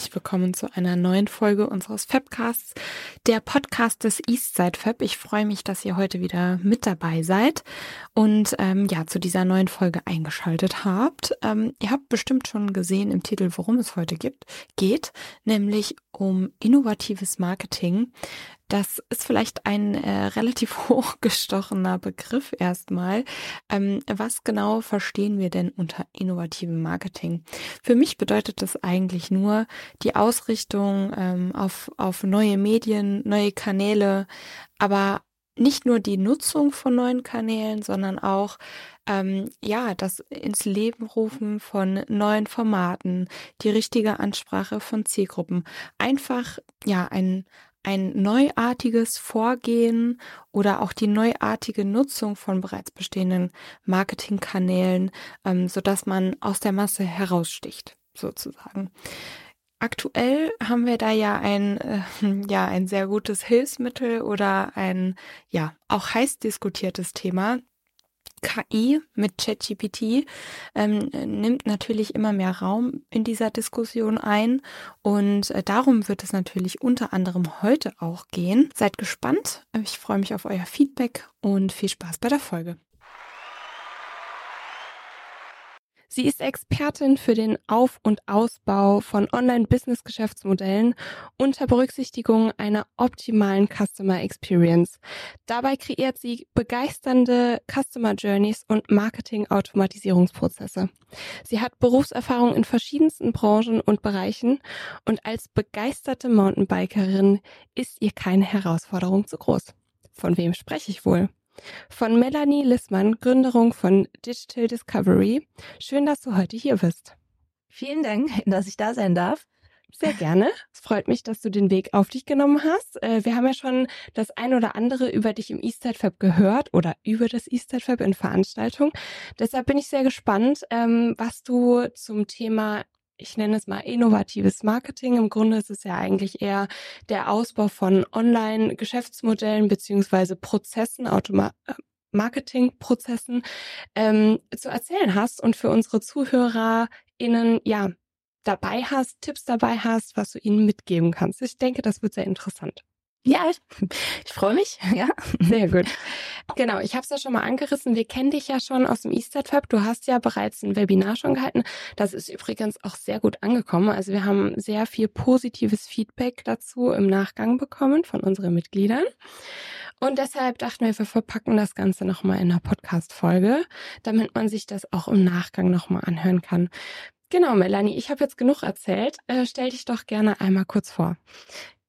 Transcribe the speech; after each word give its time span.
herzlich 0.00 0.14
willkommen 0.14 0.54
zu 0.54 0.74
einer 0.74 0.96
neuen 0.96 1.28
Folge 1.28 1.68
unseres 1.68 2.06
Fabcasts, 2.06 2.72
der 3.26 3.40
Podcast 3.40 4.04
des 4.04 4.20
Eastside 4.26 4.78
Fab. 4.78 5.02
Ich 5.02 5.18
freue 5.18 5.44
mich, 5.44 5.62
dass 5.62 5.84
ihr 5.84 5.96
heute 5.96 6.20
wieder 6.20 6.58
mit 6.62 6.86
dabei 6.86 7.22
seid 7.22 7.62
und 8.14 8.54
ähm, 8.58 8.86
ja, 8.90 9.06
zu 9.06 9.18
dieser 9.18 9.44
neuen 9.44 9.68
Folge 9.68 10.00
eingeschaltet 10.06 10.84
habt. 10.84 11.32
Ähm, 11.42 11.74
ihr 11.82 11.90
habt 11.90 12.08
bestimmt 12.08 12.48
schon 12.48 12.72
gesehen 12.72 13.10
im 13.10 13.22
Titel, 13.22 13.50
worum 13.56 13.78
es 13.78 13.96
heute 13.96 14.16
gibt, 14.16 14.44
geht, 14.76 15.12
nämlich 15.44 15.96
um 16.12 16.50
innovatives 16.60 17.38
Marketing. 17.38 18.12
Das 18.70 19.02
ist 19.10 19.24
vielleicht 19.24 19.66
ein 19.66 19.94
äh, 19.94 20.26
relativ 20.26 20.76
hochgestochener 20.88 21.98
Begriff 21.98 22.54
erstmal. 22.56 23.24
Ähm, 23.68 24.00
was 24.06 24.44
genau 24.44 24.80
verstehen 24.80 25.38
wir 25.38 25.50
denn 25.50 25.70
unter 25.70 26.06
innovativem 26.12 26.80
Marketing? 26.80 27.42
Für 27.82 27.96
mich 27.96 28.16
bedeutet 28.16 28.62
das 28.62 28.82
eigentlich 28.82 29.32
nur 29.32 29.66
die 30.02 30.14
Ausrichtung 30.14 31.12
ähm, 31.16 31.52
auf, 31.54 31.90
auf 31.96 32.22
neue 32.22 32.56
Medien, 32.58 33.09
neue 33.24 33.52
Kanäle, 33.52 34.26
aber 34.78 35.22
nicht 35.56 35.84
nur 35.84 36.00
die 36.00 36.16
Nutzung 36.16 36.72
von 36.72 36.94
neuen 36.94 37.22
Kanälen, 37.22 37.82
sondern 37.82 38.18
auch 38.18 38.56
ähm, 39.06 39.50
ja 39.62 39.94
das 39.94 40.20
ins 40.30 40.64
Leben 40.64 41.04
rufen 41.06 41.60
von 41.60 42.04
neuen 42.08 42.46
Formaten, 42.46 43.28
die 43.62 43.70
richtige 43.70 44.20
Ansprache 44.20 44.80
von 44.80 45.04
Zielgruppen, 45.04 45.64
einfach 45.98 46.58
ja 46.84 47.06
ein 47.06 47.44
ein 47.82 48.20
neuartiges 48.20 49.16
Vorgehen 49.16 50.20
oder 50.52 50.82
auch 50.82 50.92
die 50.92 51.06
neuartige 51.06 51.84
Nutzung 51.84 52.36
von 52.36 52.60
bereits 52.60 52.90
bestehenden 52.90 53.52
Marketingkanälen, 53.86 55.10
ähm, 55.44 55.68
so 55.68 55.80
dass 55.80 56.04
man 56.04 56.36
aus 56.40 56.60
der 56.60 56.72
Masse 56.72 57.04
heraussticht, 57.04 57.96
sozusagen. 58.14 58.90
Aktuell 59.80 60.52
haben 60.62 60.84
wir 60.84 60.98
da 60.98 61.10
ja 61.10 61.38
ein, 61.38 61.78
äh, 61.78 62.02
ja, 62.48 62.66
ein 62.66 62.86
sehr 62.86 63.06
gutes 63.06 63.42
Hilfsmittel 63.42 64.20
oder 64.20 64.76
ein, 64.76 65.16
ja, 65.48 65.74
auch 65.88 66.14
heiß 66.14 66.38
diskutiertes 66.38 67.14
Thema, 67.14 67.58
KI 68.42 69.00
mit 69.14 69.38
ChatGPT 69.38 70.26
ähm, 70.74 71.10
nimmt 71.12 71.66
natürlich 71.66 72.14
immer 72.14 72.32
mehr 72.32 72.58
Raum 72.58 73.02
in 73.10 73.24
dieser 73.24 73.50
Diskussion 73.50 74.18
ein 74.18 74.62
und 75.02 75.50
äh, 75.50 75.62
darum 75.62 76.08
wird 76.08 76.24
es 76.24 76.32
natürlich 76.32 76.80
unter 76.80 77.12
anderem 77.12 77.62
heute 77.62 77.92
auch 77.98 78.28
gehen. 78.28 78.70
Seid 78.74 78.98
gespannt. 78.98 79.66
Ich 79.82 79.98
freue 79.98 80.18
mich 80.18 80.34
auf 80.34 80.44
euer 80.44 80.66
Feedback 80.66 81.28
und 81.40 81.72
viel 81.72 81.88
Spaß 81.88 82.18
bei 82.18 82.28
der 82.28 82.40
Folge. 82.40 82.76
Sie 86.12 86.26
ist 86.26 86.40
Expertin 86.40 87.16
für 87.16 87.34
den 87.34 87.56
Auf- 87.68 88.00
und 88.02 88.20
Ausbau 88.26 88.98
von 88.98 89.28
Online-Business-Geschäftsmodellen 89.32 90.96
unter 91.38 91.68
Berücksichtigung 91.68 92.50
einer 92.56 92.88
optimalen 92.96 93.68
Customer 93.68 94.20
Experience. 94.20 94.98
Dabei 95.46 95.76
kreiert 95.76 96.18
sie 96.18 96.48
begeisternde 96.52 97.62
Customer 97.70 98.14
Journeys 98.14 98.64
und 98.66 98.90
Marketing-Automatisierungsprozesse. 98.90 100.88
Sie 101.44 101.60
hat 101.60 101.78
Berufserfahrung 101.78 102.56
in 102.56 102.64
verschiedensten 102.64 103.32
Branchen 103.32 103.80
und 103.80 104.02
Bereichen 104.02 104.58
und 105.04 105.24
als 105.24 105.46
begeisterte 105.46 106.28
Mountainbikerin 106.28 107.38
ist 107.76 107.98
ihr 108.00 108.10
keine 108.10 108.44
Herausforderung 108.44 109.28
zu 109.28 109.38
groß. 109.38 109.74
Von 110.10 110.36
wem 110.36 110.54
spreche 110.54 110.90
ich 110.90 111.06
wohl? 111.06 111.28
Von 111.88 112.18
Melanie 112.18 112.64
Lissmann, 112.64 113.16
Gründerung 113.20 113.72
von 113.72 114.08
Digital 114.24 114.66
Discovery. 114.66 115.46
Schön, 115.78 116.06
dass 116.06 116.20
du 116.20 116.36
heute 116.36 116.56
hier 116.56 116.76
bist. 116.76 117.16
Vielen 117.68 118.02
Dank, 118.02 118.30
dass 118.46 118.66
ich 118.66 118.76
da 118.76 118.94
sein 118.94 119.14
darf. 119.14 119.46
Sehr 119.92 120.12
gerne. 120.12 120.50
Es 120.72 120.80
freut 120.80 121.08
mich, 121.08 121.22
dass 121.22 121.40
du 121.40 121.50
den 121.50 121.70
Weg 121.70 121.90
auf 121.92 122.08
dich 122.08 122.24
genommen 122.24 122.62
hast. 122.62 123.02
Äh, 123.02 123.24
wir 123.24 123.34
haben 123.34 123.46
ja 123.46 123.54
schon 123.54 123.86
das 124.14 124.30
ein 124.36 124.54
oder 124.54 124.76
andere 124.76 125.10
über 125.10 125.32
dich 125.32 125.50
im 125.50 125.60
Eastside 125.60 125.98
Fab 125.98 126.18
gehört 126.18 126.72
oder 126.72 126.94
über 127.02 127.28
das 127.28 127.50
Eastside 127.50 127.82
Fab 127.82 128.00
in 128.00 128.14
Veranstaltungen. 128.14 128.92
Deshalb 129.38 129.66
bin 129.66 129.78
ich 129.78 129.88
sehr 129.88 130.04
gespannt, 130.04 130.62
ähm, 130.70 131.14
was 131.18 131.42
du 131.42 131.86
zum 131.94 132.26
Thema 132.26 132.84
ich 133.20 133.36
nenne 133.36 133.56
es 133.56 133.66
mal 133.66 133.80
innovatives 133.80 134.62
Marketing. 134.62 135.16
Im 135.16 135.28
Grunde 135.28 135.58
ist 135.58 135.70
es 135.70 135.84
ja 135.84 135.96
eigentlich 135.96 136.40
eher 136.42 136.68
der 137.08 137.30
Ausbau 137.30 137.68
von 137.68 138.04
Online-Geschäftsmodellen 138.12 139.68
beziehungsweise 139.68 140.36
Prozessen, 140.36 141.06
Automa 141.06 141.52
äh, 141.66 141.74
Marketingprozessen 142.12 143.42
ähm, 143.94 144.40
zu 144.56 144.68
erzählen 144.68 145.14
hast 145.14 145.40
und 145.40 145.54
für 145.54 145.70
unsere 145.70 146.00
ZuhörerInnen 146.00 147.60
ja 147.64 147.90
dabei 148.42 148.82
hast, 148.82 149.20
Tipps 149.20 149.44
dabei 149.44 149.76
hast, 149.78 150.16
was 150.16 150.32
du 150.32 150.38
ihnen 150.38 150.64
mitgeben 150.66 151.12
kannst. 151.12 151.42
Ich 151.42 151.58
denke, 151.58 151.82
das 151.82 152.02
wird 152.02 152.14
sehr 152.14 152.26
interessant. 152.26 152.82
Ja, 153.22 153.50
ich, 153.50 153.60
ich 154.24 154.32
freue 154.32 154.54
mich. 154.54 154.78
Ja, 154.94 155.08
sehr 155.40 155.68
gut. 155.68 155.86
Genau, 156.56 156.78
ich 156.80 156.94
habe 156.94 157.04
es 157.04 157.10
ja 157.10 157.18
schon 157.18 157.32
mal 157.32 157.42
angerissen. 157.42 157.94
Wir 157.94 158.04
kennen 158.04 158.30
dich 158.30 158.48
ja 158.48 158.60
schon 158.60 158.86
aus 158.86 159.02
dem 159.02 159.12
Easter 159.12 159.42
Fab. 159.44 159.68
Du 159.68 159.82
hast 159.84 160.06
ja 160.06 160.18
bereits 160.18 160.62
ein 160.62 160.74
Webinar 160.74 161.16
schon 161.16 161.34
gehalten. 161.34 161.62
Das 161.96 162.12
ist 162.12 162.28
übrigens 162.28 162.82
auch 162.82 162.96
sehr 162.96 163.20
gut 163.20 163.36
angekommen. 163.42 163.90
Also 163.90 164.12
wir 164.12 164.24
haben 164.24 164.58
sehr 164.58 164.86
viel 164.86 165.06
positives 165.08 165.86
Feedback 165.86 166.42
dazu 166.44 166.90
im 166.90 167.06
Nachgang 167.06 167.58
bekommen 167.58 168.04
von 168.04 168.20
unseren 168.20 168.54
Mitgliedern. 168.54 169.04
Und 170.00 170.18
deshalb 170.18 170.58
dachten 170.58 170.86
wir, 170.86 170.98
wir 170.98 171.06
verpacken 171.06 171.58
das 171.58 171.74
Ganze 171.74 172.06
nochmal 172.06 172.38
in 172.40 172.50
einer 172.50 172.60
Podcast-Folge, 172.60 173.62
damit 174.02 174.34
man 174.34 174.48
sich 174.48 174.66
das 174.66 174.90
auch 174.92 175.08
im 175.08 175.24
Nachgang 175.24 175.70
nochmal 175.70 176.02
anhören 176.06 176.40
kann. 176.40 176.70
Genau, 177.28 177.54
Melanie, 177.54 177.96
ich 177.96 178.10
habe 178.10 178.24
jetzt 178.24 178.38
genug 178.38 178.62
erzählt. 178.62 179.18
Äh, 179.28 179.46
stell 179.46 179.70
dich 179.70 179.84
doch 179.84 180.06
gerne 180.06 180.40
einmal 180.40 180.64
kurz 180.64 180.90
vor. 180.90 181.16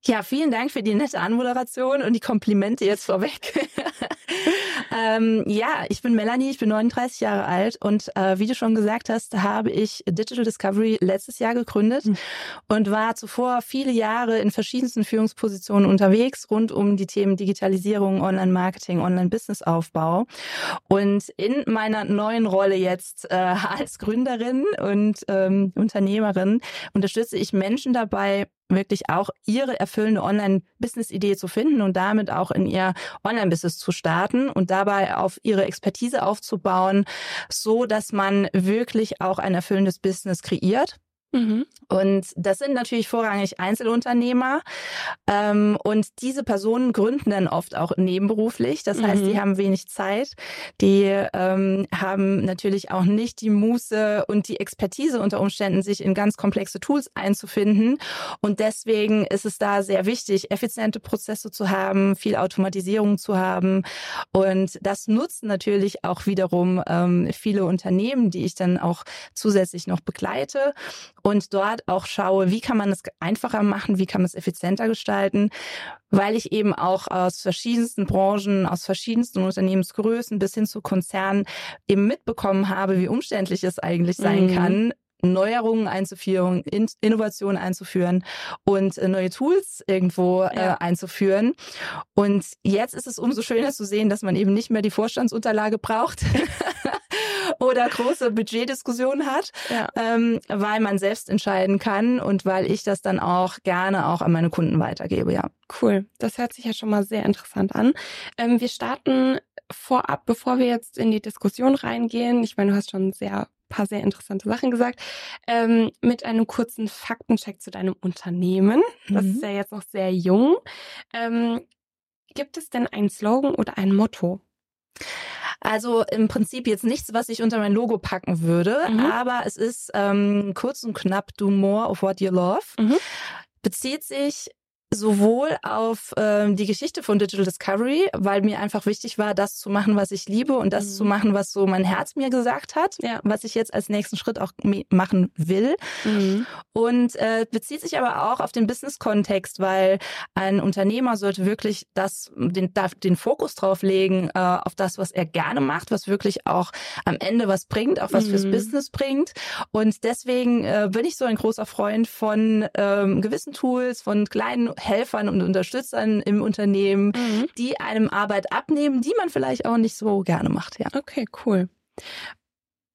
Ja, 0.03 0.23
vielen 0.23 0.49
Dank 0.49 0.71
für 0.71 0.81
die 0.81 0.95
nette 0.95 1.19
Anmoderation 1.19 2.01
und 2.01 2.13
die 2.13 2.19
Komplimente 2.19 2.85
jetzt 2.85 3.05
vorweg. 3.05 3.69
ähm, 4.97 5.43
ja, 5.45 5.85
ich 5.89 6.01
bin 6.01 6.15
Melanie, 6.15 6.49
ich 6.49 6.57
bin 6.57 6.69
39 6.69 7.19
Jahre 7.19 7.45
alt 7.45 7.77
und 7.79 8.09
äh, 8.15 8.39
wie 8.39 8.47
du 8.47 8.55
schon 8.55 8.73
gesagt 8.73 9.09
hast, 9.09 9.37
habe 9.37 9.69
ich 9.69 10.03
Digital 10.09 10.43
Discovery 10.43 10.97
letztes 11.01 11.37
Jahr 11.37 11.53
gegründet 11.53 12.05
mhm. 12.05 12.17
und 12.67 12.89
war 12.89 13.13
zuvor 13.13 13.61
viele 13.61 13.91
Jahre 13.91 14.39
in 14.39 14.49
verschiedensten 14.49 15.03
Führungspositionen 15.03 15.87
unterwegs 15.87 16.49
rund 16.49 16.71
um 16.71 16.97
die 16.97 17.05
Themen 17.05 17.37
Digitalisierung, 17.37 18.23
Online-Marketing, 18.23 19.01
Online-Business-Aufbau. 19.01 20.25
Und 20.87 21.29
in 21.37 21.63
meiner 21.67 22.05
neuen 22.05 22.47
Rolle 22.47 22.75
jetzt 22.75 23.29
äh, 23.29 23.35
als 23.35 23.99
Gründerin 23.99 24.65
und 24.79 25.19
ähm, 25.27 25.73
Unternehmerin 25.75 26.59
unterstütze 26.93 27.37
ich 27.37 27.53
Menschen 27.53 27.93
dabei, 27.93 28.47
wirklich 28.75 29.09
auch 29.09 29.29
ihre 29.45 29.79
erfüllende 29.79 30.23
Online-Business-Idee 30.23 31.35
zu 31.37 31.47
finden 31.47 31.81
und 31.81 31.95
damit 31.95 32.31
auch 32.31 32.51
in 32.51 32.65
ihr 32.65 32.93
Online-Business 33.23 33.77
zu 33.77 33.91
starten 33.91 34.49
und 34.49 34.71
dabei 34.71 35.15
auf 35.15 35.39
ihre 35.43 35.65
Expertise 35.65 36.23
aufzubauen, 36.23 37.05
so 37.49 37.85
dass 37.85 38.11
man 38.11 38.47
wirklich 38.53 39.21
auch 39.21 39.39
ein 39.39 39.53
erfüllendes 39.53 39.99
Business 39.99 40.41
kreiert 40.41 40.97
Mhm. 41.31 41.65
Und 41.87 42.27
das 42.35 42.59
sind 42.59 42.73
natürlich 42.73 43.07
vorrangig 43.07 43.59
Einzelunternehmer. 43.59 44.61
Ähm, 45.27 45.77
und 45.83 46.07
diese 46.21 46.43
Personen 46.43 46.93
gründen 46.93 47.29
dann 47.31 47.47
oft 47.47 47.75
auch 47.75 47.91
nebenberuflich. 47.97 48.83
Das 48.83 49.01
heißt, 49.01 49.23
die 49.25 49.33
mhm. 49.33 49.41
haben 49.41 49.57
wenig 49.57 49.87
Zeit. 49.89 50.33
Die 50.79 51.03
ähm, 51.33 51.87
haben 51.93 52.45
natürlich 52.45 52.91
auch 52.91 53.03
nicht 53.03 53.41
die 53.41 53.49
Muße 53.49 54.25
und 54.27 54.47
die 54.47 54.59
Expertise 54.59 55.21
unter 55.21 55.41
Umständen, 55.41 55.81
sich 55.81 56.03
in 56.03 56.13
ganz 56.13 56.37
komplexe 56.37 56.79
Tools 56.79 57.09
einzufinden. 57.13 57.97
Und 58.41 58.59
deswegen 58.59 59.25
ist 59.25 59.45
es 59.45 59.57
da 59.57 59.83
sehr 59.83 60.05
wichtig, 60.05 60.51
effiziente 60.51 60.99
Prozesse 61.01 61.51
zu 61.51 61.69
haben, 61.69 62.15
viel 62.15 62.37
Automatisierung 62.37 63.17
zu 63.17 63.37
haben. 63.37 63.83
Und 64.31 64.79
das 64.81 65.07
nutzen 65.07 65.47
natürlich 65.47 66.03
auch 66.05 66.25
wiederum 66.25 66.81
ähm, 66.87 67.29
viele 67.33 67.65
Unternehmen, 67.65 68.31
die 68.31 68.45
ich 68.45 68.55
dann 68.55 68.77
auch 68.77 69.03
zusätzlich 69.33 69.87
noch 69.87 69.99
begleite 69.99 70.73
und 71.21 71.53
dort 71.53 71.87
auch 71.87 72.05
schaue, 72.05 72.51
wie 72.51 72.61
kann 72.61 72.77
man 72.77 72.91
es 72.91 73.01
einfacher 73.19 73.63
machen, 73.63 73.97
wie 73.97 74.05
kann 74.05 74.21
man 74.21 74.27
es 74.27 74.35
effizienter 74.35 74.87
gestalten, 74.87 75.49
weil 76.09 76.35
ich 76.35 76.51
eben 76.51 76.73
auch 76.73 77.07
aus 77.07 77.41
verschiedensten 77.41 78.05
Branchen, 78.05 78.65
aus 78.65 78.85
verschiedensten 78.85 79.43
Unternehmensgrößen 79.43 80.39
bis 80.39 80.53
hin 80.53 80.65
zu 80.65 80.81
Konzernen 80.81 81.45
eben 81.87 82.07
mitbekommen 82.07 82.69
habe, 82.69 82.99
wie 82.99 83.07
umständlich 83.07 83.63
es 83.63 83.79
eigentlich 83.79 84.17
sein 84.17 84.47
mhm. 84.47 84.55
kann, 84.55 84.93
Neuerungen 85.23 85.87
einzuführen, 85.87 86.63
Innovationen 86.99 87.57
einzuführen 87.57 88.23
und 88.63 88.97
äh, 88.97 89.07
neue 89.07 89.29
Tools 89.29 89.83
irgendwo 89.87 90.43
äh, 90.43 90.55
ja. 90.55 90.75
einzuführen. 90.75 91.53
Und 92.13 92.45
jetzt 92.63 92.93
ist 92.93 93.07
es 93.07 93.19
umso 93.19 93.41
schöner 93.41 93.71
zu 93.71 93.85
sehen, 93.85 94.09
dass 94.09 94.21
man 94.21 94.35
eben 94.35 94.53
nicht 94.53 94.69
mehr 94.69 94.81
die 94.81 94.91
Vorstandsunterlage 94.91 95.77
braucht, 95.77 96.21
oder 97.61 97.87
große 97.87 98.31
Budgetdiskussionen 98.31 99.27
hat, 99.27 99.51
ja. 99.69 99.87
ähm, 99.95 100.39
weil 100.47 100.79
man 100.79 100.97
selbst 100.97 101.29
entscheiden 101.29 101.79
kann 101.79 102.19
und 102.19 102.45
weil 102.45 102.69
ich 102.69 102.83
das 102.83 103.01
dann 103.01 103.19
auch 103.19 103.57
gerne 103.63 104.07
auch 104.07 104.21
an 104.21 104.31
meine 104.31 104.49
Kunden 104.49 104.79
weitergebe, 104.79 105.31
ja. 105.31 105.49
Cool. 105.81 106.05
Das 106.17 106.37
hört 106.37 106.53
sich 106.53 106.65
ja 106.65 106.73
schon 106.73 106.89
mal 106.89 107.03
sehr 107.03 107.23
interessant 107.23 107.75
an. 107.75 107.93
Ähm, 108.37 108.59
wir 108.59 108.67
starten 108.67 109.39
vorab, 109.71 110.25
bevor 110.25 110.57
wir 110.57 110.65
jetzt 110.65 110.97
in 110.97 111.11
die 111.11 111.21
Diskussion 111.21 111.75
reingehen. 111.75 112.43
Ich 112.43 112.57
meine, 112.57 112.71
du 112.71 112.77
hast 112.77 112.91
schon 112.91 113.13
sehr 113.13 113.47
paar 113.69 113.85
sehr 113.85 114.01
interessante 114.01 114.49
Sachen 114.49 114.69
gesagt. 114.69 114.99
Ähm, 115.47 115.91
mit 116.01 116.25
einem 116.25 116.45
kurzen 116.45 116.89
Faktencheck 116.89 117.61
zu 117.61 117.71
deinem 117.71 117.95
Unternehmen. 118.01 118.83
Das 119.07 119.23
mhm. 119.23 119.31
ist 119.31 119.43
ja 119.43 119.49
jetzt 119.49 119.71
noch 119.71 119.83
sehr 119.83 120.13
jung. 120.13 120.57
Ähm, 121.13 121.61
gibt 122.35 122.57
es 122.57 122.69
denn 122.69 122.85
einen 122.85 123.09
Slogan 123.09 123.55
oder 123.55 123.77
ein 123.77 123.95
Motto? 123.95 124.41
Also 125.61 126.03
im 126.11 126.27
Prinzip 126.27 126.67
jetzt 126.67 126.83
nichts, 126.83 127.13
was 127.13 127.29
ich 127.29 127.41
unter 127.41 127.59
mein 127.59 127.73
Logo 127.73 127.99
packen 127.99 128.41
würde, 128.41 128.79
mhm. 128.89 128.99
aber 128.99 129.43
es 129.45 129.57
ist 129.57 129.91
ähm, 129.93 130.53
kurz 130.55 130.83
und 130.83 130.93
knapp 130.95 131.31
Do 131.37 131.51
More 131.51 131.87
of 131.87 132.01
What 132.01 132.19
You 132.19 132.31
Love. 132.31 132.65
Mhm. 132.79 132.97
Bezieht 133.61 134.03
sich 134.03 134.49
sowohl 134.93 135.57
auf 135.63 136.13
ähm, 136.17 136.57
die 136.57 136.65
Geschichte 136.65 137.01
von 137.01 137.17
Digital 137.17 137.45
Discovery, 137.45 138.09
weil 138.13 138.41
mir 138.41 138.59
einfach 138.59 138.85
wichtig 138.85 139.17
war, 139.17 139.33
das 139.33 139.55
zu 139.55 139.69
machen, 139.69 139.95
was 139.95 140.11
ich 140.11 140.27
liebe 140.27 140.53
und 140.57 140.73
das 140.73 140.85
mhm. 140.85 140.89
zu 140.89 141.05
machen, 141.05 141.33
was 141.33 141.53
so 141.53 141.65
mein 141.65 141.85
Herz 141.85 142.15
mir 142.15 142.29
gesagt 142.29 142.75
hat, 142.75 142.97
ja. 143.01 143.21
was 143.23 143.45
ich 143.45 143.55
jetzt 143.55 143.73
als 143.73 143.87
nächsten 143.87 144.17
Schritt 144.17 144.39
auch 144.39 144.51
machen 144.89 145.31
will. 145.35 145.77
Mhm. 146.03 146.45
Und 146.73 147.15
äh, 147.15 147.45
bezieht 147.49 147.81
sich 147.81 147.97
aber 147.97 148.31
auch 148.31 148.41
auf 148.41 148.51
den 148.51 148.67
Business-Kontext, 148.67 149.59
weil 149.59 149.99
ein 150.35 150.59
Unternehmer 150.59 151.15
sollte 151.15 151.45
wirklich 151.45 151.87
das, 151.93 152.29
den, 152.35 152.73
den 153.01 153.15
Fokus 153.15 153.55
drauf 153.55 153.83
legen 153.83 154.29
äh, 154.33 154.39
auf 154.39 154.75
das, 154.75 154.97
was 154.97 155.11
er 155.11 155.25
gerne 155.25 155.61
macht, 155.61 155.91
was 155.91 156.09
wirklich 156.09 156.45
auch 156.45 156.71
am 157.05 157.15
Ende 157.15 157.47
was 157.47 157.65
bringt, 157.65 158.01
auch 158.01 158.11
was 158.11 158.25
mhm. 158.25 158.29
fürs 158.31 158.43
Business 158.43 158.89
bringt. 158.89 159.31
Und 159.71 160.03
deswegen 160.03 160.65
äh, 160.65 160.89
bin 160.91 161.05
ich 161.05 161.15
so 161.15 161.23
ein 161.23 161.35
großer 161.35 161.65
Freund 161.65 162.09
von 162.09 162.67
ähm, 162.75 163.21
gewissen 163.21 163.53
Tools, 163.53 164.01
von 164.01 164.25
kleinen 164.25 164.69
Helfern 164.81 165.29
und 165.29 165.41
Unterstützern 165.41 166.21
im 166.21 166.41
Unternehmen, 166.41 167.07
mhm. 167.07 167.47
die 167.57 167.79
einem 167.79 168.09
Arbeit 168.09 168.51
abnehmen, 168.51 169.01
die 169.01 169.13
man 169.17 169.29
vielleicht 169.29 169.65
auch 169.65 169.77
nicht 169.77 169.95
so 169.95 170.21
gerne 170.21 170.49
macht. 170.49 170.79
Ja. 170.79 170.87
Okay, 170.95 171.25
cool. 171.45 171.69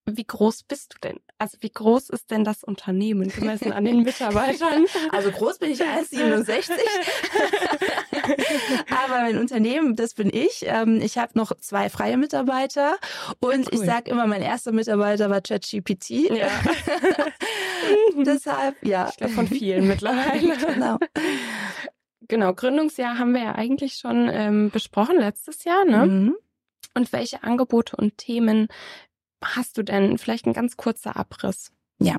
Wie 0.09 0.23
groß 0.23 0.63
bist 0.63 0.93
du 0.93 0.99
denn? 0.99 1.19
Also 1.37 1.57
wie 1.59 1.69
groß 1.69 2.09
ist 2.09 2.31
denn 2.31 2.45
das 2.45 2.63
Unternehmen 2.63 3.27
gemessen 3.27 3.73
an 3.73 3.83
den 3.83 4.03
Mitarbeitern? 4.03 4.85
Also 5.11 5.31
groß 5.31 5.59
bin 5.59 5.71
ich 5.71 5.81
1,67. 5.81 6.71
Aber 8.89 9.21
mein 9.21 9.37
Unternehmen, 9.37 9.95
das 9.95 10.13
bin 10.13 10.29
ich. 10.33 10.65
Ähm, 10.65 11.01
ich 11.01 11.17
habe 11.17 11.31
noch 11.35 11.55
zwei 11.57 11.89
freie 11.89 12.17
Mitarbeiter 12.17 12.97
und 13.39 13.67
cool. 13.67 13.69
ich 13.71 13.79
sage 13.79 14.11
immer, 14.11 14.27
mein 14.27 14.41
erster 14.41 14.71
Mitarbeiter 14.71 15.29
war 15.29 15.41
ChatGPT. 15.41 16.09
Ja. 16.31 16.49
Deshalb, 18.17 18.75
ja. 18.83 19.09
Ich 19.09 19.17
glaube 19.17 19.33
von 19.33 19.47
vielen 19.47 19.87
mittlerweile. 19.87 20.57
genau. 20.57 20.97
Genau, 22.29 22.53
Gründungsjahr 22.53 23.19
haben 23.19 23.33
wir 23.33 23.43
ja 23.43 23.55
eigentlich 23.55 23.95
schon 23.95 24.29
ähm, 24.31 24.69
besprochen 24.69 25.17
letztes 25.17 25.63
Jahr, 25.63 25.85
ne? 25.85 26.05
Mhm. 26.05 26.35
Und 26.93 27.13
welche 27.13 27.43
Angebote 27.43 27.95
und 27.95 28.17
Themen 28.17 28.67
hast 29.43 29.77
du 29.77 29.83
denn? 29.83 30.17
Vielleicht 30.17 30.45
ein 30.45 30.53
ganz 30.53 30.77
kurzer 30.77 31.15
Abriss. 31.15 31.71
Ja, 31.99 32.17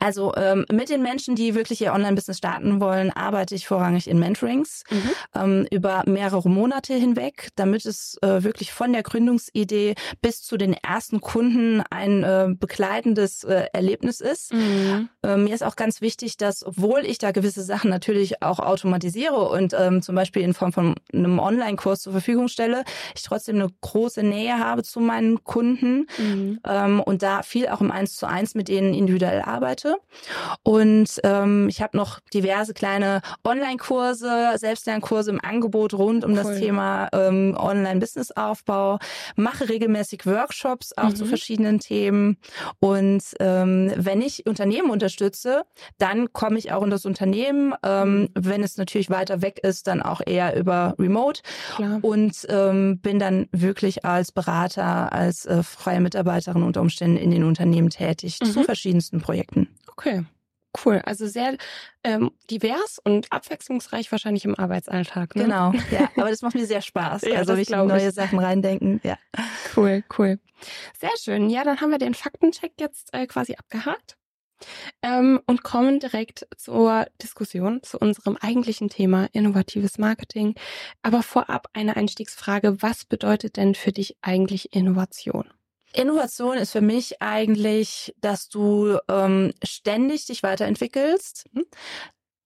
also 0.00 0.34
ähm, 0.34 0.66
mit 0.72 0.88
den 0.88 1.00
Menschen, 1.00 1.36
die 1.36 1.54
wirklich 1.54 1.80
ihr 1.80 1.92
Online-Business 1.92 2.38
starten 2.38 2.80
wollen, 2.80 3.12
arbeite 3.12 3.54
ich 3.54 3.68
vorrangig 3.68 4.10
in 4.10 4.18
Mentorings 4.18 4.82
mhm. 4.90 5.10
ähm, 5.36 5.66
über 5.70 6.02
mehrere 6.06 6.48
Monate 6.48 6.94
hinweg, 6.94 7.50
damit 7.54 7.86
es 7.86 8.18
äh, 8.22 8.42
wirklich 8.42 8.72
von 8.72 8.92
der 8.92 9.04
Gründungsidee 9.04 9.94
bis 10.22 10.42
zu 10.42 10.56
den 10.56 10.72
ersten 10.72 11.20
Kunden 11.20 11.84
ein 11.90 12.24
äh, 12.24 12.48
begleitendes 12.58 13.44
äh, 13.44 13.66
Erlebnis 13.72 14.20
ist. 14.20 14.52
Mhm. 14.52 15.08
Ähm, 15.22 15.44
mir 15.44 15.54
ist 15.54 15.62
auch 15.62 15.76
ganz 15.76 16.00
wichtig, 16.00 16.36
dass 16.36 16.66
obwohl 16.66 17.06
ich 17.06 17.18
da 17.18 17.30
gewisse 17.30 17.62
Sachen 17.62 17.90
natürlich 17.90 18.42
auch 18.42 18.58
automatisiere 18.58 19.48
und 19.50 19.72
ähm, 19.78 20.02
zum 20.02 20.16
Beispiel 20.16 20.42
in 20.42 20.52
Form 20.52 20.72
von 20.72 20.96
einem 21.12 21.38
Online-Kurs 21.38 22.00
zur 22.00 22.12
Verfügung 22.12 22.48
stelle, 22.48 22.82
ich 23.14 23.22
trotzdem 23.22 23.54
eine 23.54 23.68
große 23.82 24.24
Nähe 24.24 24.58
habe 24.58 24.82
zu 24.82 24.98
meinen 24.98 25.44
Kunden 25.44 26.08
mhm. 26.18 26.58
ähm, 26.66 27.00
und 27.00 27.22
da 27.22 27.44
viel 27.44 27.68
auch 27.68 27.80
im 27.80 27.92
Eins 27.92 28.16
zu 28.16 28.26
eins 28.26 28.56
mit 28.56 28.66
denen 28.66 28.94
in 28.94 29.11
individuell 29.12 29.42
arbeite. 29.42 29.96
Und 30.62 31.20
ähm, 31.24 31.68
ich 31.68 31.82
habe 31.82 31.96
noch 31.96 32.20
diverse 32.32 32.74
kleine 32.74 33.20
Online-Kurse, 33.44 34.54
Selbstlernkurse 34.56 35.30
im 35.30 35.40
Angebot 35.42 35.94
rund 35.94 36.24
um 36.24 36.32
cool. 36.32 36.36
das 36.36 36.58
Thema 36.58 37.08
ähm, 37.12 37.56
Online-Business-Aufbau, 37.58 38.98
mache 39.36 39.68
regelmäßig 39.68 40.26
Workshops 40.26 40.96
auch 40.96 41.10
mhm. 41.10 41.16
zu 41.16 41.26
verschiedenen 41.26 41.78
Themen. 41.78 42.38
Und 42.80 43.22
ähm, 43.40 43.92
wenn 43.96 44.22
ich 44.22 44.46
Unternehmen 44.46 44.90
unterstütze, 44.90 45.62
dann 45.98 46.32
komme 46.32 46.58
ich 46.58 46.72
auch 46.72 46.82
in 46.82 46.90
das 46.90 47.04
Unternehmen. 47.04 47.74
Ähm, 47.84 48.22
mhm. 48.22 48.28
wenn 48.34 48.62
es 48.62 48.76
natürlich 48.76 49.10
weiter 49.10 49.42
weg 49.42 49.60
ist, 49.62 49.86
dann 49.86 50.02
auch 50.02 50.20
eher 50.24 50.56
über 50.56 50.94
Remote. 50.98 51.42
Klar. 51.76 51.98
Und 52.02 52.46
ähm, 52.48 52.98
bin 53.00 53.18
dann 53.18 53.48
wirklich 53.52 54.04
als 54.04 54.32
Berater, 54.32 55.12
als 55.12 55.46
äh, 55.46 55.62
freie 55.62 56.00
Mitarbeiterin 56.00 56.62
unter 56.62 56.80
Umständen 56.80 57.16
in 57.16 57.30
den 57.30 57.44
Unternehmen 57.44 57.90
tätig 57.90 58.38
mhm. 58.40 58.46
zu 58.46 58.62
verschiedenen 58.64 59.01
verschiedensten 59.02 59.20
Projekten. 59.20 59.68
Okay. 59.88 60.24
Cool, 60.86 61.02
also 61.04 61.26
sehr 61.26 61.58
ähm, 62.02 62.30
divers 62.50 62.98
und 63.04 63.30
abwechslungsreich 63.30 64.10
wahrscheinlich 64.10 64.46
im 64.46 64.58
Arbeitsalltag. 64.58 65.36
Ne? 65.36 65.42
Genau, 65.42 65.72
ja, 65.90 66.08
aber 66.16 66.30
das 66.30 66.40
macht 66.40 66.54
mir 66.54 66.64
sehr 66.64 66.80
Spaß. 66.80 67.22
ja, 67.22 67.36
also 67.36 67.54
ich 67.56 67.68
neue 67.68 68.08
ich. 68.08 68.14
Sachen 68.14 68.38
reindenken. 68.38 68.98
Ja, 69.04 69.18
cool, 69.76 70.02
cool, 70.16 70.38
sehr 70.98 71.10
schön. 71.20 71.50
Ja, 71.50 71.62
dann 71.64 71.82
haben 71.82 71.90
wir 71.90 71.98
den 71.98 72.14
Faktencheck 72.14 72.72
jetzt 72.80 73.12
äh, 73.12 73.26
quasi 73.26 73.54
abgehakt 73.54 74.16
ähm, 75.02 75.40
und 75.44 75.62
kommen 75.62 76.00
direkt 76.00 76.46
zur 76.56 77.04
Diskussion 77.22 77.82
zu 77.82 77.98
unserem 77.98 78.38
eigentlichen 78.40 78.88
Thema 78.88 79.28
innovatives 79.34 79.98
Marketing. 79.98 80.54
Aber 81.02 81.22
vorab 81.22 81.68
eine 81.74 81.96
Einstiegsfrage: 81.96 82.80
Was 82.80 83.04
bedeutet 83.04 83.58
denn 83.58 83.74
für 83.74 83.92
dich 83.92 84.16
eigentlich 84.22 84.74
Innovation? 84.74 85.44
Innovation 85.92 86.56
ist 86.56 86.72
für 86.72 86.80
mich 86.80 87.20
eigentlich, 87.20 88.14
dass 88.20 88.48
du 88.48 88.98
ähm, 89.08 89.52
ständig 89.62 90.26
dich 90.26 90.42
weiterentwickelst, 90.42 91.44
mhm. 91.52 91.64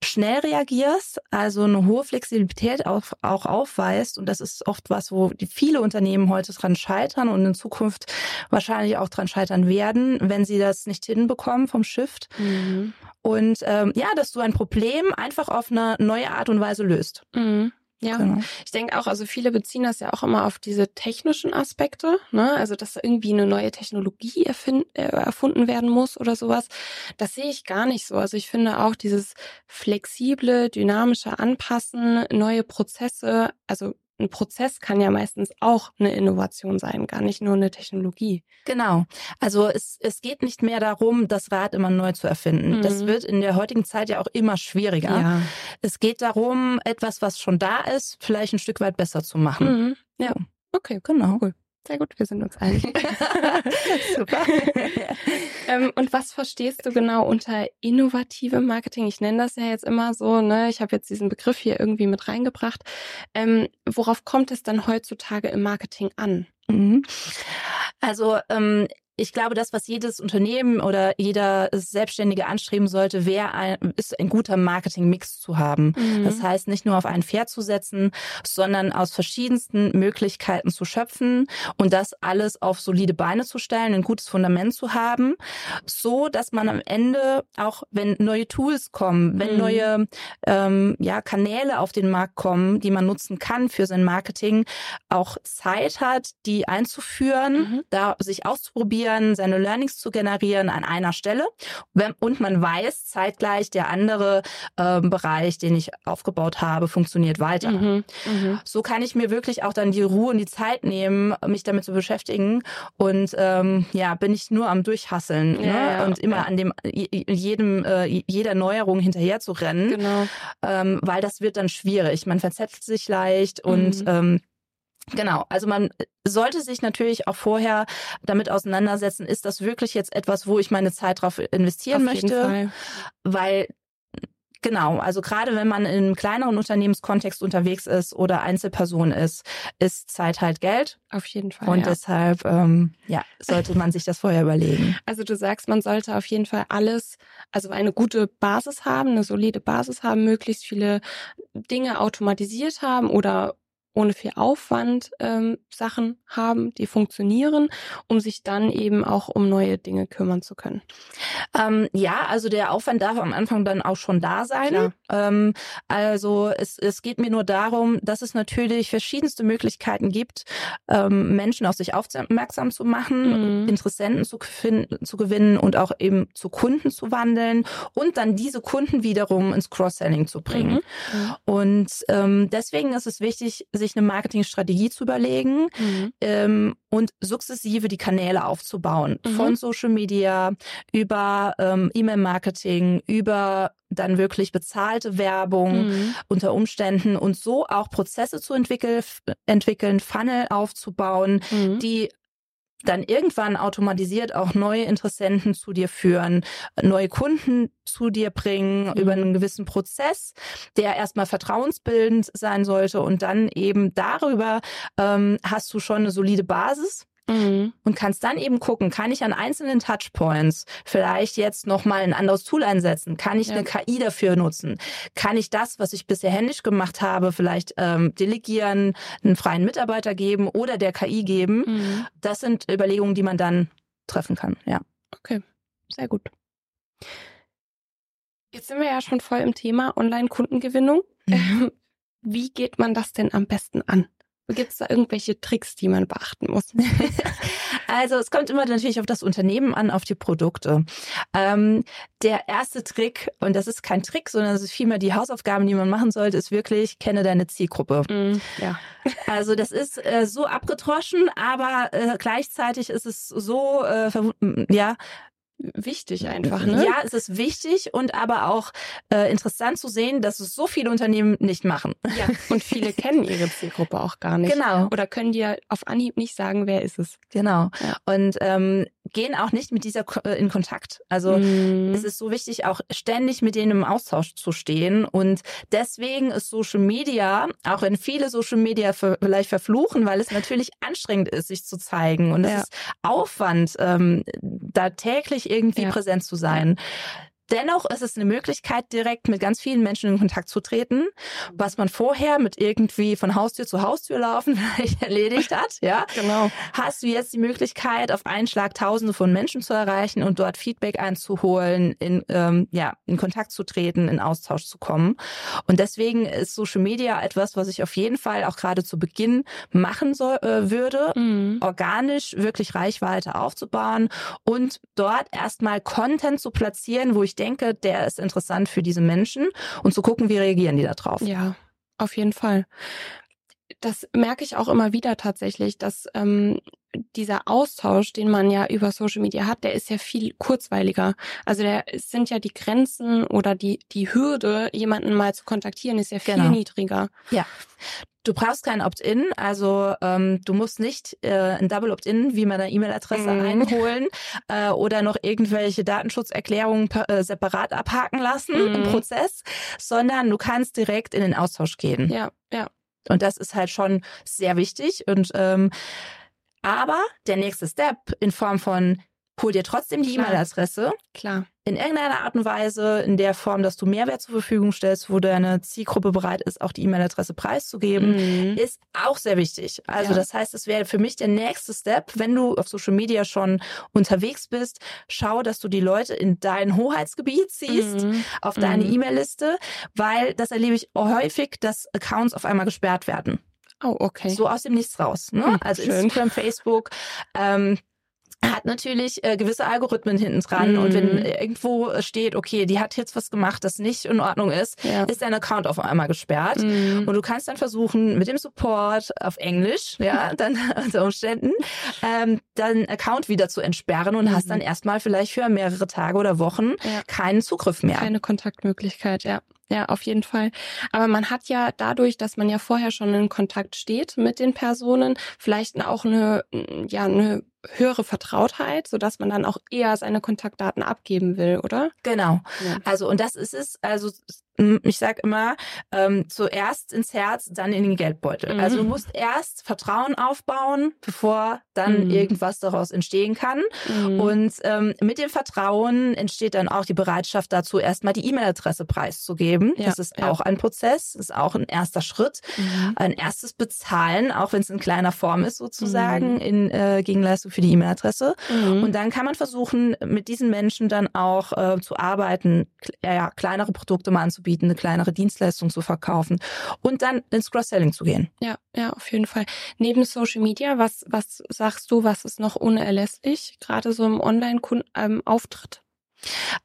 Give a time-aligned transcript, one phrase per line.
[0.02, 4.18] schnell reagierst, also eine hohe Flexibilität auch, auch aufweist.
[4.18, 8.12] Und das ist oft was, wo viele Unternehmen heute dran scheitern und in Zukunft
[8.50, 12.28] wahrscheinlich auch dran scheitern werden, wenn sie das nicht hinbekommen vom Shift.
[12.38, 12.94] Mhm.
[13.22, 17.22] Und ähm, ja, dass du ein Problem einfach auf eine neue Art und Weise löst.
[17.34, 17.72] Mhm.
[18.02, 18.42] Ja, genau.
[18.64, 22.54] ich denke auch, also viele beziehen das ja auch immer auf diese technischen Aspekte, ne?
[22.54, 26.68] Also dass irgendwie eine neue Technologie erfind, äh, erfunden werden muss oder sowas.
[27.16, 28.16] Das sehe ich gar nicht so.
[28.16, 29.32] Also ich finde auch dieses
[29.66, 37.06] flexible, dynamische Anpassen, neue Prozesse, also ein Prozess kann ja meistens auch eine Innovation sein,
[37.06, 38.42] gar nicht nur eine Technologie.
[38.64, 39.04] Genau.
[39.40, 42.78] Also es, es geht nicht mehr darum, das Rad immer neu zu erfinden.
[42.78, 42.82] Mhm.
[42.82, 45.20] Das wird in der heutigen Zeit ja auch immer schwieriger.
[45.20, 45.42] Ja.
[45.82, 49.66] Es geht darum, etwas, was schon da ist, vielleicht ein Stück weit besser zu machen.
[49.66, 49.96] Mhm.
[50.18, 50.34] Ja.
[50.72, 51.38] Okay, genau.
[51.40, 51.54] Cool.
[51.86, 52.82] Sehr gut, wir sind uns einig.
[54.16, 54.44] Super.
[55.68, 59.06] ähm, und was verstehst du genau unter innovative Marketing?
[59.06, 60.68] Ich nenne das ja jetzt immer so, ne?
[60.68, 62.82] Ich habe jetzt diesen Begriff hier irgendwie mit reingebracht.
[63.34, 66.46] Ähm, worauf kommt es dann heutzutage im Marketing an?
[66.68, 67.04] Mhm.
[68.00, 68.88] Also ähm,
[69.18, 74.28] ich glaube, das, was jedes Unternehmen oder jeder Selbstständige anstreben sollte, wäre ein, ist ein
[74.28, 75.94] guter Marketing-Mix zu haben.
[75.96, 76.24] Mhm.
[76.24, 78.10] Das heißt, nicht nur auf ein Pferd zu setzen,
[78.46, 81.46] sondern aus verschiedensten Möglichkeiten zu schöpfen
[81.78, 85.36] und das alles auf solide Beine zu stellen, ein gutes Fundament zu haben,
[85.86, 89.58] so dass man am Ende auch, wenn neue Tools kommen, wenn mhm.
[89.58, 90.06] neue
[90.46, 94.66] ähm, ja, Kanäle auf den Markt kommen, die man nutzen kann für sein Marketing,
[95.08, 97.82] auch Zeit hat, die einzuführen, mhm.
[97.88, 101.46] da sich auszuprobieren generieren, seine Learnings zu generieren an einer Stelle.
[102.18, 104.42] Und man weiß zeitgleich, der andere
[104.76, 107.70] äh, Bereich, den ich aufgebaut habe, funktioniert weiter.
[107.70, 108.60] Mhm, mh.
[108.64, 111.84] So kann ich mir wirklich auch dann die Ruhe und die Zeit nehmen, mich damit
[111.84, 112.62] zu beschäftigen.
[112.96, 115.90] Und ähm, ja, bin ich nur am Durchhasseln ja, ne?
[115.98, 116.42] ja, und immer ja.
[116.42, 120.26] an dem jedem äh, jeder Neuerung hinterher zu rennen, genau.
[120.62, 122.26] ähm, weil das wird dann schwierig.
[122.26, 124.08] Man verzettelt sich leicht und mhm.
[124.08, 124.40] ähm,
[125.12, 125.90] Genau, also man
[126.26, 127.86] sollte sich natürlich auch vorher
[128.22, 132.72] damit auseinandersetzen, ist das wirklich jetzt etwas, wo ich meine Zeit drauf investieren Auf möchte?
[133.22, 133.68] Weil
[134.66, 139.44] Genau, also gerade wenn man in einem kleineren Unternehmenskontext unterwegs ist oder Einzelperson ist,
[139.78, 140.98] ist Zeit halt Geld.
[141.10, 141.68] Auf jeden Fall.
[141.68, 141.84] Und ja.
[141.84, 144.96] deshalb, ähm, ja, sollte man sich das vorher überlegen.
[145.06, 147.16] Also du sagst, man sollte auf jeden Fall alles,
[147.52, 151.00] also eine gute Basis haben, eine solide Basis haben, möglichst viele
[151.54, 153.54] Dinge automatisiert haben oder
[153.96, 157.68] ohne viel Aufwand ähm, Sachen haben, die funktionieren,
[158.08, 160.82] um sich dann eben auch um neue Dinge kümmern zu können.
[161.58, 164.92] Ähm, ja, also der Aufwand darf am Anfang dann auch schon da sein.
[165.10, 165.54] Ähm,
[165.88, 170.44] also es, es geht mir nur darum, dass es natürlich verschiedenste Möglichkeiten gibt,
[170.88, 173.68] ähm, Menschen auf sich aufmerksam zu machen, mhm.
[173.68, 178.60] Interessenten zu, finden, zu gewinnen und auch eben zu Kunden zu wandeln und dann diese
[178.60, 180.80] Kunden wiederum ins Cross-Selling zu bringen.
[181.12, 181.36] Mhm.
[181.44, 186.12] Und ähm, deswegen ist es wichtig, sich sich eine Marketingstrategie zu überlegen mhm.
[186.20, 189.18] ähm, und sukzessive die Kanäle aufzubauen.
[189.24, 189.30] Mhm.
[189.30, 190.52] Von Social Media
[190.92, 196.14] über ähm, E-Mail-Marketing, über dann wirklich bezahlte Werbung mhm.
[196.28, 199.02] unter Umständen und so auch Prozesse zu entwickeln,
[199.46, 201.78] entwickeln Funnel aufzubauen, mhm.
[201.78, 202.08] die
[202.84, 206.44] dann irgendwann automatisiert auch neue Interessenten zu dir führen,
[206.80, 209.00] neue Kunden zu dir bringen mhm.
[209.00, 210.34] über einen gewissen Prozess,
[210.76, 214.60] der erstmal vertrauensbildend sein sollte und dann eben darüber
[214.98, 217.72] ähm, hast du schon eine solide Basis Mhm.
[217.84, 222.44] Und kannst dann eben gucken, kann ich an einzelnen Touchpoints vielleicht jetzt nochmal ein anderes
[222.44, 223.16] Tool einsetzen?
[223.16, 223.54] Kann ich ja.
[223.54, 224.78] eine KI dafür nutzen?
[225.14, 230.14] Kann ich das, was ich bisher händisch gemacht habe, vielleicht ähm, delegieren, einen freien Mitarbeiter
[230.14, 231.64] geben oder der KI geben?
[231.66, 232.06] Mhm.
[232.20, 233.70] Das sind Überlegungen, die man dann
[234.06, 234.80] treffen kann, ja.
[235.12, 235.42] Okay,
[235.92, 236.22] sehr gut.
[238.52, 241.02] Jetzt sind wir ja schon voll im Thema Online-Kundengewinnung.
[241.26, 241.72] Mhm.
[242.22, 244.08] Wie geht man das denn am besten an?
[244.48, 246.66] Gibt es da irgendwelche Tricks, die man beachten muss?
[247.88, 250.84] also es kommt immer natürlich auf das Unternehmen an, auf die Produkte.
[251.34, 251.82] Ähm,
[252.22, 255.74] der erste Trick, und das ist kein Trick, sondern es ist vielmehr die Hausaufgaben, die
[255.74, 258.02] man machen sollte, ist wirklich, kenne deine Zielgruppe.
[258.08, 258.78] Mm, ja.
[259.26, 264.10] Also das ist äh, so abgetroschen, aber äh, gleichzeitig ist es so, äh,
[264.68, 264.96] ja,
[265.58, 266.84] wichtig einfach, ne?
[266.84, 268.72] Ja, es ist wichtig und aber auch
[269.12, 271.94] äh, interessant zu sehen, dass es so viele Unternehmen nicht machen.
[272.18, 274.52] Ja, und viele kennen ihre Zielgruppe auch gar nicht.
[274.52, 274.86] Genau.
[274.86, 277.18] Oder können dir auf Anhieb nicht sagen, wer ist es.
[277.30, 277.70] Genau.
[277.80, 277.96] Ja.
[278.04, 281.00] Und ähm, gehen auch nicht mit dieser äh, in Kontakt.
[281.08, 281.92] Also mm.
[281.94, 285.04] es ist so wichtig, auch ständig mit denen im Austausch zu stehen.
[285.04, 285.40] Und
[285.72, 291.28] deswegen ist Social Media, auch wenn viele Social Media vielleicht verfluchen, weil es natürlich anstrengend
[291.28, 292.32] ist, sich zu zeigen.
[292.32, 292.58] Und es ja.
[292.60, 292.72] ist
[293.02, 295.90] Aufwand, ähm, da täglich irgendwie ja.
[295.90, 296.76] präsent zu sein.
[297.50, 301.06] Dennoch ist es eine Möglichkeit, direkt mit ganz vielen Menschen in Kontakt zu treten,
[301.52, 305.78] was man vorher mit irgendwie von Haustür zu Haustür laufen vielleicht erledigt hat.
[305.80, 306.50] Ja, genau.
[306.72, 310.56] Hast du jetzt die Möglichkeit, auf einen Schlag Tausende von Menschen zu erreichen und dort
[310.56, 315.16] Feedback einzuholen, in ähm, ja in Kontakt zu treten, in Austausch zu kommen.
[315.66, 319.44] Und deswegen ist Social Media etwas, was ich auf jeden Fall auch gerade zu Beginn
[319.70, 321.58] machen soll, äh, würde, mhm.
[321.60, 324.08] organisch wirklich Reichweite aufzubauen
[324.44, 329.48] und dort erstmal Content zu platzieren, wo ich denke, der ist interessant für diese Menschen
[329.82, 331.20] und zu gucken, wie reagieren die da drauf.
[331.20, 331.54] Ja,
[331.98, 332.66] auf jeden Fall.
[333.80, 336.60] Das merke ich auch immer wieder tatsächlich, dass ähm,
[337.14, 341.14] dieser Austausch, den man ja über Social Media hat, der ist ja viel kurzweiliger.
[341.44, 346.10] Also der sind ja die Grenzen oder die die Hürde, jemanden mal zu kontaktieren, ist
[346.10, 346.50] ja viel genau.
[346.50, 347.08] niedriger.
[347.30, 347.46] Ja.
[348.24, 352.68] Du brauchst kein Opt-in, also ähm, du musst nicht äh, ein Double Opt-in wie meiner
[352.68, 353.40] E-Mail-Adresse mm.
[353.40, 354.08] einholen
[354.48, 358.74] äh, oder noch irgendwelche Datenschutzerklärungen äh, separat abhaken lassen mm.
[358.74, 358.88] im mhm.
[358.88, 359.44] Prozess,
[359.78, 362.10] sondern du kannst direkt in den Austausch gehen.
[362.10, 362.66] Ja, ja.
[363.10, 365.70] Und das ist halt schon sehr wichtig und ähm,
[366.62, 369.00] aber der nächste Step in Form von
[369.40, 370.92] hol dir trotzdem die E-Mail-Adresse.
[371.14, 371.46] Klar.
[371.68, 375.18] In irgendeiner Art und Weise, in der Form, dass du Mehrwert zur Verfügung stellst, wo
[375.18, 378.56] deine Zielgruppe bereit ist, auch die E-Mail-Adresse preiszugeben, mhm.
[378.56, 379.82] ist auch sehr wichtig.
[379.88, 380.16] Also ja.
[380.16, 383.60] das heißt, es wäre für mich der nächste Step, wenn du auf Social Media schon
[383.92, 388.24] unterwegs bist, schau, dass du die Leute in dein Hoheitsgebiet ziehst, mhm.
[388.42, 388.92] auf deine mhm.
[388.92, 389.58] E-Mail-Liste,
[389.96, 393.40] weil das erlebe ich häufig, dass Accounts auf einmal gesperrt werden.
[393.82, 394.28] Oh, okay.
[394.28, 395.32] So aus dem Nichts raus.
[395.32, 395.44] Ne?
[395.44, 396.04] Hm, also schön.
[396.04, 396.90] Instagram, Facebook.
[397.34, 397.78] Ähm,
[398.44, 400.78] hat natürlich äh, gewisse Algorithmen hinten dran Mhm.
[400.78, 404.82] und wenn irgendwo steht, okay, die hat jetzt was gemacht, das nicht in Ordnung ist,
[404.84, 405.04] Ja.
[405.04, 406.58] ist dein Account auf einmal gesperrt.
[406.62, 407.04] Mhm.
[407.06, 411.52] Und du kannst dann versuchen, mit dem Support auf Englisch, ja, dann unter Umständen,
[412.02, 414.50] ähm, deinen Account wieder zu entsperren und hast Mhm.
[414.50, 417.02] dann erstmal vielleicht für mehrere Tage oder Wochen Ja.
[417.06, 417.96] keinen Zugriff mehr.
[417.96, 419.40] Keine Kontaktmöglichkeit, ja.
[419.70, 420.52] Ja, auf jeden Fall.
[420.92, 424.54] Aber man hat ja dadurch, dass man ja vorher schon in Kontakt steht mit den
[424.54, 426.44] Personen, vielleicht auch eine,
[426.88, 427.42] ja, eine
[427.74, 431.90] höhere Vertrautheit, sodass man dann auch eher seine Kontaktdaten abgeben will, oder?
[432.04, 432.40] Genau.
[432.64, 432.76] Ja.
[432.84, 433.76] Also, und das ist es.
[433.82, 434.10] Also,
[434.82, 435.56] ich sag immer,
[435.92, 438.54] ähm, zuerst ins Herz, dann in den Geldbeutel.
[438.54, 438.60] Mhm.
[438.60, 442.10] Also, du musst erst Vertrauen aufbauen, bevor dann Mhm.
[442.10, 443.60] irgendwas daraus entstehen kann.
[443.88, 444.20] Mhm.
[444.20, 449.74] Und ähm, mit dem Vertrauen entsteht dann auch die Bereitschaft dazu, erstmal die E-Mail-Adresse preiszugeben.
[449.76, 450.30] Ja, das ist ja.
[450.30, 452.40] auch ein Prozess, ist auch ein erster Schritt.
[452.56, 452.92] Mhm.
[452.96, 456.40] Ein erstes Bezahlen, auch wenn es in kleiner Form ist sozusagen, Mhm.
[456.40, 458.34] in äh, Gegenleistung für die E-Mail-Adresse.
[458.48, 458.82] Mhm.
[458.84, 462.66] Und dann kann man versuchen, mit diesen Menschen dann auch äh, zu arbeiten,
[463.04, 466.38] ja, kleinere Produkte mal anzubieten, eine kleinere Dienstleistung zu verkaufen
[466.80, 468.30] und dann ins Cross-Selling zu gehen.
[468.40, 469.46] Ja, ja, auf jeden Fall.
[469.78, 475.82] Neben Social Media, was, was sagst du, was ist noch unerlässlich, gerade so im Online-Auftritt?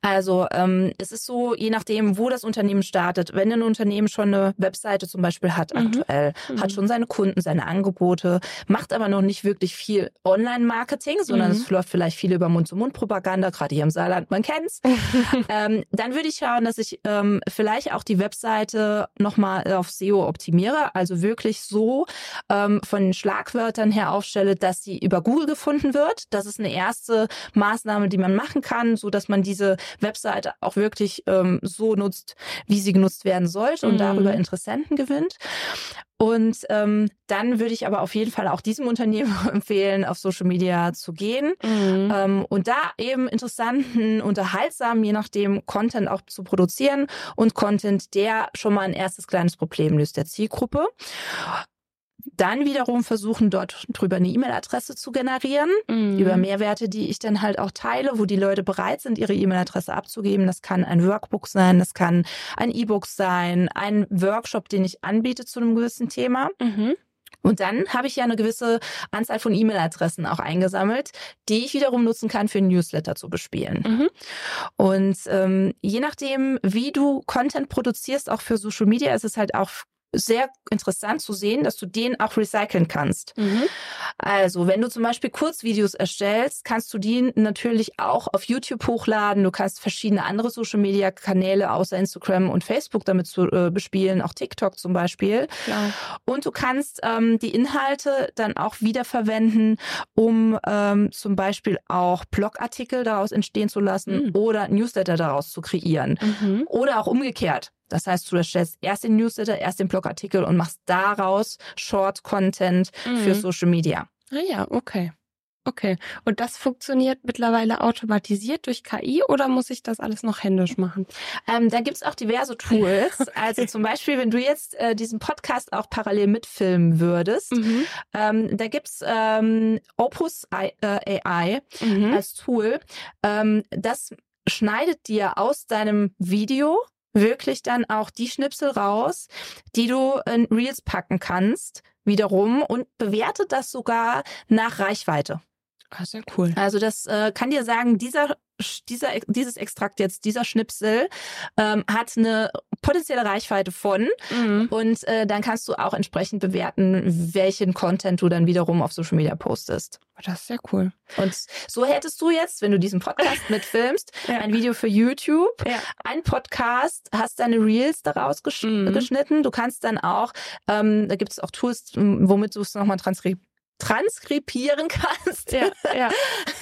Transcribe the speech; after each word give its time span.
Also 0.02 0.48
ähm, 0.52 0.92
es 0.98 1.12
ist 1.12 1.26
so, 1.26 1.56
je 1.56 1.70
nachdem, 1.70 2.18
wo 2.18 2.30
das 2.30 2.44
Unternehmen 2.44 2.84
startet, 2.84 3.34
wenn 3.34 3.52
ein 3.52 3.62
Unternehmen 3.62 4.08
schon 4.08 4.34
eine 4.34 4.54
Webseite 4.58 5.08
zum 5.08 5.22
Beispiel 5.22 5.56
hat 5.56 5.74
Mhm. 5.74 5.80
aktuell, 5.88 6.34
Mhm. 6.50 6.62
hat 6.62 6.72
schon 6.72 6.88
seine 6.88 7.06
Kunden, 7.06 7.42
seine 7.42 7.66
Angebote, 7.68 8.40
macht 8.68 8.94
aber 8.94 9.08
noch 9.08 9.22
nicht 9.22 9.44
wirklich 9.44 9.76
viel 9.76 10.12
Online-Marketing, 10.24 11.18
sondern 11.24 11.50
Mhm. 11.52 11.58
es 11.58 11.70
läuft 11.70 11.90
vielleicht 11.90 12.18
viel 12.18 12.34
über 12.34 12.50
Mund-zu-Mund-Propaganda, 12.50 13.50
gerade 13.50 13.76
hier 13.76 13.84
im 13.84 13.92
Saarland, 13.92 14.32
man 14.32 14.42
kennt's. 14.42 14.82
ähm, 15.50 15.84
dann 15.92 16.14
würde 16.16 16.28
ich 16.28 16.36
schauen, 16.36 16.66
dass 16.66 16.78
ich 16.78 17.00
ähm, 17.04 17.42
vielleicht 17.48 17.94
auch 17.94 18.04
die 18.04 18.20
Webseite 18.20 19.08
nochmal 19.20 19.72
auf 19.74 19.90
SEO 19.92 20.28
optimiere, 20.28 20.96
also 20.96 21.22
wirklich 21.22 21.62
so 21.62 22.06
ähm, 22.50 22.82
von 22.84 23.02
den 23.04 23.14
Schlagwörtern 23.14 23.92
her 23.92 24.12
aufstelle, 24.12 24.56
dass 24.56 24.84
sie 24.84 24.98
über 24.98 25.22
Google 25.22 25.46
gefunden 25.46 25.94
wird. 25.94 26.24
Das 26.32 26.46
ist 26.46 26.60
eine 26.60 26.72
erste 26.74 27.28
Maßnahme, 27.54 28.10
die 28.10 28.18
man 28.18 28.36
machen 28.36 28.62
kann, 28.62 28.96
so 28.98 29.10
dass 29.10 29.28
man 29.30 29.41
diese 29.44 29.78
Webseite 30.00 30.54
auch 30.62 30.76
wirklich 30.76 31.24
ähm, 31.28 31.60
so 31.62 31.96
nutzt, 31.96 32.36
wie 32.68 32.80
sie 32.80 32.94
genutzt 32.94 33.26
werden 33.26 33.48
sollte 33.48 33.88
und 33.88 33.94
Mhm. 33.96 34.00
darüber 34.00 34.34
Interessenten 34.34 34.96
gewinnt. 34.96 35.38
Und 36.18 36.66
ähm, 36.70 37.10
dann 37.26 37.60
würde 37.60 37.74
ich 37.74 37.88
aber 37.88 38.02
auf 38.02 38.14
jeden 38.14 38.30
Fall 38.30 38.48
auch 38.48 38.62
diesem 38.62 38.88
Unternehmen 38.88 39.34
empfehlen, 39.52 40.06
auf 40.06 40.20
Social 40.20 40.46
Media 40.46 40.94
zu 40.94 41.14
gehen. 41.14 41.54
Mhm. 41.64 42.12
Ähm, 42.16 42.46
und 42.48 42.68
da 42.68 42.92
eben 43.00 43.28
interessanten, 43.28 44.22
unterhaltsamen, 44.22 45.04
je 45.04 45.14
nachdem, 45.14 45.66
Content 45.66 46.08
auch 46.08 46.22
zu 46.28 46.44
produzieren 46.44 47.08
und 47.36 47.56
Content, 47.56 48.14
der 48.14 48.50
schon 48.56 48.76
mal 48.76 48.82
ein 48.82 48.94
erstes 48.94 49.26
kleines 49.26 49.58
Problem 49.58 49.98
löst 49.98 50.16
der 50.16 50.26
Zielgruppe. 50.26 50.86
Dann 52.38 52.66
wiederum 52.66 53.04
versuchen, 53.04 53.50
dort 53.50 53.86
drüber 53.90 54.16
eine 54.16 54.28
E-Mail-Adresse 54.28 54.96
zu 54.96 55.12
generieren, 55.12 55.70
Mhm. 55.88 56.18
über 56.18 56.38
Mehrwerte, 56.38 56.90
die 56.90 57.10
ich 57.10 57.20
dann 57.20 57.42
halt 57.42 57.60
auch 57.60 57.72
teile, 57.72 58.12
wo 58.16 58.26
die 58.26 58.36
Leute 58.36 58.64
bereit 58.64 59.02
sind, 59.02 59.18
ihre 59.18 59.34
E-Mail-Adresse 59.34 59.94
abzugeben. 59.94 60.48
Das 60.48 60.62
kann 60.62 60.84
ein 60.84 61.06
Workbook 61.06 61.48
sein, 61.48 61.80
das 61.80 61.94
kann 61.94 62.26
ein 62.58 62.72
E-Book 62.72 63.06
sein, 63.06 63.70
ein 63.70 64.08
Workshop, 64.10 64.70
den 64.70 64.84
ich 64.86 65.04
anbiete 65.04 65.46
zu 65.46 65.60
einem 65.60 65.76
gewissen 65.76 66.10
Thema. 66.10 66.50
Mhm. 66.62 66.96
Und 67.44 67.60
dann 67.60 67.88
habe 67.90 68.06
ich 68.08 68.16
ja 68.18 68.24
eine 68.24 68.36
gewisse 68.36 68.80
Anzahl 69.10 69.40
von 69.40 69.54
E-Mail-Adressen 69.54 70.28
auch 70.28 70.38
eingesammelt, 70.40 71.12
die 71.50 71.66
ich 71.66 71.74
wiederum 71.74 72.04
nutzen 72.04 72.30
kann 72.30 72.48
für 72.48 72.60
ein 72.60 72.68
Newsletter 72.68 73.16
zu 73.16 73.30
bespielen. 73.30 73.84
Mhm. 73.88 74.10
Und 74.78 75.18
ähm, 75.28 75.74
je 75.82 76.00
nachdem, 76.02 76.60
wie 76.62 76.92
du 76.92 77.22
Content 77.26 77.70
produzierst, 77.70 78.30
auch 78.30 78.42
für 78.42 78.58
Social 78.58 78.86
Media, 78.86 79.14
ist 79.16 79.26
es 79.26 79.38
halt 79.38 79.56
auch 79.56 79.70
sehr 80.14 80.50
interessant 80.70 81.22
zu 81.22 81.34
sehen, 81.34 81.64
dass 81.64 81.78
du 81.78 81.86
den 81.86 82.20
auch 82.20 82.36
recyceln 82.38 82.88
kannst. 82.88 83.34
Mhm. 83.38 83.64
Also, 84.18 84.68
wenn 84.68 84.82
du 84.82 84.90
zum 84.90 85.04
Beispiel 85.04 85.30
Kurzvideos 85.30 85.94
erstellst, 85.94 86.66
kannst 86.66 86.94
du 86.94 86.98
die 86.98 87.32
natürlich 87.36 87.98
auch 88.00 88.28
auf 88.34 88.44
YouTube 88.44 88.86
hochladen. 88.88 89.44
Du 89.44 89.52
kannst 89.52 89.80
verschiedene 89.80 90.24
andere 90.26 90.50
Social-Media-Kanäle 90.50 91.72
außer 91.72 91.98
Instagram 91.98 92.50
und 92.50 92.64
Facebook 92.64 93.06
damit 93.06 93.28
zu, 93.28 93.44
äh, 93.52 93.72
bespielen, 93.72 94.22
auch 94.22 94.34
TikTok 94.34 94.78
zum 94.78 94.94
Beispiel. 94.94 95.48
Klar. 95.66 95.92
Und 96.26 96.46
du 96.46 96.52
kannst 96.52 97.00
ähm, 97.04 97.40
die 97.40 97.54
Inhalte 97.56 98.32
dann 98.36 98.58
auch 98.58 98.76
wiederverwenden, 98.80 99.78
um 100.14 100.60
ähm, 100.68 101.12
zum 101.12 101.36
Beispiel 101.36 101.78
auch 101.88 102.26
Blogartikel 102.26 103.04
daraus 103.04 103.32
entstehen 103.32 103.70
zu 103.70 103.80
lassen 103.80 104.26
Mhm. 104.26 104.32
oder 104.36 104.68
Newsletter 104.68 105.16
daraus 105.16 105.52
zu 105.52 105.62
kreieren. 105.62 106.20
Mhm. 106.42 106.64
Oder 106.68 107.00
auch 107.00 107.08
umgekehrt. 107.08 107.72
Das 107.92 108.08
heißt, 108.08 108.32
du 108.32 108.36
erstellst 108.38 108.78
erst 108.82 109.04
den 109.04 109.16
Newsletter, 109.16 109.58
erst 109.58 109.80
den 109.80 109.88
Blogartikel 109.88 110.44
und 110.44 110.58
machst 110.58 110.80
daraus 110.86 111.58
Short-Content 111.76 112.92
für 113.04 113.10
Mhm. 113.10 113.34
Social 113.34 113.70
Media. 113.70 114.08
Ah 114.32 114.40
ja, 114.50 114.68
okay. 114.70 115.12
Okay. 115.64 115.98
Und 116.26 116.40
das 116.40 116.58
funktioniert 116.58 117.20
mittlerweile 117.24 117.82
automatisiert 117.82 118.66
durch 118.66 118.84
KI 118.84 119.22
oder 119.28 119.48
muss 119.48 119.70
ich 119.70 119.84
das 119.84 120.00
alles 120.00 120.24
noch 120.24 120.42
händisch 120.42 120.78
machen? 120.78 121.06
Ähm, 121.48 121.70
da 121.70 121.82
gibt's 121.82 122.02
auch 122.02 122.16
diverse 122.16 122.58
Tools. 122.58 123.28
Also 123.36 123.66
zum 123.68 123.84
Beispiel, 123.84 124.18
wenn 124.18 124.32
du 124.32 124.40
jetzt 124.40 124.74
äh, 124.80 124.96
diesen 124.96 125.20
Podcast 125.20 125.72
auch 125.72 125.88
parallel 125.88 126.26
mitfilmen 126.28 127.00
würdest, 127.00 127.52
Mhm. 127.52 127.86
ähm, 128.14 128.58
da 128.58 128.68
gibt's 128.70 129.04
ähm, 129.06 129.80
Opus 129.98 130.48
I, 130.52 130.72
äh, 130.82 131.20
AI 131.24 131.62
Mhm. 131.80 132.12
als 132.12 132.34
Tool. 132.34 132.80
Ähm, 133.22 133.62
das 133.70 134.16
schneidet 134.50 135.08
dir 135.08 135.38
aus 135.38 135.68
deinem 135.68 136.16
Video 136.18 136.80
wirklich 137.14 137.62
dann 137.62 137.86
auch 137.86 138.10
die 138.10 138.30
Schnipsel 138.30 138.70
raus, 138.72 139.28
die 139.76 139.88
du 139.88 140.20
in 140.26 140.46
Reels 140.46 140.82
packen 140.82 141.20
kannst, 141.20 141.84
wiederum 142.04 142.62
und 142.62 142.88
bewertet 142.98 143.52
das 143.52 143.72
sogar 143.72 144.24
nach 144.48 144.80
Reichweite. 144.80 145.42
Ah, 145.92 146.06
sehr 146.06 146.24
cool. 146.38 146.54
Also 146.56 146.80
das 146.80 147.06
äh, 147.06 147.32
kann 147.34 147.50
dir 147.52 147.66
sagen, 147.66 147.98
dieser, 147.98 148.38
dieser, 148.88 149.10
dieses 149.28 149.58
Extrakt 149.58 150.00
jetzt, 150.00 150.24
dieser 150.24 150.46
Schnipsel 150.46 151.10
ähm, 151.58 151.84
hat 151.92 152.14
eine 152.16 152.50
potenzielle 152.82 153.26
Reichweite 153.26 153.72
von 153.74 154.08
Mhm. 154.30 154.68
und 154.72 155.06
äh, 155.08 155.28
dann 155.28 155.42
kannst 155.42 155.68
du 155.68 155.74
auch 155.74 155.94
entsprechend 155.94 156.40
bewerten, 156.40 157.04
welchen 157.34 157.74
Content 157.74 158.22
du 158.22 158.30
dann 158.30 158.48
wiederum 158.48 158.82
auf 158.82 158.94
Social 158.94 159.18
Media 159.18 159.36
postest. 159.36 160.00
Das 160.24 160.42
ist 160.42 160.48
sehr 160.48 160.60
cool. 160.72 160.92
Und 161.18 161.36
so 161.68 161.84
hättest 161.86 162.22
du 162.22 162.30
jetzt, 162.30 162.62
wenn 162.62 162.72
du 162.72 162.80
diesen 162.80 163.00
Podcast 163.02 163.42
mitfilmst, 163.50 164.12
Ja. 164.28 164.38
ein 164.40 164.54
Video 164.54 164.74
für 164.74 164.88
YouTube, 164.88 165.64
Ja. 165.68 165.76
ein 166.06 166.24
Podcast, 166.24 167.10
hast 167.14 167.40
deine 167.40 167.58
Reels 167.58 168.02
daraus 168.04 168.44
gesch 168.44 168.64
Mhm. 168.64 168.94
geschnitten. 168.94 169.44
Du 169.44 169.52
kannst 169.52 169.84
dann 169.84 169.98
auch, 169.98 170.32
ähm, 170.70 171.10
da 171.10 171.16
gibt 171.18 171.32
es 171.34 171.40
auch 171.40 171.52
Tools, 171.52 171.92
womit 171.96 172.56
du 172.56 172.62
es 172.62 172.76
nochmal 172.76 172.98
transkri 172.98 173.36
transkribieren 173.82 174.88
kannst. 174.88 175.52
Ja, 175.52 175.72
ja. 175.96 176.10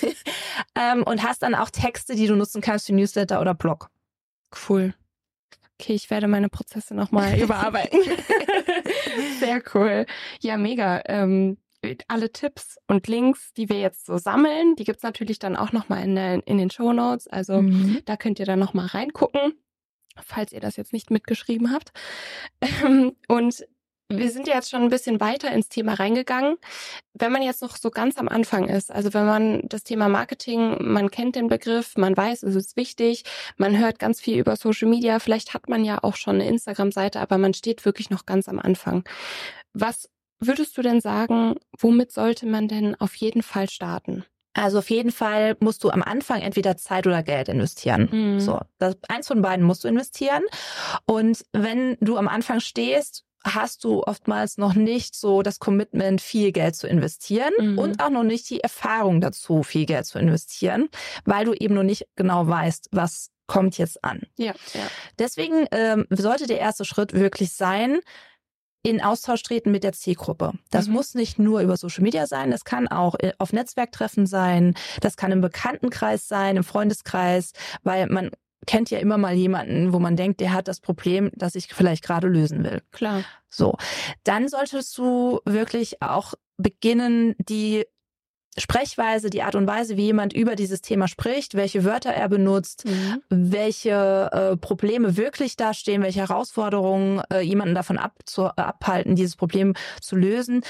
ähm, 0.75 1.03
und 1.03 1.23
hast 1.23 1.43
dann 1.43 1.55
auch 1.55 1.69
Texte, 1.69 2.15
die 2.15 2.27
du 2.27 2.36
nutzen 2.36 2.62
kannst 2.62 2.88
für 2.88 2.93
Newsletter 2.93 3.41
oder 3.41 3.53
Blog. 3.53 3.89
Cool. 4.67 4.93
Okay, 5.79 5.93
ich 5.93 6.10
werde 6.10 6.27
meine 6.27 6.49
Prozesse 6.49 6.93
nochmal 6.95 7.39
überarbeiten. 7.39 7.99
Sehr 9.39 9.62
cool. 9.73 10.05
Ja, 10.41 10.58
mega. 10.58 11.01
Ähm, 11.05 11.58
alle 12.10 12.32
Tipps 12.32 12.77
und 12.88 13.08
Links, 13.08 13.53
die 13.53 13.69
wir 13.69 13.79
jetzt 13.79 14.05
so 14.05 14.17
sammeln, 14.17 14.75
die 14.75 14.84
gibt's 14.84 15.03
natürlich 15.03 15.39
dann 15.39 15.55
auch 15.55 15.71
nochmal 15.71 16.03
in, 16.03 16.15
der- 16.15 16.45
in 16.45 16.58
den 16.58 16.69
Show 16.69 16.91
Notes. 16.91 17.27
Also 17.27 17.62
Mhm. 17.62 18.01
da 18.05 18.17
könnt 18.17 18.39
ihr 18.39 18.45
dann 18.45 18.60
nochmal 18.60 18.88
reingucken, 18.88 19.53
falls 20.21 20.51
ihr 20.51 20.60
das 20.60 20.75
jetzt 20.75 20.91
nicht 20.91 21.10
mitgeschrieben 21.12 21.71
habt. 21.71 21.91
Ähm, 22.84 23.15
Und 23.29 23.65
wir 24.12 24.32
sind 24.32 24.48
ja 24.48 24.56
jetzt 24.56 24.72
schon 24.72 24.82
ein 24.82 24.89
bisschen 24.89 25.19
weiter 25.19 25.52
ins 25.52 25.69
Thema 25.69 25.93
reingegangen. 25.93 26.58
Wenn 27.13 27.32
man 27.32 27.43
jetzt 27.43 27.62
noch 27.62 27.78
so 27.78 27.91
ganz 27.91 28.17
am 28.17 28.28
Anfang 28.28 28.67
ist, 28.67 28.91
also 28.91 29.13
wenn 29.13 29.26
man 29.26 29.62
das 29.67 29.84
Thema 29.84 30.10
Marketing, 30.10 30.78
man 30.80 31.12
kennt 31.12 31.36
den 31.36 31.48
Begriff, 31.48 31.95
man 31.95 32.17
weiß, 32.17 32.43
es 32.43 32.56
ist 32.56 32.76
wichtig, 32.76 33.24
man 33.58 33.78
hört 33.78 34.00
ganz 34.00 34.19
viel 34.19 34.39
über 34.39 34.56
Social 34.56 34.89
Media, 34.89 35.19
vielleicht 35.19 35.54
hat 35.54 35.69
man 35.69 35.86
ja 35.86 36.04
auch 36.04 36.15
schon 36.15 36.36
eine 36.36 36.48
Instagram-Seite, 36.48 37.19
aber 37.19 37.38
man 37.38 37.54
steht 37.54 37.86
wirklich 37.86 38.10
noch 38.10 38.26
ganz 38.26 38.50
am 38.50 38.60
Anfang. 38.60 39.04
Was 39.74 40.10
würdest 40.39 40.78
du 40.78 40.82
denn 40.82 41.02
sagen, 41.02 41.56
womit 41.78 42.12
sollte 42.12 42.48
man 42.48 42.67
denn 42.67 42.95
auf 43.00 43.13
jeden 43.15 43.43
Fall 43.43 43.69
starten? 43.69 44.26
Also 44.54 44.80
auf 44.80 44.89
jeden 44.89 45.12
Fall 45.12 45.56
musst 45.60 45.84
du 45.84 45.89
am 45.89 46.02
Anfang 46.02 46.41
entweder 46.41 46.76
Zeit 46.76 47.06
oder 47.06 47.24
Geld 47.24 47.48
investieren. 47.50 48.10
Mhm. 48.12 48.39
So, 48.39 48.60
das, 48.80 48.98
eins 49.08 49.28
von 49.28 49.41
beiden 49.41 49.63
musst 49.63 49.84
du 49.84 49.88
investieren. 49.88 50.43
Und 51.06 51.45
wenn 51.54 51.98
du 52.02 52.17
am 52.17 52.28
Anfang 52.28 52.60
stehst, 52.60 53.26
hast 53.45 53.84
du 53.84 54.04
oftmals 54.04 54.58
noch 54.58 54.73
nicht 54.75 55.15
so 55.15 55.41
das 55.41 55.60
Commitment, 55.60 56.21
viel 56.21 56.52
Geld 56.52 56.75
zu 56.75 56.88
investieren 56.88 57.54
Mhm. 57.60 57.78
und 57.80 58.04
auch 58.04 58.10
noch 58.10 58.23
nicht 58.23 58.49
die 58.49 58.60
Erfahrung 58.62 59.21
dazu, 59.21 59.63
viel 59.63 59.86
Geld 59.86 60.06
zu 60.06 60.19
investieren, 60.19 60.89
weil 61.25 61.45
du 61.45 61.54
eben 61.54 61.73
noch 61.75 61.84
nicht 61.84 62.06
genau 62.15 62.47
weißt, 62.47 62.89
was 62.91 63.30
kommt 63.47 63.78
jetzt 63.78 64.04
an. 64.04 64.21
Ja, 64.38 64.54
ja. 64.73 64.82
Deswegen 65.17 65.65
ähm, 65.71 66.06
sollte 66.10 66.45
der 66.47 66.60
erste 66.60 66.86
Schritt 66.86 67.13
wirklich 67.13 67.54
sein, 67.54 67.99
in 68.84 69.02
Austausch 69.02 69.43
treten 69.43 69.71
mit 69.71 69.84
der 69.84 69.91
Zielgruppe. 69.91 70.54
Das 70.71 70.88
Mhm. 70.88 70.93
muss 70.93 71.13
nicht 71.15 71.38
nur 71.39 71.60
über 71.62 71.75
Social 71.75 72.04
Media 72.04 72.28
sein, 72.28 72.52
das 72.52 72.63
kann 72.63 72.88
auch 72.88 73.15
äh, 73.19 73.34
auf 73.38 73.52
Netzwerktreffen 73.52 74.25
sein, 74.25 74.75
das 75.02 75.17
kann 75.17 75.32
im 75.32 75.41
Bekanntenkreis 75.41 76.28
sein, 76.28 76.56
im 76.58 76.63
Freundeskreis, 76.63 77.52
weil 77.84 78.08
man 78.08 78.32
kennt 78.67 78.89
ja 78.91 79.00
immer 79.00 79.17
mal 79.17 79.34
jemanden, 79.34 79.93
wo 79.93 80.00
man 80.00 80.15
denkt, 80.15 80.39
der 80.41 80.54
hat 80.54 80.67
das 80.67 80.80
Problem, 80.80 81.32
das 81.36 81.56
ich 81.56 81.74
vielleicht 81.74 82.04
gerade 82.04 82.28
lösen 82.28 82.63
will. 82.63 82.82
Klar. 82.91 83.24
So, 83.50 83.76
dann 84.24 84.48
solltest 84.48 84.98
du 84.98 85.39
wirklich 85.45 86.02
auch 86.02 86.34
beginnen, 86.58 87.36
die 87.39 87.86
Sprechweise, 88.58 89.30
die 89.30 89.43
Art 89.43 89.56
und 89.56 89.67
Weise, 89.67 89.95
wie 89.95 90.06
jemand 90.06 90.34
über 90.34 90.56
dieses 90.56 90.82
Thema 90.82 91.08
spricht, 91.08 91.54
welche 91.56 91.86
Wörter 91.86 92.10
er 92.12 92.28
benutzt, 92.28 92.84
Mhm. 92.86 93.22
welche 93.30 94.30
äh, 94.32 94.58
Probleme 94.58 95.15
wirklich 95.17 95.56
dastehen, 95.56 96.02
welche 96.02 96.19
Herausforderungen 96.19 97.22
äh, 97.32 97.39
jemanden 97.41 97.76
davon 97.76 97.98
abzu 97.98 98.45
äh, 98.45 98.52
abhalten, 98.58 99.15
dieses 99.15 99.36
Problem 99.36 99.76
zu 100.02 100.15
lösen. 100.15 100.62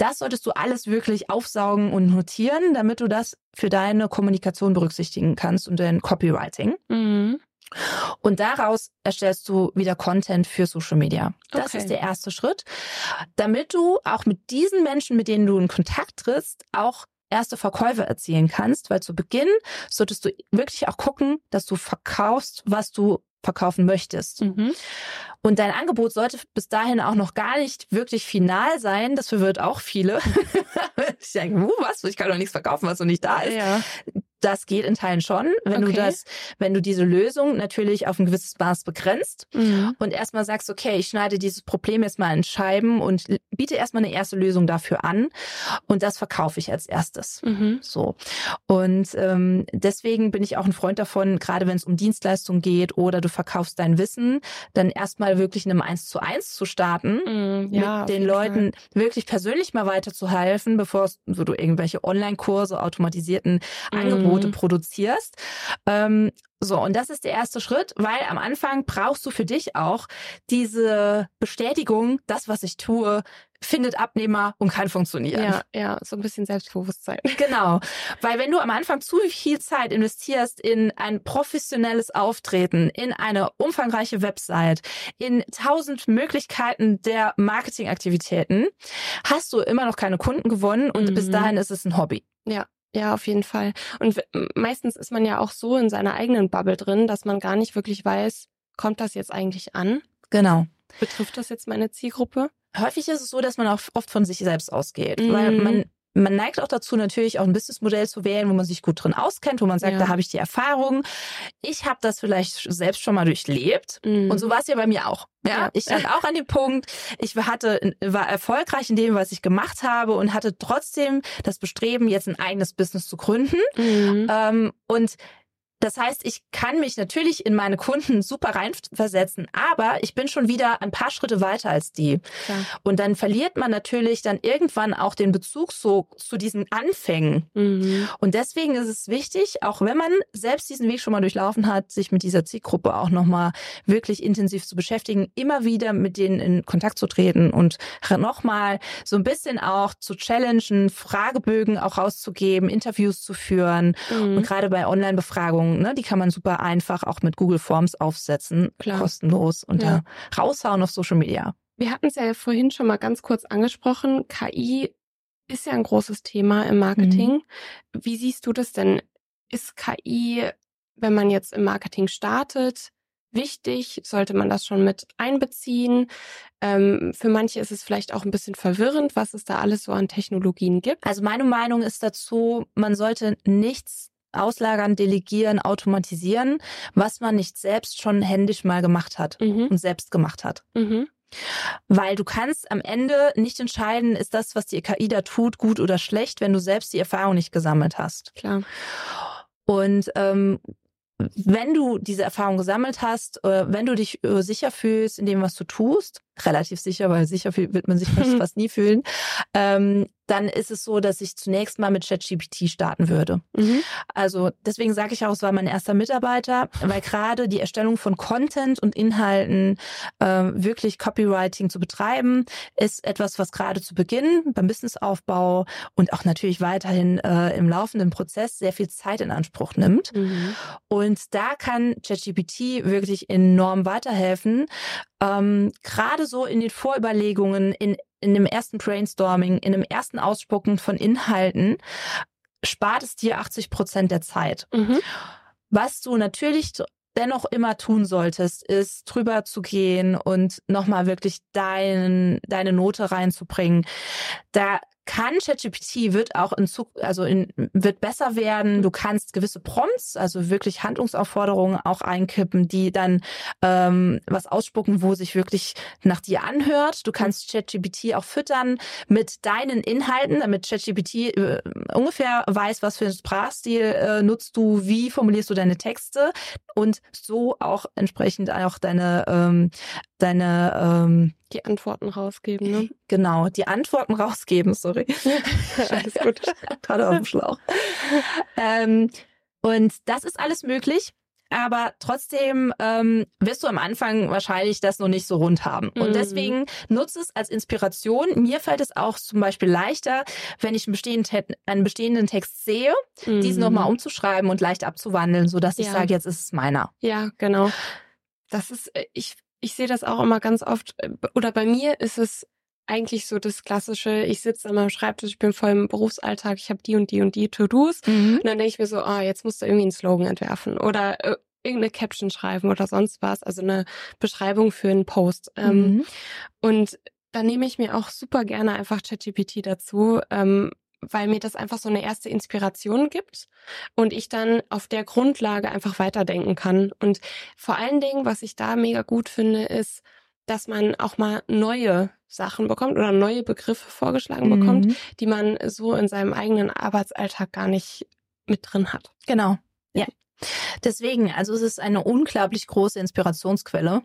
Das 0.00 0.18
solltest 0.18 0.46
du 0.46 0.52
alles 0.52 0.86
wirklich 0.86 1.28
aufsaugen 1.28 1.92
und 1.92 2.06
notieren, 2.06 2.72
damit 2.72 3.00
du 3.00 3.06
das 3.08 3.36
für 3.54 3.68
deine 3.68 4.08
Kommunikation 4.08 4.72
berücksichtigen 4.72 5.36
kannst 5.36 5.68
und 5.68 5.78
dein 5.78 6.00
Copywriting. 6.00 6.76
Mhm. 6.88 7.38
Und 8.20 8.40
daraus 8.40 8.90
erstellst 9.04 9.48
du 9.48 9.70
wieder 9.74 9.94
Content 9.94 10.46
für 10.46 10.66
Social 10.66 10.96
Media. 10.96 11.34
Das 11.50 11.66
Okay. 11.66 11.78
ist 11.78 11.90
der 11.90 12.00
erste 12.00 12.30
Schritt, 12.30 12.64
damit 13.36 13.74
du 13.74 13.98
auch 14.04 14.24
mit 14.24 14.50
diesen 14.50 14.82
Menschen, 14.82 15.16
mit 15.16 15.28
denen 15.28 15.46
du 15.46 15.58
in 15.58 15.68
Kontakt 15.68 16.16
trittst, 16.20 16.64
auch 16.72 17.04
erste 17.28 17.56
Verkäufe 17.58 18.02
erzielen 18.06 18.48
kannst, 18.48 18.88
weil 18.90 19.00
zu 19.00 19.14
Beginn 19.14 19.48
solltest 19.90 20.24
du 20.24 20.30
wirklich 20.50 20.88
auch 20.88 20.96
gucken, 20.96 21.38
dass 21.50 21.66
du 21.66 21.76
verkaufst, 21.76 22.62
was 22.66 22.90
du 22.90 23.22
verkaufen 23.42 23.86
möchtest. 23.86 24.42
Mhm. 24.42 24.72
Und 25.42 25.58
dein 25.58 25.72
Angebot 25.72 26.12
sollte 26.12 26.38
bis 26.54 26.68
dahin 26.68 27.00
auch 27.00 27.14
noch 27.14 27.34
gar 27.34 27.58
nicht 27.58 27.86
wirklich 27.90 28.24
final 28.24 28.78
sein. 28.78 29.16
Das 29.16 29.28
verwirrt 29.28 29.58
auch 29.60 29.80
viele. 29.80 30.20
ich 31.20 31.32
denke, 31.32 31.60
uh, 31.60 31.72
was? 31.78 32.04
Ich 32.04 32.16
kann 32.16 32.28
doch 32.28 32.36
nichts 32.36 32.52
verkaufen, 32.52 32.86
was 32.86 32.98
noch 32.98 33.06
nicht 33.06 33.24
da 33.24 33.40
ist. 33.40 33.54
Ja. 33.54 33.80
Das 34.40 34.66
geht 34.66 34.84
in 34.84 34.94
Teilen 34.94 35.20
schon, 35.20 35.48
wenn 35.64 35.82
du 35.82 35.88
Okay. 35.88 35.96
das, 35.96 36.24
wenn 36.58 36.72
du 36.74 36.80
diese 36.80 37.04
Lösung 37.04 37.56
natürlich 37.56 38.06
auf 38.06 38.18
ein 38.18 38.26
gewisses 38.26 38.54
Maß 38.58 38.84
begrenzt 38.84 39.46
Mhm. 39.54 39.94
und 39.98 40.12
erstmal 40.12 40.44
sagst, 40.44 40.70
okay, 40.70 40.96
ich 40.96 41.08
schneide 41.08 41.38
dieses 41.38 41.62
Problem 41.62 42.02
jetzt 42.02 42.18
mal 42.18 42.32
in 42.36 42.42
Scheiben 42.44 43.00
und 43.02 43.24
biete 43.56 43.74
erstmal 43.74 44.04
eine 44.04 44.12
erste 44.12 44.36
Lösung 44.36 44.66
dafür 44.66 45.04
an 45.04 45.28
und 45.86 46.02
das 46.02 46.16
verkaufe 46.18 46.58
ich 46.60 46.70
als 46.72 46.86
erstes. 46.86 47.42
Mhm. 47.44 47.78
So. 47.82 48.14
Und 48.66 49.08
ähm, 49.16 49.66
deswegen 49.72 50.30
bin 50.30 50.42
ich 50.42 50.56
auch 50.56 50.64
ein 50.64 50.72
Freund 50.72 50.98
davon, 50.98 51.38
gerade 51.38 51.66
wenn 51.66 51.76
es 51.76 51.84
um 51.84 51.96
Dienstleistungen 51.96 52.62
geht 52.62 52.96
oder 52.96 53.20
du 53.20 53.28
verkaufst 53.28 53.78
dein 53.78 53.98
Wissen, 53.98 54.40
dann 54.74 54.90
erstmal 54.90 55.38
wirklich 55.38 55.66
in 55.66 55.72
einem 55.72 55.82
Eins 55.82 56.06
zu 56.06 56.20
eins 56.20 56.54
zu 56.54 56.64
starten. 56.64 57.20
Mhm. 57.26 57.74
Ja, 57.74 58.00
mit 58.00 58.08
den 58.08 58.24
Leuten 58.24 58.72
wirklich 58.94 59.26
persönlich 59.26 59.74
mal 59.74 59.86
weiterzuhelfen, 59.86 60.76
bevor 60.76 61.10
du 61.26 61.52
irgendwelche 61.52 62.02
Online-Kurse, 62.04 62.82
automatisierten 62.82 63.60
Angebote 63.90 64.29
Mhm. 64.30 64.52
produzierst. 64.52 65.36
Ähm, 65.86 66.30
so, 66.62 66.78
und 66.78 66.94
das 66.94 67.08
ist 67.08 67.24
der 67.24 67.32
erste 67.32 67.58
Schritt, 67.60 67.94
weil 67.96 68.18
am 68.28 68.36
Anfang 68.36 68.84
brauchst 68.84 69.24
du 69.24 69.30
für 69.30 69.46
dich 69.46 69.76
auch 69.76 70.06
diese 70.50 71.26
Bestätigung, 71.38 72.20
das, 72.26 72.48
was 72.48 72.62
ich 72.62 72.76
tue, 72.76 73.22
findet 73.62 73.98
Abnehmer 73.98 74.54
und 74.58 74.70
kann 74.70 74.88
funktionieren. 74.90 75.42
Ja, 75.42 75.62
ja, 75.74 75.98
so 76.02 76.16
ein 76.16 76.22
bisschen 76.22 76.44
Selbstbewusstsein. 76.46 77.18
Genau, 77.38 77.80
weil 78.20 78.38
wenn 78.38 78.50
du 78.50 78.58
am 78.58 78.68
Anfang 78.70 79.00
zu 79.00 79.18
viel 79.28 79.58
Zeit 79.58 79.92
investierst 79.92 80.60
in 80.60 80.92
ein 80.96 81.22
professionelles 81.24 82.10
Auftreten, 82.14 82.90
in 82.90 83.12
eine 83.14 83.50
umfangreiche 83.56 84.20
Website, 84.22 84.80
in 85.18 85.42
tausend 85.52 86.08
Möglichkeiten 86.08 87.00
der 87.02 87.32
Marketingaktivitäten, 87.36 88.66
hast 89.24 89.52
du 89.52 89.60
immer 89.60 89.84
noch 89.86 89.96
keine 89.96 90.18
Kunden 90.18 90.48
gewonnen 90.48 90.90
und 90.90 91.08
Mhm. 91.10 91.14
bis 91.14 91.30
dahin 91.30 91.56
ist 91.56 91.70
es 91.70 91.84
ein 91.84 91.96
Hobby. 91.96 92.24
Ja, 92.46 92.66
auf 92.94 93.26
jeden 93.26 93.42
Fall. 93.42 93.72
Und 93.98 94.20
meistens 94.54 94.96
ist 94.96 95.12
man 95.12 95.24
ja 95.24 95.38
auch 95.38 95.50
so 95.52 95.76
in 95.76 95.88
seiner 95.90 96.14
eigenen 96.14 96.50
Bubble 96.50 96.76
drin, 96.76 97.06
dass 97.06 97.24
man 97.24 97.38
gar 97.38 97.56
nicht 97.56 97.74
wirklich 97.74 98.04
weiß, 98.04 98.46
kommt 98.76 99.00
das 99.00 99.14
jetzt 99.14 99.32
eigentlich 99.32 99.74
an? 99.74 100.02
Genau. 100.30 100.66
Betrifft 100.98 101.36
das 101.36 101.48
jetzt 101.48 101.68
meine 101.68 101.90
Zielgruppe? 101.90 102.50
Häufig 102.76 103.08
ist 103.08 103.20
es 103.20 103.30
so, 103.30 103.40
dass 103.40 103.56
man 103.58 103.66
auch 103.66 103.80
oft 103.94 104.10
von 104.10 104.24
sich 104.24 104.38
selbst 104.38 104.72
ausgeht, 104.72 105.20
Mhm. 105.20 105.32
weil 105.32 105.50
man 105.52 105.84
man 106.14 106.34
neigt 106.34 106.60
auch 106.60 106.68
dazu, 106.68 106.96
natürlich 106.96 107.38
auch 107.38 107.44
ein 107.44 107.52
Businessmodell 107.52 108.08
zu 108.08 108.24
wählen, 108.24 108.48
wo 108.48 108.54
man 108.54 108.64
sich 108.64 108.82
gut 108.82 109.02
drin 109.02 109.14
auskennt, 109.14 109.60
wo 109.60 109.66
man 109.66 109.78
sagt, 109.78 109.92
Ja. 109.92 109.98
da 110.00 110.08
habe 110.08 110.20
ich 110.20 110.28
die 110.28 110.38
Erfahrung. 110.38 111.02
Ich 111.62 111.84
habe 111.84 111.98
das 112.00 112.18
vielleicht 112.20 112.66
selbst 112.72 113.00
schon 113.00 113.14
mal 113.14 113.24
durchlebt. 113.24 114.00
Mhm. 114.04 114.30
Und 114.30 114.38
so 114.38 114.50
war 114.50 114.58
es 114.60 114.66
ja 114.66 114.74
bei 114.74 114.86
mir 114.86 115.06
auch. 115.08 115.28
Ja, 115.46 115.50
Ja. 115.52 115.70
ich 115.72 115.84
stand 115.84 116.06
auch 116.06 116.24
an 116.24 116.34
dem 116.34 116.46
Punkt, 116.46 116.90
ich 117.18 117.34
hatte, 117.36 117.94
war 118.04 118.28
erfolgreich 118.28 118.90
in 118.90 118.96
dem, 118.96 119.14
was 119.14 119.32
ich 119.32 119.40
gemacht 119.40 119.82
habe 119.82 120.14
und 120.14 120.34
hatte 120.34 120.58
trotzdem 120.58 121.22
das 121.44 121.58
Bestreben, 121.58 122.08
jetzt 122.08 122.28
ein 122.28 122.38
eigenes 122.38 122.72
Business 122.72 123.06
zu 123.06 123.16
gründen. 123.16 123.56
Mhm. 123.76 124.26
Ähm, 124.28 124.72
und 124.88 125.14
das 125.80 125.96
heißt, 125.96 126.24
ich 126.24 126.42
kann 126.52 126.78
mich 126.80 126.96
natürlich 126.96 127.44
in 127.44 127.54
meine 127.54 127.76
Kunden 127.76 128.22
super 128.22 128.50
reinversetzen, 128.54 129.46
aber 129.52 130.02
ich 130.02 130.14
bin 130.14 130.28
schon 130.28 130.48
wieder 130.48 130.82
ein 130.82 130.90
paar 130.90 131.10
Schritte 131.10 131.40
weiter 131.40 131.70
als 131.70 131.92
die. 131.92 132.20
Klar. 132.44 132.58
Und 132.82 133.00
dann 133.00 133.16
verliert 133.16 133.56
man 133.56 133.70
natürlich 133.70 134.22
dann 134.22 134.38
irgendwann 134.42 134.94
auch 134.94 135.14
den 135.14 135.32
Bezug 135.32 135.72
so 135.72 136.08
zu 136.16 136.36
diesen 136.36 136.66
Anfängen. 136.70 137.46
Mhm. 137.54 138.08
Und 138.18 138.34
deswegen 138.34 138.74
ist 138.74 138.88
es 138.88 139.08
wichtig, 139.08 139.62
auch 139.62 139.80
wenn 139.80 139.96
man 139.96 140.12
selbst 140.32 140.68
diesen 140.70 140.88
Weg 140.88 141.00
schon 141.00 141.12
mal 141.12 141.20
durchlaufen 141.20 141.66
hat, 141.66 141.90
sich 141.90 142.12
mit 142.12 142.22
dieser 142.22 142.44
Zielgruppe 142.44 142.94
auch 142.94 143.10
nochmal 143.10 143.52
wirklich 143.86 144.22
intensiv 144.22 144.66
zu 144.66 144.76
beschäftigen, 144.76 145.32
immer 145.34 145.64
wieder 145.64 145.92
mit 145.92 146.16
denen 146.16 146.40
in 146.40 146.66
Kontakt 146.66 146.98
zu 146.98 147.06
treten 147.06 147.50
und 147.50 147.76
nochmal 148.18 148.78
so 149.04 149.16
ein 149.16 149.22
bisschen 149.24 149.58
auch 149.58 149.94
zu 149.94 150.14
challengen, 150.14 150.90
Fragebögen 150.90 151.78
auch 151.78 151.96
rauszugeben, 151.96 152.68
Interviews 152.68 153.22
zu 153.22 153.32
führen. 153.34 153.94
Und 154.10 154.34
Mhm. 154.36 154.42
gerade 154.42 154.68
bei 154.68 154.86
Online-Befragungen, 154.86 155.69
ne, 155.78 155.94
die 155.94 156.02
kann 156.02 156.18
man 156.18 156.30
super 156.30 156.60
einfach 156.60 157.04
auch 157.04 157.22
mit 157.22 157.36
Google 157.36 157.58
Forms 157.58 157.94
aufsetzen, 157.94 158.70
Klar. 158.78 158.98
kostenlos 158.98 159.62
und 159.64 159.82
Ja. 159.82 160.02
da 160.34 160.40
raushauen 160.42 160.82
auf 160.82 160.90
Social 160.90 161.16
Media. 161.16 161.54
Wir 161.76 161.90
hatten 161.90 162.06
es 162.06 162.16
ja 162.16 162.34
vorhin 162.34 162.70
schon 162.70 162.86
mal 162.86 162.98
ganz 162.98 163.22
kurz 163.22 163.44
angesprochen. 163.44 164.26
KI 164.28 164.94
ist 165.48 165.66
ja 165.66 165.72
ein 165.72 165.82
großes 165.82 166.22
Thema 166.22 166.64
im 166.64 166.78
Marketing. 166.78 167.42
Wie 167.92 168.16
siehst 168.16 168.46
du 168.46 168.52
das 168.52 168.72
denn? 168.72 169.00
Ist 169.50 169.76
KI, 169.76 170.48
wenn 170.96 171.14
man 171.14 171.30
jetzt 171.30 171.52
im 171.52 171.64
Marketing 171.64 172.06
startet, 172.06 172.90
wichtig? 173.32 174.00
Sollte 174.04 174.34
man 174.34 174.48
das 174.50 174.64
schon 174.66 174.84
mit 174.84 175.06
einbeziehen? 175.16 176.08
Ähm, 176.60 177.12
für 177.14 177.28
manche 177.30 177.60
ist 177.60 177.72
es 177.72 177.82
vielleicht 177.82 178.12
auch 178.12 178.24
ein 178.24 178.30
bisschen 178.30 178.54
verwirrend, 178.54 179.16
was 179.16 179.34
es 179.34 179.44
da 179.44 179.58
alles 179.58 179.84
so 179.84 179.92
an 179.92 180.06
Technologien 180.08 180.82
gibt. 180.82 181.06
Also 181.06 181.22
meine 181.22 181.44
Meinung 181.44 181.82
ist 181.82 182.02
dazu, 182.02 182.66
man 182.74 182.94
sollte 182.94 183.36
nichts 183.46 184.09
auslagern, 184.32 184.96
delegieren, 184.96 185.58
automatisieren, 185.58 186.58
was 186.94 187.20
man 187.20 187.36
nicht 187.36 187.58
selbst 187.58 188.00
schon 188.00 188.22
händisch 188.22 188.64
mal 188.64 188.82
gemacht 188.82 189.18
hat 189.18 189.38
Mhm. 189.40 189.68
und 189.68 189.78
selbst 189.78 190.10
gemacht 190.10 190.44
hat. 190.44 190.64
Mhm. 190.74 191.08
Weil 191.88 192.16
du 192.16 192.24
kannst 192.24 192.70
am 192.72 192.80
Ende 192.80 193.32
nicht 193.36 193.60
entscheiden, 193.60 194.16
ist 194.16 194.34
das, 194.34 194.56
was 194.56 194.66
die 194.66 194.82
KI 194.82 195.06
da 195.06 195.22
tut, 195.22 195.58
gut 195.58 195.78
oder 195.78 195.96
schlecht, 195.98 196.40
wenn 196.40 196.52
du 196.52 196.58
selbst 196.58 196.92
die 196.92 196.98
Erfahrung 196.98 197.34
nicht 197.36 197.52
gesammelt 197.52 197.98
hast. 197.98 198.34
Klar. 198.34 198.62
Und 199.66 200.10
ähm, 200.16 200.58
wenn 201.18 201.74
du 201.74 201.98
diese 201.98 202.22
Erfahrung 202.22 202.56
gesammelt 202.56 203.02
hast, 203.02 203.44
äh, 203.44 203.72
wenn 203.72 203.86
du 203.86 203.94
dich 203.94 204.24
äh, 204.24 204.42
sicher 204.42 204.70
fühlst 204.70 205.18
in 205.18 205.26
dem, 205.26 205.42
was 205.42 205.54
du 205.54 205.64
tust, 205.64 206.22
relativ 206.44 206.80
sicher, 206.80 207.10
weil 207.10 207.26
sicher 207.26 207.54
wird 207.56 207.86
man 207.86 207.98
sich 207.98 208.08
fast, 208.08 208.34
fast 208.38 208.56
nie 208.56 208.68
fühlen, 208.68 209.02
ähm, 209.54 210.08
dann 210.30 210.48
ist 210.48 210.70
es 210.70 210.84
so, 210.84 211.00
dass 211.00 211.20
ich 211.20 211.36
zunächst 211.36 211.78
mal 211.78 211.90
mit 211.90 212.06
ChatGPT 212.06 212.70
starten 212.70 213.08
würde. 213.08 213.40
Mhm. 213.56 213.82
Also 214.14 214.50
deswegen 214.64 214.94
sage 214.94 215.12
ich 215.12 215.26
auch, 215.26 215.32
es 215.32 215.42
war 215.42 215.50
mein 215.50 215.66
erster 215.66 215.92
Mitarbeiter, 215.92 216.68
weil 216.80 217.00
gerade 217.00 217.48
die 217.48 217.60
Erstellung 217.60 217.96
von 217.96 218.16
Content 218.16 218.80
und 218.80 218.94
Inhalten, 218.94 219.76
äh, 220.20 220.26
wirklich 220.26 220.98
Copywriting 220.98 221.68
zu 221.68 221.80
betreiben, 221.80 222.44
ist 222.76 223.04
etwas, 223.04 223.38
was 223.38 223.50
gerade 223.50 223.80
zu 223.80 223.94
Beginn 223.94 224.52
beim 224.54 224.68
Businessaufbau 224.68 225.66
und 225.94 226.12
auch 226.12 226.24
natürlich 226.24 226.60
weiterhin 226.60 227.18
äh, 227.18 227.56
im 227.56 227.68
laufenden 227.68 228.10
Prozess 228.10 228.58
sehr 228.58 228.72
viel 228.72 228.88
Zeit 228.88 229.20
in 229.20 229.30
Anspruch 229.30 229.74
nimmt. 229.74 230.14
Mhm. 230.14 230.54
Und 230.88 231.34
da 231.34 231.54
kann 231.58 231.96
ChatGPT 232.06 232.84
wirklich 232.84 233.28
enorm 233.30 233.84
weiterhelfen. 233.84 234.66
Ähm, 235.20 235.72
Gerade 235.82 236.26
so 236.26 236.46
in 236.46 236.60
den 236.60 236.70
Vorüberlegungen, 236.70 237.72
in, 237.72 237.96
in 238.20 238.34
dem 238.34 238.46
ersten 238.46 238.78
Brainstorming, 238.78 239.58
in 239.58 239.72
dem 239.72 239.82
ersten 239.82 240.18
Ausspucken 240.18 240.78
von 240.78 240.96
Inhalten, 240.96 241.76
spart 242.64 243.02
es 243.02 243.16
dir 243.16 243.38
80 243.38 243.70
Prozent 243.70 244.10
der 244.10 244.20
Zeit. 244.20 244.66
Mhm. 244.72 245.00
Was 245.70 246.00
du 246.00 246.16
natürlich 246.16 246.72
dennoch 247.16 247.44
immer 247.44 247.76
tun 247.76 248.04
solltest, 248.04 248.62
ist 248.62 249.04
drüber 249.04 249.44
zu 249.44 249.62
gehen 249.62 250.16
und 250.16 250.62
nochmal 250.68 251.06
wirklich 251.06 251.38
dein, 251.52 252.40
deine 252.46 252.72
Note 252.72 253.10
reinzubringen. 253.10 253.84
Da 254.52 254.80
kann 255.06 255.38
ChatGPT 255.38 256.12
wird 256.12 256.34
auch 256.34 256.52
in 256.52 256.66
Zukunft, 256.66 257.04
also 257.04 257.24
in, 257.24 257.52
wird 257.56 258.00
besser 258.00 258.36
werden. 258.36 258.82
Du 258.82 258.90
kannst 258.90 259.32
gewisse 259.32 259.60
Prompts, 259.60 260.16
also 260.16 260.50
wirklich 260.50 260.82
Handlungsaufforderungen 260.82 261.78
auch 261.84 262.00
einkippen, 262.00 262.68
die 262.68 262.92
dann 262.92 263.22
ähm, 263.62 264.20
was 264.26 264.46
ausspucken, 264.46 265.02
wo 265.02 265.14
sich 265.14 265.34
wirklich 265.34 265.74
nach 266.02 266.20
dir 266.20 266.44
anhört. 266.44 267.06
Du 267.06 267.12
kannst 267.12 267.50
ChatGPT 267.50 268.14
auch 268.14 268.24
füttern 268.24 268.78
mit 269.08 269.44
deinen 269.44 269.80
Inhalten, 269.80 270.40
damit 270.40 270.68
ChatGPT 270.68 271.14
äh, 271.36 271.60
ungefähr 271.94 272.44
weiß, 272.46 272.82
was 272.82 272.98
für 272.98 273.06
einen 273.06 273.14
Sprachstil 273.14 273.80
äh, 273.80 274.22
nutzt 274.22 274.56
du, 274.56 274.86
wie 274.86 275.10
formulierst 275.10 275.50
du 275.50 275.54
deine 275.54 275.76
Texte 275.76 276.32
und 276.74 277.00
so 277.12 277.56
auch 277.58 277.86
entsprechend 277.94 278.50
auch 278.50 278.78
deine 278.78 279.24
ähm, 279.26 279.70
deine 280.18 281.02
ähm, 281.04 281.34
die 281.52 281.64
Antworten 281.64 282.08
rausgeben, 282.08 282.70
ne? 282.70 282.88
Genau, 283.08 283.48
die 283.48 283.66
Antworten 283.66 284.14
rausgeben, 284.14 284.72
sorry. 284.74 284.99
alles 285.90 286.14
gut. 286.14 286.40
Gerade 286.82 287.08
auf 287.08 287.16
dem 287.16 287.24
Schlauch. 287.24 287.58
ähm, 288.56 289.10
und 289.62 289.92
das 290.06 290.24
ist 290.24 290.38
alles 290.38 290.62
möglich. 290.62 291.12
Aber 291.52 291.94
trotzdem 291.98 292.72
ähm, 292.78 293.26
wirst 293.40 293.64
du 293.64 293.66
am 293.66 293.76
Anfang 293.76 294.30
wahrscheinlich 294.30 294.80
das 294.80 295.00
noch 295.00 295.08
nicht 295.08 295.26
so 295.26 295.36
rund 295.38 295.64
haben. 295.64 295.88
Und 295.88 296.10
Mhm. 296.10 296.12
deswegen 296.12 296.64
nutze 296.88 297.18
es 297.18 297.34
als 297.34 297.48
Inspiration. 297.48 298.28
Mir 298.40 298.60
fällt 298.60 298.80
es 298.80 298.94
auch 298.94 299.18
zum 299.18 299.40
Beispiel 299.40 299.68
leichter, 299.68 300.22
wenn 300.60 300.76
ich 300.76 300.86
einen 300.86 300.92
bestehenden, 300.92 301.56
einen 301.66 301.82
bestehenden 301.82 302.28
Text 302.28 302.64
sehe, 302.64 302.94
diesen 303.26 303.54
Mhm. 303.58 303.64
nochmal 303.64 303.88
umzuschreiben 303.90 304.48
und 304.48 304.60
leicht 304.60 304.84
abzuwandeln, 304.84 305.48
sodass 305.48 305.78
ich 305.80 305.86
Ja. 305.86 305.92
sage, 305.92 306.14
jetzt 306.14 306.24
ist 306.26 306.38
es 306.38 306.52
meiner. 306.52 306.92
Ja, 307.00 307.30
genau. 307.36 307.72
Das 308.50 308.70
ist, 308.70 308.86
äh, 308.94 309.06
ich, 309.12 309.34
ich 309.60 309.74
sehe 309.74 309.88
das 309.88 310.04
auch 310.04 310.20
immer 310.22 310.38
ganz 310.38 310.62
oft, 310.62 310.94
äh, 310.98 311.10
oder 311.34 311.50
bei 311.50 311.64
mir 311.66 311.98
ist 311.98 312.16
es 312.18 312.46
eigentlich 312.90 313.26
so 313.26 313.38
das 313.38 313.62
klassische, 313.64 314.24
ich 314.24 314.40
sitze 314.40 314.68
an 314.68 314.74
meinem 314.74 314.90
Schreibtisch, 314.90 315.30
ich 315.30 315.38
bin 315.38 315.52
voll 315.52 315.70
im 315.70 315.88
Berufsalltag, 315.88 316.58
ich 316.58 316.68
habe 316.70 316.82
die 316.82 316.96
und 316.96 317.10
die 317.10 317.22
und 317.22 317.34
die 317.34 317.48
To-Dos 317.48 318.00
und 318.38 318.44
dann 318.44 318.58
denke 318.58 318.66
ich 318.66 318.78
mir 318.78 318.86
so, 318.86 318.98
ah, 319.02 319.22
jetzt 319.22 319.44
musst 319.44 319.62
du 319.62 319.66
irgendwie 319.66 319.82
einen 319.82 319.92
Slogan 319.92 320.26
entwerfen 320.26 320.76
oder 320.78 321.24
äh, 321.24 321.36
irgendeine 321.62 321.90
Caption 321.90 322.30
schreiben 322.30 322.70
oder 322.70 322.86
sonst 322.86 323.22
was, 323.22 323.42
also 323.42 323.62
eine 323.62 323.84
Beschreibung 324.18 324.72
für 324.72 324.90
einen 324.90 325.04
Post. 325.06 325.52
Ähm, 325.56 325.80
Mhm. 325.80 326.04
Und 326.60 326.98
da 327.32 327.42
nehme 327.42 327.66
ich 327.66 327.78
mir 327.78 327.94
auch 327.96 328.08
super 328.08 328.44
gerne 328.44 328.72
einfach 328.72 329.02
ChatGPT 329.02 329.64
dazu, 329.66 330.20
ähm, 330.30 330.72
weil 331.00 331.28
mir 331.28 331.40
das 331.40 331.56
einfach 331.56 331.78
so 331.78 331.88
eine 331.88 332.02
erste 332.02 332.28
Inspiration 332.28 333.08
gibt 333.08 333.48
und 333.94 334.12
ich 334.12 334.28
dann 334.28 334.62
auf 334.68 334.86
der 334.88 335.04
Grundlage 335.04 335.70
einfach 335.70 335.98
weiterdenken 335.98 336.54
kann. 336.56 336.92
Und 337.00 337.20
vor 337.56 337.76
allen 337.78 338.00
Dingen, 338.00 338.24
was 338.24 338.42
ich 338.42 338.56
da 338.56 338.76
mega 338.76 339.02
gut 339.02 339.28
finde, 339.28 339.64
ist, 339.64 340.02
dass 340.50 340.66
man 340.68 340.94
auch 340.96 341.16
mal 341.16 341.42
neue 341.48 342.10
Sachen 342.26 342.68
bekommt 342.68 342.92
oder 342.98 343.12
neue 343.12 343.42
Begriffe 343.42 343.88
vorgeschlagen 343.90 344.50
bekommt, 344.50 344.86
Mhm. 344.86 344.96
die 345.20 345.26
man 345.26 345.58
so 345.66 345.94
in 345.94 346.08
seinem 346.08 346.32
eigenen 346.32 346.70
Arbeitsalltag 346.70 347.52
gar 347.52 347.68
nicht 347.68 348.06
mit 348.46 348.60
drin 348.62 348.92
hat. 348.92 349.12
Genau. 349.26 349.58
Ja. 349.94 350.06
Deswegen, 350.84 351.30
also 351.32 351.52
es 351.54 351.62
ist 351.62 351.80
eine 351.80 352.02
unglaublich 352.02 352.66
große 352.66 352.98
Inspirationsquelle. 352.98 354.02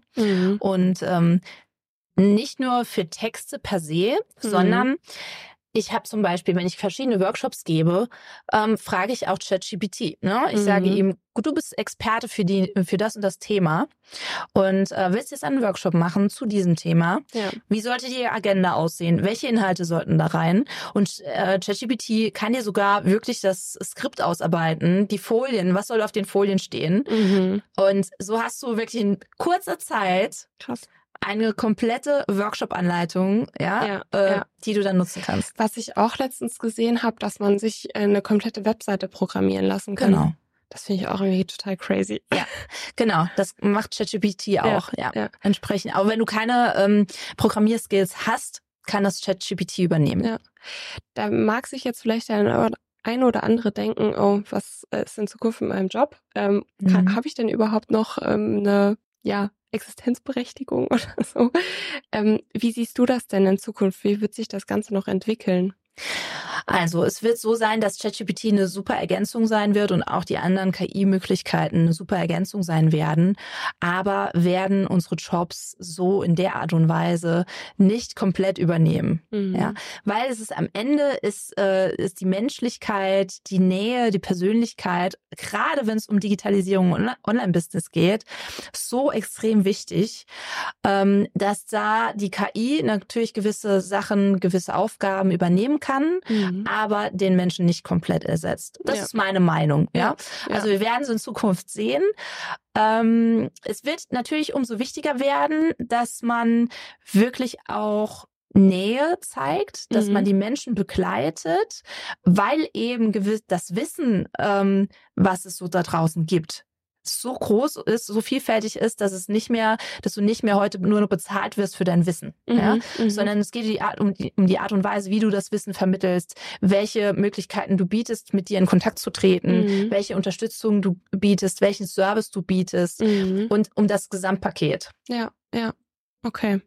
Und 0.59 1.01
ähm, 1.01 1.41
nicht 2.15 2.59
nur 2.59 2.85
für 2.85 3.09
Texte 3.09 3.57
per 3.59 3.79
se, 3.79 4.17
Mhm. 4.43 4.49
sondern 4.49 4.95
ich 5.75 5.91
habe 5.91 6.03
zum 6.03 6.21
Beispiel, 6.21 6.55
wenn 6.55 6.65
ich 6.65 6.77
verschiedene 6.77 7.19
Workshops 7.19 7.65
gebe, 7.65 8.07
ähm, 8.53 8.77
frage 8.77 9.11
ich 9.11 9.27
auch 9.27 9.37
ChatGPT. 9.37 10.17
Ne? 10.21 10.45
Ich 10.51 10.59
Mhm. 10.59 10.63
sage 10.63 10.87
ihm, 10.89 11.17
gut, 11.33 11.45
du 11.45 11.53
bist 11.53 11.77
Experte 11.77 12.29
für 12.29 12.45
die, 12.45 12.71
für 12.85 12.95
das 12.95 13.17
und 13.17 13.21
das 13.21 13.39
Thema 13.39 13.87
und 14.53 14.91
äh, 14.93 15.11
willst 15.11 15.31
jetzt 15.31 15.43
einen 15.43 15.61
Workshop 15.61 15.93
machen 15.93 16.29
zu 16.29 16.45
diesem 16.45 16.77
Thema. 16.77 17.19
Ja. 17.33 17.49
Wie 17.67 17.81
sollte 17.81 18.07
die 18.07 18.25
Agenda 18.25 18.73
aussehen? 18.73 19.23
Welche 19.25 19.47
Inhalte 19.47 19.83
sollten 19.83 20.17
da 20.17 20.27
rein? 20.27 20.63
Und 20.93 21.19
äh, 21.25 21.59
ChatGPT 21.59 22.33
kann 22.33 22.53
dir 22.53 22.63
sogar 22.63 23.03
wirklich 23.03 23.41
das 23.41 23.77
Skript 23.83 24.21
ausarbeiten, 24.21 25.09
die 25.09 25.17
Folien, 25.17 25.75
was 25.75 25.87
soll 25.87 26.01
auf 26.01 26.13
den 26.13 26.23
Folien 26.25 26.57
stehen? 26.59 27.03
Mhm. 27.09 27.61
Und 27.75 28.07
so 28.17 28.41
hast 28.41 28.63
du 28.63 28.77
wirklich 28.77 29.01
in 29.01 29.17
kurzer 29.37 29.77
Zeit 29.77 30.47
Krass. 30.59 30.81
Eine 31.25 31.53
komplette 31.53 32.23
Workshop-Anleitung, 32.27 33.47
ja, 33.59 33.85
Ja, 33.85 34.01
äh, 34.13 34.31
ja. 34.31 34.45
die 34.63 34.73
du 34.73 34.81
dann 34.83 34.97
nutzen 34.97 35.21
kannst. 35.25 35.53
Was 35.57 35.77
ich 35.77 35.97
auch 35.97 36.17
letztens 36.17 36.59
gesehen 36.59 37.03
habe, 37.03 37.17
dass 37.19 37.39
man 37.39 37.59
sich 37.59 37.89
äh, 37.95 37.99
eine 37.99 38.21
komplette 38.21 38.65
Webseite 38.65 39.07
programmieren 39.07 39.65
lassen 39.65 39.95
kann. 39.95 40.11
Genau. 40.11 40.33
Das 40.69 40.83
finde 40.85 41.03
ich 41.03 41.07
auch 41.07 41.21
irgendwie 41.21 41.45
total 41.45 41.77
crazy. 41.77 42.21
Genau, 42.95 43.27
das 43.35 43.53
macht 43.61 43.95
ChatGPT 43.95 44.59
auch, 44.61 44.91
ja, 44.97 45.11
ja. 45.13 45.29
entsprechend. 45.41 45.95
Aber 45.95 46.09
wenn 46.09 46.19
du 46.19 46.25
keine 46.25 46.73
ähm, 46.77 47.07
Programmierskills 47.37 48.25
hast, 48.27 48.61
kann 48.85 49.03
das 49.03 49.21
ChatGPT 49.21 49.79
übernehmen. 49.79 50.23
Ja. 50.25 50.37
Da 51.13 51.29
mag 51.29 51.67
sich 51.67 51.83
jetzt 51.83 52.01
vielleicht 52.01 52.29
ein, 52.31 52.73
ein 53.03 53.23
oder 53.23 53.43
andere 53.43 53.71
denken, 53.71 54.15
oh, 54.17 54.41
was 54.49 54.83
ist 54.91 55.17
in 55.17 55.27
Zukunft 55.27 55.61
mit 55.61 55.69
meinem 55.69 55.87
Job? 55.87 56.17
Ähm, 56.33 56.65
Mhm. 56.79 57.15
Habe 57.15 57.27
ich 57.27 57.35
denn 57.35 57.47
überhaupt 57.47 57.91
noch 57.91 58.17
ähm, 58.21 58.57
eine 58.59 58.97
ja, 59.21 59.51
Existenzberechtigung 59.75 60.87
oder 60.91 61.15
so? 61.23 61.51
Ähm, 62.11 62.41
wie 62.53 62.71
siehst 62.71 62.97
du 62.97 63.05
das 63.05 63.27
denn 63.27 63.45
in 63.45 63.57
Zukunft? 63.59 64.03
Wie 64.03 64.21
wird 64.21 64.33
sich 64.33 64.47
das 64.47 64.67
Ganze 64.67 64.93
noch 64.93 65.07
entwickeln? 65.07 65.73
Also 66.67 67.03
es 67.03 67.21
wird 67.21 67.37
so 67.37 67.53
sein, 67.55 67.79
dass 67.79 67.99
ChatGPT 67.99 68.45
eine 68.45 68.67
super 68.67 68.95
Ergänzung 68.95 69.45
sein 69.45 69.75
wird 69.75 69.91
und 69.91 70.01
auch 70.03 70.23
die 70.23 70.37
anderen 70.37 70.71
KI-Möglichkeiten 70.71 71.81
eine 71.81 71.93
super 71.93 72.17
Ergänzung 72.17 72.63
sein 72.63 72.91
werden. 72.91 73.35
Aber 73.79 74.31
werden 74.33 74.87
unsere 74.87 75.15
Jobs 75.15 75.75
so 75.79 76.23
in 76.23 76.35
der 76.35 76.55
Art 76.55 76.73
und 76.73 76.89
Weise 76.89 77.45
nicht 77.77 78.15
komplett 78.15 78.57
übernehmen. 78.57 79.21
Mhm. 79.31 79.55
Ja. 79.55 79.73
Weil 80.05 80.31
es 80.31 80.39
ist 80.39 80.57
am 80.57 80.67
Ende 80.73 81.03
ist, 81.21 81.57
äh, 81.59 81.93
ist 81.95 82.19
die 82.21 82.25
Menschlichkeit, 82.25 83.49
die 83.51 83.59
Nähe, 83.59 84.09
die 84.11 84.19
Persönlichkeit, 84.19 85.19
gerade 85.37 85.85
wenn 85.85 85.97
es 85.97 86.07
um 86.07 86.19
Digitalisierung 86.19 86.91
und 86.93 87.01
Onli- 87.01 87.15
Online-Business 87.23 87.91
geht, 87.91 88.23
so 88.75 89.11
extrem 89.11 89.65
wichtig, 89.65 90.25
ähm, 90.83 91.27
dass 91.33 91.65
da 91.65 92.13
die 92.13 92.31
KI 92.31 92.81
natürlich 92.83 93.33
gewisse 93.33 93.81
Sachen, 93.81 94.39
gewisse 94.39 94.75
Aufgaben 94.75 95.31
übernehmen 95.31 95.79
kann, 95.79 96.19
Mhm. 96.27 96.54
Aber 96.67 97.09
den 97.11 97.35
Menschen 97.35 97.65
nicht 97.65 97.83
komplett 97.83 98.23
ersetzt. 98.23 98.79
Das 98.85 98.97
Ja. 98.97 99.03
ist 99.03 99.13
meine 99.13 99.39
Meinung. 99.39 99.87
Ja. 99.95 100.15
Ja. 100.49 100.55
Also 100.55 100.67
wir 100.69 100.79
werden 100.79 101.03
es 101.03 101.09
in 101.09 101.19
Zukunft 101.19 101.69
sehen. 101.69 102.03
Ähm, 102.77 103.49
es 103.63 103.83
wird 103.85 104.03
natürlich 104.11 104.53
umso 104.53 104.79
wichtiger 104.79 105.19
werden, 105.19 105.71
dass 105.77 106.21
man 106.21 106.69
wirklich 107.11 107.57
auch 107.67 108.25
Nähe 108.53 109.17
zeigt, 109.21 109.93
dass 109.93 110.07
Mhm. 110.07 110.13
man 110.13 110.25
die 110.25 110.33
Menschen 110.33 110.75
begleitet, 110.75 111.81
weil 112.23 112.69
eben 112.73 113.11
gewiss 113.11 113.41
das 113.47 113.75
Wissen, 113.75 114.29
ähm, 114.39 114.87
was 115.15 115.43
es 115.45 115.57
so 115.57 115.67
da 115.67 115.83
draußen 115.83 116.25
gibt, 116.25 116.65
so 117.07 117.33
groß 117.33 117.77
ist, 117.85 118.05
so 118.07 118.21
vielfältig 118.21 118.75
ist, 118.77 119.01
dass 119.01 119.11
es 119.11 119.27
nicht 119.27 119.49
mehr, 119.49 119.77
dass 120.01 120.13
du 120.13 120.21
nicht 120.21 120.43
mehr 120.43 120.55
heute 120.57 120.79
nur 120.79 121.01
noch 121.01 121.09
bezahlt 121.09 121.57
wirst 121.57 121.75
für 121.75 121.83
dein 121.83 122.05
Wissen. 122.05 122.33
Mhm. 122.47 122.57
Ja? 122.57 122.77
Mhm. 122.97 123.09
sondern 123.09 123.39
es 123.39 123.51
geht 123.51 123.65
die 123.65 123.81
Art, 123.81 123.99
um, 123.99 124.13
die, 124.13 124.33
um 124.37 124.47
die 124.47 124.59
Art 124.59 124.71
und 124.71 124.83
Weise, 124.83 125.09
wie 125.09 125.19
du 125.19 125.29
das 125.29 125.51
Wissen 125.51 125.73
vermittelst, 125.73 126.35
welche 126.61 127.13
Möglichkeiten 127.13 127.77
du 127.77 127.85
bietest, 127.85 128.33
mit 128.33 128.49
dir 128.49 128.57
in 128.59 128.65
Kontakt 128.65 128.99
zu 128.99 129.09
treten, 129.11 129.65
Mhm. 129.65 129.91
welche 129.91 130.15
Unterstützung 130.15 130.81
du 130.81 130.99
bietest, 131.11 131.61
welchen 131.61 131.87
Service 131.87 132.31
du 132.31 132.41
bietest 132.41 133.01
Mhm. 133.01 133.47
und 133.49 133.69
um 133.75 133.87
das 133.87 134.09
Gesamtpaket. 134.09 134.91
Ja, 135.07 135.31
ja. 135.53 135.73
Okay. 136.23 136.61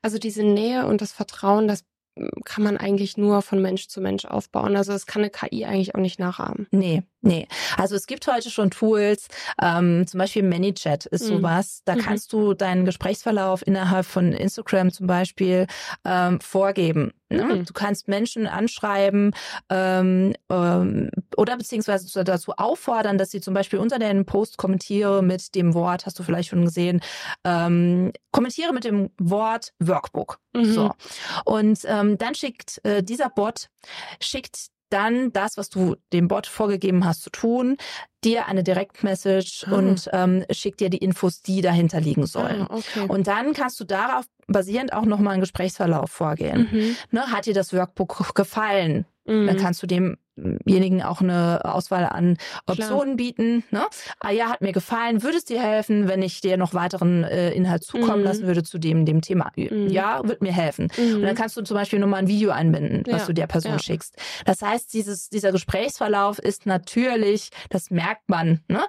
Also 0.00 0.18
diese 0.18 0.42
Nähe 0.42 0.86
und 0.86 1.00
das 1.02 1.12
Vertrauen, 1.12 1.68
das 1.68 1.84
mm, 2.16 2.28
kann 2.44 2.64
man 2.64 2.76
eigentlich 2.78 3.16
nur 3.18 3.42
von 3.42 3.60
Mensch 3.60 3.88
zu 3.88 4.00
Mensch 4.00 4.24
aufbauen. 4.24 4.74
Also 4.76 4.92
das 4.92 5.04
kann 5.06 5.20
eine 5.22 5.30
KI 5.30 5.64
eigentlich 5.66 5.94
auch 5.94 6.00
nicht 6.00 6.18
nachahmen. 6.18 6.66
Nee, 6.70 7.02
nee. 7.22 7.48
Also 7.76 7.96
es 7.96 8.06
gibt 8.06 8.26
heute 8.26 8.50
schon 8.50 8.70
Tools, 8.70 9.28
ähm, 9.60 10.06
zum 10.06 10.18
Beispiel 10.18 10.42
ManyChat 10.42 11.06
ist 11.06 11.24
Mhm. 11.24 11.36
sowas. 11.38 11.80
Da 11.84 11.94
Mhm. 11.94 12.00
kannst 12.00 12.32
du 12.32 12.54
deinen 12.54 12.84
Gesprächsverlauf 12.84 13.66
innerhalb 13.66 14.04
von 14.06 14.32
Instagram 14.32 14.90
zum 14.92 15.06
Beispiel 15.06 15.66
ähm, 16.04 16.40
vorgeben. 16.40 17.12
Ne? 17.30 17.44
Mhm. 17.44 17.64
Du 17.64 17.72
kannst 17.72 18.08
Menschen 18.08 18.46
anschreiben 18.46 19.34
ähm, 19.70 20.34
ähm, 20.50 21.10
oder 21.36 21.56
beziehungsweise 21.56 22.24
dazu 22.24 22.52
auffordern, 22.58 23.16
dass 23.16 23.30
sie 23.30 23.40
zum 23.40 23.54
Beispiel 23.54 23.78
unter 23.78 23.98
den 23.98 24.26
Post 24.26 24.58
kommentiere 24.58 25.22
mit 25.22 25.54
dem 25.54 25.72
Wort, 25.72 26.04
hast 26.04 26.18
du 26.18 26.22
vielleicht 26.22 26.50
schon 26.50 26.64
gesehen, 26.64 27.00
ähm, 27.44 28.12
kommentiere 28.32 28.72
mit 28.74 28.84
dem 28.84 29.10
Wort 29.18 29.72
Workbook. 29.78 30.38
Mhm. 30.54 30.64
So. 30.72 30.90
Und 31.46 31.80
ähm, 31.86 32.18
dann 32.18 32.34
schickt 32.34 32.80
äh, 32.84 33.02
dieser 33.02 33.30
Bot, 33.30 33.68
schickt 34.20 34.66
dann 34.92 35.32
das, 35.32 35.56
was 35.56 35.68
du 35.68 35.96
dem 36.12 36.28
Bot 36.28 36.46
vorgegeben 36.46 37.04
hast 37.04 37.22
zu 37.22 37.30
tun, 37.30 37.76
dir 38.24 38.46
eine 38.46 38.62
Direktmessage 38.62 39.66
Ah. 39.68 39.74
und 39.76 40.08
ähm, 40.12 40.44
schickt 40.50 40.80
dir 40.80 40.90
die 40.90 40.98
Infos, 40.98 41.42
die 41.42 41.60
dahinter 41.60 42.00
liegen 42.00 42.26
sollen. 42.26 42.66
Ah, 42.68 42.76
okay. 42.76 43.06
Und 43.08 43.26
dann 43.26 43.52
kannst 43.52 43.80
du 43.80 43.84
darauf 43.84 44.24
basierend 44.46 44.92
auch 44.92 45.04
nochmal 45.04 45.34
einen 45.34 45.40
Gesprächsverlauf 45.40 46.10
vorgehen. 46.10 46.68
mhm. 46.70 46.96
Ne, 47.10 47.22
hat 47.32 47.46
dir 47.46 47.54
das 47.54 47.72
Workbook 47.72 48.34
gefallen? 48.34 49.06
Mhm. 49.24 49.46
Dann 49.46 49.56
kannst 49.56 49.82
du 49.82 49.86
dem 49.86 50.16
demjenigen 50.36 51.02
auch 51.02 51.20
eine 51.20 51.60
Auswahl 51.64 52.06
an 52.06 52.36
Optionen 52.66 53.04
Klar. 53.04 53.16
bieten. 53.16 53.64
Ne? 53.70 53.84
Ah 54.20 54.30
ja, 54.30 54.50
hat 54.50 54.60
mir 54.60 54.72
gefallen, 54.72 55.22
würde 55.22 55.36
es 55.36 55.44
dir 55.44 55.60
helfen, 55.60 56.08
wenn 56.08 56.22
ich 56.22 56.40
dir 56.40 56.56
noch 56.56 56.74
weiteren 56.74 57.24
äh, 57.24 57.50
Inhalt 57.52 57.84
zukommen 57.84 58.20
mhm. 58.20 58.24
lassen 58.24 58.46
würde 58.46 58.62
zu 58.62 58.78
dem, 58.78 59.04
dem 59.04 59.20
Thema? 59.20 59.50
Mhm. 59.56 59.88
Ja, 59.88 60.20
wird 60.24 60.42
mir 60.42 60.52
helfen. 60.52 60.88
Mhm. 60.96 61.16
Und 61.16 61.22
dann 61.22 61.34
kannst 61.34 61.56
du 61.56 61.62
zum 61.62 61.76
Beispiel 61.76 61.98
nochmal 61.98 62.20
ein 62.20 62.28
Video 62.28 62.50
einbinden, 62.50 63.04
was 63.10 63.22
ja. 63.22 63.26
du 63.26 63.34
der 63.34 63.46
Person 63.46 63.72
ja. 63.72 63.78
schickst. 63.78 64.16
Das 64.44 64.62
heißt, 64.62 64.92
dieses, 64.94 65.28
dieser 65.28 65.52
Gesprächsverlauf 65.52 66.38
ist 66.38 66.66
natürlich, 66.66 67.50
das 67.68 67.90
merkt 67.90 68.28
man 68.28 68.60
ne? 68.68 68.84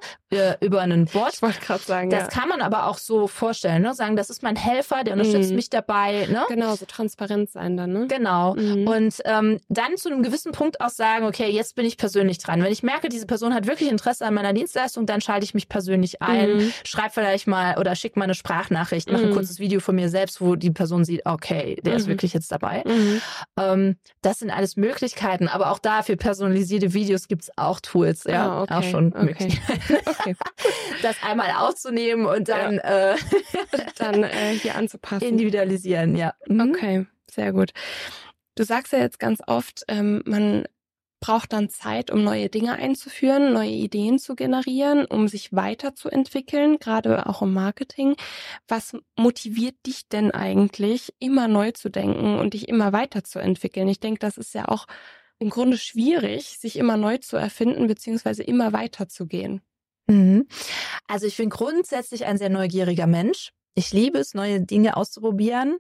über 0.61 0.81
einen 0.81 1.05
Bot. 1.05 1.33
Ich 1.33 1.41
wollte 1.41 1.59
gerade 1.59 1.83
sagen, 1.83 2.09
Das 2.09 2.23
ja. 2.23 2.27
kann 2.27 2.49
man 2.49 2.61
aber 2.61 2.87
auch 2.87 2.97
so 2.97 3.27
vorstellen, 3.27 3.81
ne? 3.81 3.93
sagen, 3.93 4.15
das 4.15 4.29
ist 4.29 4.43
mein 4.43 4.55
Helfer, 4.55 5.03
der 5.03 5.13
unterstützt 5.13 5.49
mhm. 5.49 5.55
mich 5.57 5.69
dabei. 5.69 6.27
Ne? 6.27 6.43
Genau, 6.47 6.75
so 6.75 6.85
transparent 6.85 7.51
sein 7.51 7.77
dann. 7.77 7.91
Ne? 7.91 8.07
Genau. 8.07 8.55
Mhm. 8.55 8.87
Und 8.87 9.21
ähm, 9.25 9.59
dann 9.69 9.97
zu 9.97 10.09
einem 10.09 10.23
gewissen 10.23 10.51
Punkt 10.51 10.81
auch 10.81 10.89
sagen, 10.89 11.25
okay, 11.25 11.32
jetzt 11.39 11.75
bin 11.75 11.85
ich 11.85 11.97
persönlich 11.97 12.37
dran. 12.37 12.61
Wenn 12.63 12.71
ich 12.71 12.83
merke, 12.83 13.09
diese 13.09 13.25
Person 13.25 13.53
hat 13.53 13.67
wirklich 13.67 13.89
Interesse 13.89 14.25
an 14.25 14.33
meiner 14.33 14.53
Dienstleistung, 14.53 15.05
dann 15.05 15.21
schalte 15.21 15.43
ich 15.43 15.53
mich 15.53 15.69
persönlich 15.69 16.21
ein, 16.21 16.57
mhm. 16.57 16.73
schreibe 16.83 17.11
vielleicht 17.11 17.47
mal 17.47 17.77
oder 17.77 17.95
schicke 17.95 18.19
mal 18.19 18.25
eine 18.25 18.35
Sprachnachricht, 18.35 19.11
mache 19.11 19.23
ein 19.23 19.29
mhm. 19.29 19.33
kurzes 19.33 19.59
Video 19.59 19.79
von 19.79 19.95
mir 19.95 20.09
selbst, 20.09 20.41
wo 20.41 20.55
die 20.55 20.71
Person 20.71 21.05
sieht, 21.05 21.25
okay, 21.25 21.77
der 21.83 21.95
ist 21.95 22.05
mhm. 22.05 22.11
wirklich 22.11 22.33
jetzt 22.33 22.51
dabei. 22.51 22.83
Mhm. 22.85 23.21
Ähm, 23.57 23.95
das 24.21 24.39
sind 24.39 24.51
alles 24.51 24.77
Möglichkeiten, 24.77 25.47
aber 25.47 25.71
auch 25.71 25.79
da 25.79 26.03
für 26.03 26.17
personalisierte 26.17 26.93
Videos 26.93 27.27
gibt 27.27 27.43
es 27.43 27.51
auch 27.57 27.79
Tools, 27.79 28.23
ja, 28.25 28.47
ah, 28.47 28.61
okay. 28.63 28.73
auch 28.73 28.83
schon 28.83 29.13
okay. 29.13 29.25
möglich. 29.25 29.61
okay. 30.05 30.35
Das 31.01 31.17
einmal 31.21 31.51
aufzunehmen 31.57 32.25
und 32.25 32.47
dann, 32.47 32.75
ja. 32.75 33.13
äh, 33.13 33.17
dann 33.97 34.23
äh, 34.23 34.57
hier 34.61 34.75
anzupassen. 34.75 35.27
Individualisieren, 35.27 36.15
ja. 36.15 36.33
Okay, 36.49 37.05
sehr 37.29 37.51
gut. 37.51 37.71
Du 38.55 38.63
sagst 38.63 38.93
ja 38.93 38.99
jetzt 38.99 39.19
ganz 39.19 39.41
oft, 39.47 39.83
ähm, 39.87 40.21
man 40.25 40.65
braucht 41.23 41.53
dann 41.53 41.69
Zeit, 41.69 42.11
um 42.11 42.21
neue 42.21 42.49
Dinge 42.49 42.73
einzuführen, 42.73 43.53
neue 43.53 43.69
Ideen 43.69 44.19
zu 44.19 44.35
generieren, 44.35 45.05
um 45.05 45.29
sich 45.29 45.53
weiterzuentwickeln, 45.53 46.79
gerade 46.79 47.27
auch 47.27 47.41
im 47.41 47.53
Marketing. 47.53 48.17
Was 48.67 48.93
motiviert 49.17 49.75
dich 49.85 50.09
denn 50.09 50.31
eigentlich, 50.31 51.13
immer 51.19 51.47
neu 51.47 51.71
zu 51.71 51.89
denken 51.89 52.37
und 52.39 52.53
dich 52.53 52.67
immer 52.67 52.91
weiterzuentwickeln? 52.91 53.87
Ich 53.87 54.01
denke, 54.01 54.19
das 54.19 54.37
ist 54.37 54.53
ja 54.53 54.67
auch 54.67 54.85
im 55.39 55.49
Grunde 55.49 55.77
schwierig, 55.77 56.59
sich 56.59 56.75
immer 56.75 56.97
neu 56.97 57.19
zu 57.19 57.37
erfinden, 57.37 57.87
beziehungsweise 57.87 58.43
immer 58.43 58.73
weiterzugehen. 58.73 59.61
Mhm. 60.07 60.45
Also 61.07 61.25
ich 61.25 61.37
bin 61.37 61.49
grundsätzlich 61.49 62.25
ein 62.25 62.37
sehr 62.37 62.49
neugieriger 62.49 63.07
Mensch. 63.07 63.53
Ich 63.75 63.93
liebe 63.93 64.17
es, 64.19 64.33
neue 64.33 64.59
Dinge 64.59 64.97
auszuprobieren. 64.97 65.77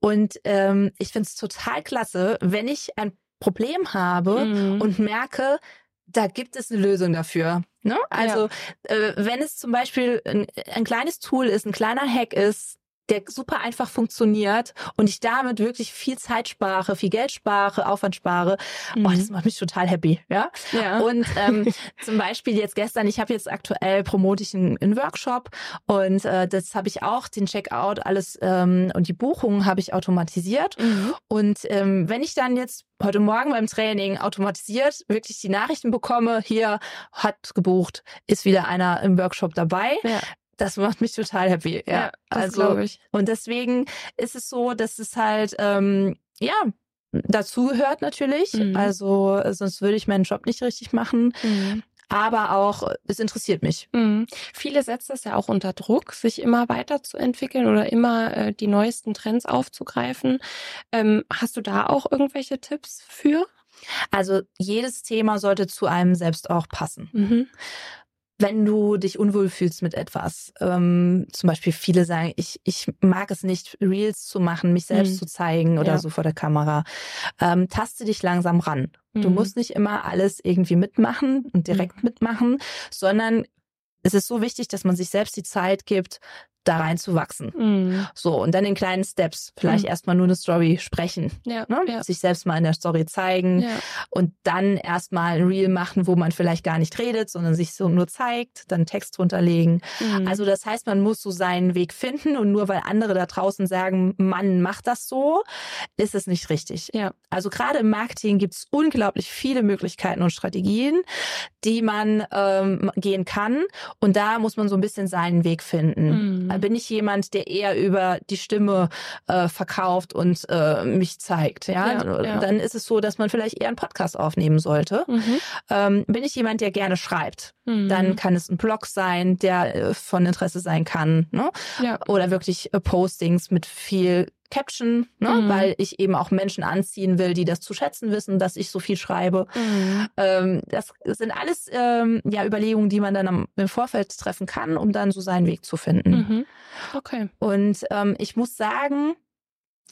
Und 0.00 0.40
ähm, 0.44 0.92
ich 0.98 1.08
finde 1.08 1.26
es 1.26 1.34
total 1.34 1.82
klasse, 1.82 2.38
wenn 2.40 2.68
ich 2.68 2.96
ein 2.96 3.12
Problem 3.40 3.94
habe 3.94 4.44
mhm. 4.44 4.80
und 4.80 4.98
merke, 4.98 5.58
da 6.06 6.26
gibt 6.26 6.56
es 6.56 6.70
eine 6.70 6.80
Lösung 6.80 7.12
dafür. 7.12 7.62
Ne? 7.82 7.98
Also 8.10 8.48
ja. 8.88 8.94
äh, 8.94 9.12
wenn 9.16 9.40
es 9.40 9.56
zum 9.56 9.72
Beispiel 9.72 10.22
ein, 10.24 10.46
ein 10.74 10.84
kleines 10.84 11.20
Tool 11.20 11.46
ist, 11.46 11.66
ein 11.66 11.72
kleiner 11.72 12.02
Hack 12.02 12.32
ist, 12.32 12.77
der 13.08 13.22
super 13.28 13.60
einfach 13.60 13.88
funktioniert 13.88 14.74
und 14.96 15.08
ich 15.08 15.20
damit 15.20 15.58
wirklich 15.58 15.92
viel 15.92 16.18
Zeit 16.18 16.48
spare, 16.48 16.96
viel 16.96 17.10
Geld 17.10 17.32
spare, 17.32 17.86
Aufwand 17.86 18.14
spare. 18.14 18.56
Mhm. 18.94 19.06
Oh, 19.06 19.10
das 19.10 19.30
macht 19.30 19.44
mich 19.44 19.58
total 19.58 19.86
happy, 19.88 20.20
ja. 20.28 20.50
ja. 20.72 21.00
Und 21.00 21.26
ähm, 21.36 21.72
zum 22.04 22.18
Beispiel 22.18 22.56
jetzt 22.56 22.74
gestern, 22.74 23.06
ich 23.06 23.20
habe 23.20 23.32
jetzt 23.32 23.50
aktuell 23.50 24.02
promote 24.02 24.42
ich 24.42 24.54
einen, 24.54 24.78
einen 24.78 24.96
Workshop 24.96 25.50
und 25.86 26.24
äh, 26.24 26.46
das 26.46 26.74
habe 26.74 26.88
ich 26.88 27.02
auch 27.02 27.28
den 27.28 27.46
Checkout 27.46 28.04
alles 28.04 28.38
ähm, 28.42 28.92
und 28.94 29.08
die 29.08 29.12
Buchungen 29.12 29.64
habe 29.64 29.80
ich 29.80 29.94
automatisiert 29.94 30.76
mhm. 30.78 31.14
und 31.28 31.60
ähm, 31.64 32.08
wenn 32.08 32.22
ich 32.22 32.34
dann 32.34 32.56
jetzt 32.56 32.84
heute 33.02 33.20
Morgen 33.20 33.50
beim 33.50 33.66
Training 33.66 34.18
automatisiert 34.18 35.04
wirklich 35.08 35.40
die 35.40 35.48
Nachrichten 35.48 35.90
bekomme, 35.90 36.40
hier 36.44 36.80
hat 37.12 37.54
gebucht, 37.54 38.02
ist 38.26 38.44
wieder 38.44 38.66
einer 38.66 39.02
im 39.02 39.18
Workshop 39.18 39.54
dabei, 39.54 39.96
ja 40.02 40.20
das 40.58 40.76
macht 40.76 41.00
mich 41.00 41.14
total 41.14 41.48
happy. 41.48 41.82
Ja, 41.86 41.92
ja 41.92 42.12
also 42.28 42.76
ich. 42.78 43.00
und 43.10 43.28
deswegen 43.28 43.86
ist 44.16 44.34
es 44.36 44.48
so, 44.50 44.74
dass 44.74 44.98
es 44.98 45.16
halt 45.16 45.54
ähm, 45.58 46.16
ja 46.38 46.54
dazu 47.12 47.68
gehört 47.68 48.02
natürlich. 48.02 48.52
Mhm. 48.52 48.76
Also 48.76 49.40
sonst 49.50 49.80
würde 49.80 49.96
ich 49.96 50.08
meinen 50.08 50.24
Job 50.24 50.46
nicht 50.46 50.62
richtig 50.62 50.92
machen. 50.92 51.32
Mhm. 51.42 51.82
Aber 52.10 52.52
auch, 52.52 52.90
es 53.06 53.18
interessiert 53.18 53.62
mich. 53.62 53.90
Mhm. 53.92 54.26
Viele 54.54 54.82
setzen 54.82 55.12
das 55.12 55.24
ja 55.24 55.36
auch 55.36 55.48
unter 55.48 55.74
Druck, 55.74 56.14
sich 56.14 56.40
immer 56.40 56.66
weiterzuentwickeln 56.68 57.66
oder 57.66 57.92
immer 57.92 58.34
äh, 58.34 58.54
die 58.54 58.66
neuesten 58.66 59.12
Trends 59.12 59.44
aufzugreifen. 59.44 60.38
Ähm, 60.90 61.24
hast 61.30 61.58
du 61.58 61.60
da 61.60 61.86
auch 61.86 62.10
irgendwelche 62.10 62.60
Tipps 62.60 63.02
für? 63.06 63.46
Also 64.10 64.40
jedes 64.58 65.02
Thema 65.02 65.38
sollte 65.38 65.66
zu 65.66 65.86
einem 65.86 66.14
selbst 66.14 66.48
auch 66.48 66.66
passen. 66.68 67.10
Mhm 67.12 67.48
wenn 68.38 68.64
du 68.64 68.96
dich 68.96 69.18
unwohl 69.18 69.48
fühlst 69.48 69.82
mit 69.82 69.94
etwas, 69.94 70.52
ähm, 70.60 71.26
zum 71.32 71.48
Beispiel 71.48 71.72
viele 71.72 72.04
sagen, 72.04 72.32
ich, 72.36 72.60
ich 72.62 72.90
mag 73.00 73.30
es 73.32 73.42
nicht, 73.42 73.76
Reels 73.80 74.26
zu 74.26 74.38
machen, 74.38 74.72
mich 74.72 74.86
selbst 74.86 75.14
mhm. 75.14 75.18
zu 75.18 75.26
zeigen 75.26 75.78
oder 75.78 75.92
ja. 75.92 75.98
so 75.98 76.08
vor 76.08 76.22
der 76.22 76.32
Kamera, 76.32 76.84
ähm, 77.40 77.68
taste 77.68 78.04
dich 78.04 78.22
langsam 78.22 78.60
ran. 78.60 78.92
Mhm. 79.12 79.22
Du 79.22 79.30
musst 79.30 79.56
nicht 79.56 79.70
immer 79.70 80.04
alles 80.04 80.38
irgendwie 80.42 80.76
mitmachen 80.76 81.46
und 81.52 81.66
direkt 81.66 81.96
mhm. 81.96 82.02
mitmachen, 82.04 82.58
sondern 82.90 83.44
es 84.04 84.14
ist 84.14 84.28
so 84.28 84.40
wichtig, 84.40 84.68
dass 84.68 84.84
man 84.84 84.94
sich 84.94 85.08
selbst 85.08 85.36
die 85.36 85.42
Zeit 85.42 85.84
gibt, 85.84 86.20
da 86.68 86.78
reinzuwachsen. 86.78 87.52
Mhm. 87.56 88.06
So, 88.14 88.42
und 88.42 88.52
dann 88.54 88.64
in 88.64 88.74
kleinen 88.74 89.04
Steps. 89.04 89.52
Vielleicht 89.58 89.84
mhm. 89.84 89.90
erstmal 89.90 90.16
nur 90.16 90.24
eine 90.24 90.36
Story 90.36 90.78
sprechen. 90.80 91.32
Ja, 91.46 91.64
ne? 91.68 91.80
ja. 91.88 92.04
Sich 92.04 92.18
selbst 92.18 92.46
mal 92.46 92.58
in 92.58 92.64
der 92.64 92.74
Story 92.74 93.06
zeigen 93.06 93.60
ja. 93.60 93.70
und 94.10 94.34
dann 94.42 94.76
erstmal 94.76 95.38
ein 95.38 95.46
Reel 95.46 95.68
machen, 95.68 96.06
wo 96.06 96.14
man 96.14 96.30
vielleicht 96.30 96.64
gar 96.64 96.78
nicht 96.78 96.98
redet, 96.98 97.30
sondern 97.30 97.54
sich 97.54 97.72
so 97.72 97.88
nur 97.88 98.06
zeigt, 98.06 98.70
dann 98.70 98.84
Text 98.84 99.16
drunterlegen. 99.16 99.80
Mhm. 100.00 100.28
Also 100.28 100.44
das 100.44 100.66
heißt, 100.66 100.86
man 100.86 101.00
muss 101.00 101.22
so 101.22 101.30
seinen 101.30 101.74
Weg 101.74 101.94
finden 101.94 102.36
und 102.36 102.52
nur 102.52 102.68
weil 102.68 102.82
andere 102.84 103.14
da 103.14 103.26
draußen 103.26 103.66
sagen, 103.66 104.14
Mann, 104.18 104.60
mach 104.60 104.82
das 104.82 105.08
so, 105.08 105.42
ist 105.96 106.14
es 106.14 106.26
nicht 106.26 106.50
richtig. 106.50 106.90
Ja. 106.92 107.12
Also 107.30 107.48
gerade 107.48 107.78
im 107.78 107.90
Marketing 107.90 108.38
gibt 108.38 108.54
es 108.54 108.66
unglaublich 108.70 109.30
viele 109.30 109.62
Möglichkeiten 109.62 110.22
und 110.22 110.30
Strategien, 110.30 111.00
die 111.64 111.82
man 111.82 112.24
ähm, 112.30 112.90
gehen 112.96 113.24
kann. 113.24 113.64
Und 114.00 114.16
da 114.16 114.38
muss 114.38 114.56
man 114.56 114.68
so 114.68 114.76
ein 114.76 114.80
bisschen 114.80 115.06
seinen 115.06 115.44
Weg 115.44 115.62
finden. 115.62 116.08
Mhm 116.10 116.57
bin 116.58 116.74
ich 116.74 116.88
jemand, 116.88 117.34
der 117.34 117.46
eher 117.46 117.78
über 117.78 118.18
die 118.30 118.36
Stimme 118.36 118.88
äh, 119.26 119.48
verkauft 119.48 120.12
und 120.12 120.46
äh, 120.48 120.84
mich 120.84 121.18
zeigt. 121.18 121.68
Ja? 121.68 121.92
ja, 121.92 122.22
ja, 122.22 122.38
dann 122.38 122.60
ist 122.60 122.74
es 122.74 122.84
so, 122.84 123.00
dass 123.00 123.18
man 123.18 123.30
vielleicht 123.30 123.60
eher 123.60 123.68
einen 123.68 123.76
Podcast 123.76 124.18
aufnehmen 124.18 124.58
sollte. 124.58 125.04
Mhm. 125.08 125.40
Ähm, 125.70 126.04
bin 126.06 126.24
ich 126.24 126.34
jemand, 126.34 126.60
der 126.60 126.70
gerne 126.70 126.96
schreibt, 126.96 127.54
mhm. 127.64 127.88
dann 127.88 128.16
kann 128.16 128.34
es 128.34 128.48
ein 128.48 128.56
Blog 128.56 128.86
sein, 128.86 129.36
der 129.38 129.74
äh, 129.74 129.94
von 129.94 130.26
Interesse 130.26 130.60
sein 130.60 130.84
kann, 130.84 131.26
ne? 131.30 131.50
Ja. 131.82 131.98
Oder 132.08 132.30
wirklich 132.30 132.72
äh, 132.72 132.80
Postings 132.80 133.50
mit 133.50 133.66
viel 133.66 134.28
Caption, 134.50 135.08
ne? 135.18 135.30
Mhm. 135.30 135.48
weil 135.48 135.74
ich 135.78 136.00
eben 136.00 136.14
auch 136.14 136.30
Menschen 136.30 136.64
anziehen 136.64 137.18
will, 137.18 137.34
die 137.34 137.44
das 137.44 137.60
zu 137.60 137.74
schätzen 137.74 138.10
wissen, 138.10 138.38
dass 138.38 138.56
ich 138.56 138.70
so 138.70 138.78
viel 138.78 138.96
schreibe. 138.96 139.46
Mhm. 139.54 140.08
Ähm, 140.16 140.62
das 140.66 140.92
sind 141.04 141.30
alles 141.30 141.68
ähm, 141.70 142.22
ja 142.24 142.44
Überlegungen, 142.44 142.88
die 142.88 143.00
man 143.00 143.14
dann 143.14 143.28
am, 143.28 143.48
im 143.56 143.68
Vorfeld 143.68 144.16
treffen 144.16 144.46
kann, 144.46 144.76
um 144.76 144.92
dann 144.92 145.10
so 145.10 145.20
seinen 145.20 145.46
Weg 145.46 145.64
zu 145.64 145.76
finden. 145.76 146.10
Mhm. 146.10 146.46
Okay. 146.94 147.28
Und 147.38 147.84
ähm, 147.90 148.16
ich 148.18 148.36
muss 148.36 148.56
sagen, 148.56 149.14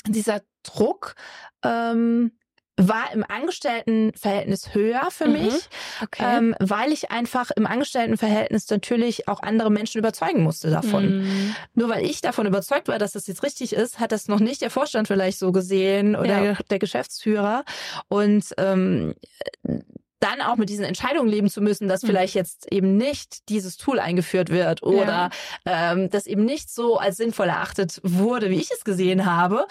dieser 0.07 0.41
Druck 0.63 1.15
ähm, 1.63 2.33
war 2.77 3.13
im 3.13 3.25
Angestelltenverhältnis 3.27 4.75
höher 4.75 5.09
für 5.11 5.27
mhm. 5.27 5.33
mich, 5.33 5.55
okay. 6.03 6.39
ähm, 6.39 6.55
weil 6.59 6.93
ich 6.93 7.11
einfach 7.11 7.51
im 7.51 7.67
Angestelltenverhältnis 7.67 8.69
natürlich 8.69 9.29
auch 9.29 9.43
andere 9.43 9.71
Menschen 9.71 9.99
überzeugen 9.99 10.43
musste 10.43 10.71
davon. 10.71 11.21
Mhm. 11.21 11.57
Nur 11.75 11.89
weil 11.89 12.05
ich 12.05 12.21
davon 12.21 12.47
überzeugt 12.47 12.89
war, 12.89 12.99
dass 12.99 13.13
das 13.13 13.27
jetzt 13.27 13.43
richtig 13.43 13.73
ist, 13.73 13.99
hat 13.99 14.13
das 14.13 14.29
noch 14.29 14.41
nicht 14.41 14.61
der 14.61 14.71
Vorstand 14.71 15.09
vielleicht 15.09 15.39
so 15.39 15.53
gesehen 15.53 16.17
oder 16.17 16.43
ja. 16.43 16.59
der 16.71 16.79
Geschäftsführer. 16.79 17.65
Und 18.09 18.55
ähm, 18.59 19.15
dann 20.21 20.41
auch 20.41 20.57
mit 20.57 20.69
diesen 20.69 20.85
Entscheidungen 20.85 21.29
leben 21.29 21.51
zu 21.51 21.61
müssen, 21.61 21.89
dass 21.89 22.03
mhm. 22.03 22.09
vielleicht 22.09 22.35
jetzt 22.35 22.73
eben 22.73 22.97
nicht 22.97 23.49
dieses 23.49 23.77
Tool 23.77 23.99
eingeführt 24.01 24.51
wird 24.51 24.83
oder 24.83 25.31
ja. 25.67 25.93
ähm, 25.93 26.11
das 26.11 26.27
eben 26.27 26.45
nicht 26.45 26.71
so 26.71 26.97
als 26.99 27.17
sinnvoll 27.17 27.49
erachtet 27.49 28.01
wurde, 28.03 28.51
wie 28.51 28.57
ich 28.61 28.71
es 28.71 28.85
gesehen 28.85 29.27
habe. 29.27 29.67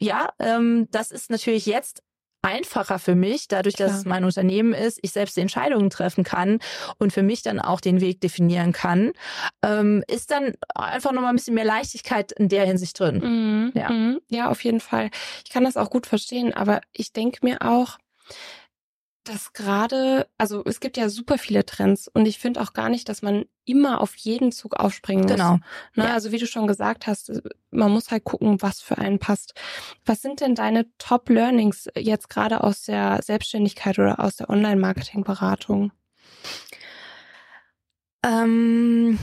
Ja, 0.00 0.30
ähm, 0.38 0.88
das 0.90 1.10
ist 1.10 1.30
natürlich 1.30 1.66
jetzt 1.66 2.02
einfacher 2.44 2.98
für 2.98 3.14
mich, 3.14 3.48
dadurch, 3.48 3.76
Klar. 3.76 3.88
dass 3.88 3.98
es 3.98 4.04
mein 4.04 4.24
Unternehmen 4.24 4.74
ist, 4.74 4.98
ich 5.02 5.12
selbst 5.12 5.36
die 5.36 5.40
Entscheidungen 5.40 5.90
treffen 5.90 6.24
kann 6.24 6.58
und 6.98 7.12
für 7.12 7.22
mich 7.22 7.42
dann 7.42 7.58
auch 7.58 7.80
den 7.80 8.00
Weg 8.00 8.20
definieren 8.20 8.72
kann, 8.72 9.12
ähm, 9.62 10.04
ist 10.08 10.30
dann 10.30 10.52
einfach 10.74 11.12
nochmal 11.12 11.30
ein 11.30 11.36
bisschen 11.36 11.54
mehr 11.54 11.64
Leichtigkeit 11.64 12.32
in 12.32 12.48
der 12.48 12.66
Hinsicht 12.66 12.98
drin. 13.00 13.18
Mhm. 13.18 13.72
Ja. 13.74 13.90
Mhm. 13.90 14.20
ja, 14.28 14.50
auf 14.50 14.62
jeden 14.62 14.80
Fall. 14.80 15.10
Ich 15.44 15.50
kann 15.50 15.64
das 15.64 15.76
auch 15.76 15.90
gut 15.90 16.06
verstehen, 16.06 16.52
aber 16.52 16.80
ich 16.92 17.12
denke 17.12 17.38
mir 17.42 17.62
auch, 17.62 17.98
dass 19.24 19.54
gerade, 19.54 20.28
also 20.38 20.62
es 20.66 20.80
gibt 20.80 20.96
ja 20.96 21.08
super 21.08 21.38
viele 21.38 21.64
Trends 21.64 22.08
und 22.08 22.26
ich 22.26 22.38
finde 22.38 22.60
auch 22.60 22.74
gar 22.74 22.90
nicht, 22.90 23.08
dass 23.08 23.22
man 23.22 23.46
immer 23.64 24.00
auf 24.00 24.14
jeden 24.16 24.52
Zug 24.52 24.74
aufspringen 24.74 25.24
muss. 25.24 25.32
Genau. 25.32 25.54
Ne? 25.94 26.04
Ja. 26.04 26.12
Also 26.12 26.30
wie 26.30 26.38
du 26.38 26.46
schon 26.46 26.66
gesagt 26.66 27.06
hast, 27.06 27.32
man 27.70 27.90
muss 27.90 28.10
halt 28.10 28.24
gucken, 28.24 28.60
was 28.60 28.80
für 28.80 28.98
einen 28.98 29.18
passt. 29.18 29.54
Was 30.04 30.20
sind 30.20 30.40
denn 30.40 30.54
deine 30.54 30.86
Top-Learnings 30.98 31.88
jetzt 31.96 32.28
gerade 32.28 32.62
aus 32.62 32.82
der 32.82 33.20
Selbstständigkeit 33.22 33.98
oder 33.98 34.20
aus 34.20 34.36
der 34.36 34.50
Online-Marketing-Beratung? 34.50 35.92
Ähm, 38.22 39.18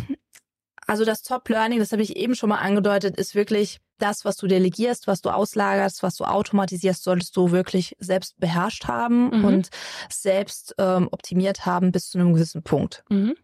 also 0.88 1.06
das 1.06 1.22
Top-Learning, 1.22 1.80
das 1.80 1.92
habe 1.92 2.02
ich 2.02 2.16
eben 2.16 2.36
schon 2.36 2.50
mal 2.50 2.58
angedeutet, 2.60 3.18
ist 3.18 3.36
wirklich 3.36 3.80
das, 4.02 4.26
was 4.26 4.38
du 4.38 4.48
delegierst, 4.48 5.08
was 5.08 5.22
du 5.22 5.30
auslagerst, 5.30 6.04
was 6.04 6.16
du 6.16 6.24
automatisierst, 6.26 7.04
solltest 7.04 7.36
du 7.38 7.52
wirklich 7.52 7.96
selbst 8.00 8.40
beherrscht 8.40 8.86
haben 8.88 9.30
Mhm. 9.40 9.46
und 9.46 9.70
selbst 10.10 10.74
ähm, 10.78 11.08
optimiert 11.12 11.66
haben 11.66 11.92
bis 11.92 12.10
zu 12.10 12.18
einem 12.18 12.34
gewissen 12.34 12.64
Punkt. 12.64 13.04
Mhm. 13.10 13.36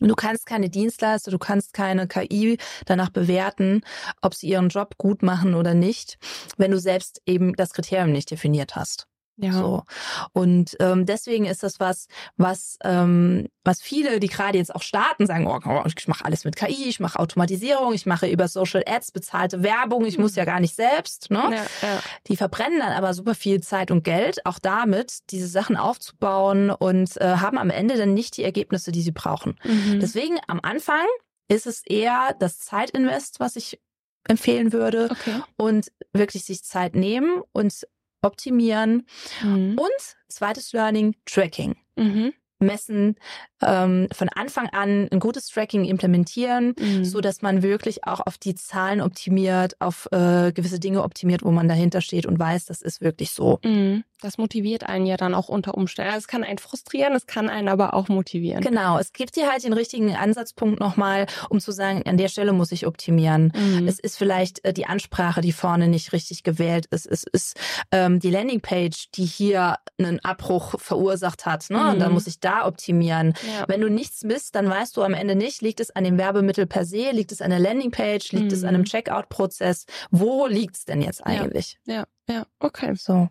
Du 0.00 0.14
kannst 0.14 0.46
keine 0.46 0.70
Dienstleister, 0.70 1.32
du 1.32 1.38
kannst 1.38 1.72
keine 1.72 2.06
KI 2.06 2.58
danach 2.86 3.08
bewerten, 3.10 3.80
ob 4.22 4.32
sie 4.32 4.46
ihren 4.46 4.68
Job 4.68 4.96
gut 4.96 5.24
machen 5.24 5.54
oder 5.56 5.74
nicht, 5.74 6.18
wenn 6.56 6.70
du 6.70 6.78
selbst 6.78 7.20
eben 7.26 7.54
das 7.56 7.72
Kriterium 7.72 8.12
nicht 8.12 8.30
definiert 8.30 8.76
hast. 8.76 9.07
Ja. 9.40 9.52
So. 9.52 9.84
Und 10.32 10.76
ähm, 10.80 11.06
deswegen 11.06 11.44
ist 11.46 11.62
das 11.62 11.78
was, 11.78 12.08
was, 12.36 12.76
ähm, 12.82 13.46
was 13.64 13.80
viele, 13.80 14.18
die 14.18 14.26
gerade 14.26 14.58
jetzt 14.58 14.74
auch 14.74 14.82
starten, 14.82 15.26
sagen, 15.26 15.46
oh, 15.46 15.82
ich 15.86 16.08
mache 16.08 16.24
alles 16.24 16.44
mit 16.44 16.56
KI, 16.56 16.88
ich 16.88 16.98
mache 16.98 17.18
Automatisierung, 17.18 17.94
ich 17.94 18.04
mache 18.04 18.26
über 18.26 18.48
Social 18.48 18.82
Ads 18.84 19.12
bezahlte 19.12 19.62
Werbung, 19.62 20.04
ich 20.06 20.18
muss 20.18 20.34
ja 20.34 20.44
gar 20.44 20.58
nicht 20.58 20.74
selbst. 20.74 21.30
Ne? 21.30 21.38
Ja, 21.38 21.88
ja. 21.88 22.00
Die 22.26 22.36
verbrennen 22.36 22.80
dann 22.80 22.92
aber 22.92 23.14
super 23.14 23.36
viel 23.36 23.60
Zeit 23.60 23.90
und 23.92 24.02
Geld, 24.02 24.44
auch 24.44 24.58
damit, 24.58 25.18
diese 25.30 25.46
Sachen 25.46 25.76
aufzubauen 25.76 26.70
und 26.70 27.20
äh, 27.20 27.36
haben 27.36 27.58
am 27.58 27.70
Ende 27.70 27.96
dann 27.96 28.14
nicht 28.14 28.36
die 28.36 28.44
Ergebnisse, 28.44 28.90
die 28.90 29.02
sie 29.02 29.12
brauchen. 29.12 29.54
Mhm. 29.62 30.00
Deswegen 30.00 30.38
am 30.48 30.58
Anfang 30.62 31.06
ist 31.48 31.66
es 31.66 31.82
eher 31.86 32.34
das 32.40 32.58
Zeitinvest, 32.58 33.38
was 33.38 33.54
ich 33.56 33.80
empfehlen 34.28 34.72
würde 34.72 35.08
okay. 35.10 35.40
und 35.56 35.90
wirklich 36.12 36.44
sich 36.44 36.62
Zeit 36.62 36.94
nehmen 36.94 37.42
und 37.52 37.86
optimieren. 38.22 39.06
Mhm. 39.42 39.76
Und 39.78 40.16
zweites 40.28 40.72
Learning, 40.72 41.14
Tracking. 41.26 41.76
Mhm. 41.96 42.32
Messen, 42.60 43.14
ähm, 43.62 44.08
von 44.12 44.28
Anfang 44.30 44.66
an 44.70 45.06
ein 45.12 45.20
gutes 45.20 45.46
Tracking 45.46 45.84
implementieren, 45.84 46.74
Mhm. 46.76 47.04
so 47.04 47.20
dass 47.20 47.40
man 47.40 47.62
wirklich 47.62 48.04
auch 48.04 48.18
auf 48.18 48.36
die 48.36 48.56
Zahlen 48.56 49.00
optimiert, 49.00 49.80
auf 49.80 50.08
äh, 50.10 50.50
gewisse 50.52 50.80
Dinge 50.80 51.04
optimiert, 51.04 51.44
wo 51.44 51.52
man 51.52 51.68
dahinter 51.68 52.00
steht 52.00 52.26
und 52.26 52.36
weiß, 52.36 52.64
das 52.64 52.82
ist 52.82 53.00
wirklich 53.00 53.30
so. 53.30 53.60
Mhm. 53.64 54.02
Das 54.20 54.36
motiviert 54.36 54.82
einen 54.84 55.06
ja 55.06 55.16
dann 55.16 55.32
auch 55.34 55.48
unter 55.48 55.74
Umständen. 55.76 56.10
Also 56.12 56.24
Es 56.24 56.28
kann 56.28 56.42
einen 56.42 56.58
frustrieren, 56.58 57.14
es 57.14 57.26
kann 57.26 57.48
einen 57.48 57.68
aber 57.68 57.94
auch 57.94 58.08
motivieren. 58.08 58.62
Genau, 58.62 58.98
es 58.98 59.12
gibt 59.12 59.36
dir 59.36 59.50
halt 59.50 59.62
den 59.62 59.72
richtigen 59.72 60.14
Ansatzpunkt 60.16 60.80
nochmal, 60.80 61.26
um 61.50 61.60
zu 61.60 61.70
sagen, 61.70 62.02
an 62.04 62.16
der 62.16 62.28
Stelle 62.28 62.52
muss 62.52 62.72
ich 62.72 62.86
optimieren. 62.86 63.52
Mhm. 63.54 63.86
Es 63.86 64.00
ist 64.00 64.16
vielleicht 64.18 64.64
äh, 64.64 64.72
die 64.72 64.86
Ansprache, 64.86 65.40
die 65.40 65.52
vorne 65.52 65.86
nicht 65.86 66.12
richtig 66.12 66.42
gewählt 66.42 66.86
ist. 66.86 67.06
Es 67.06 67.22
ist 67.22 67.56
ähm, 67.92 68.18
die 68.18 68.30
Landingpage, 68.30 69.10
die 69.14 69.24
hier 69.24 69.76
einen 69.98 70.18
Abbruch 70.24 70.80
verursacht 70.80 71.46
hat. 71.46 71.70
Ne? 71.70 71.78
Und 71.92 72.00
dann 72.00 72.08
Mhm. 72.08 72.14
muss 72.14 72.26
ich 72.26 72.40
da 72.40 72.66
optimieren. 72.66 73.34
ja. 73.46 73.66
Wenn 73.68 73.80
du 73.80 73.88
nichts 73.88 74.24
misst, 74.24 74.54
dann 74.56 74.68
weißt 74.68 74.96
du 74.96 75.02
am 75.02 75.14
Ende 75.14 75.36
nicht, 75.36 75.62
liegt 75.62 75.78
es 75.78 75.90
an 75.94 76.02
dem 76.04 76.18
Werbemittel 76.18 76.66
per 76.66 76.84
se, 76.84 77.10
liegt 77.12 77.30
es 77.30 77.40
an 77.40 77.50
der 77.50 77.60
Landingpage, 77.60 78.32
liegt 78.32 78.50
es 78.52 78.62
an 78.64 78.70
einem 78.70 78.80
Mhm. 78.80 78.86
Checkout-Prozess. 78.86 79.86
Wo 80.10 80.46
liegt 80.48 80.76
es 80.76 80.84
denn 80.86 81.02
jetzt 81.02 81.20
Ja. 81.20 81.26
eigentlich? 81.26 81.78
ja, 81.86 82.04
ja, 82.28 82.46
okay. 82.58 82.94
So. 82.96 83.28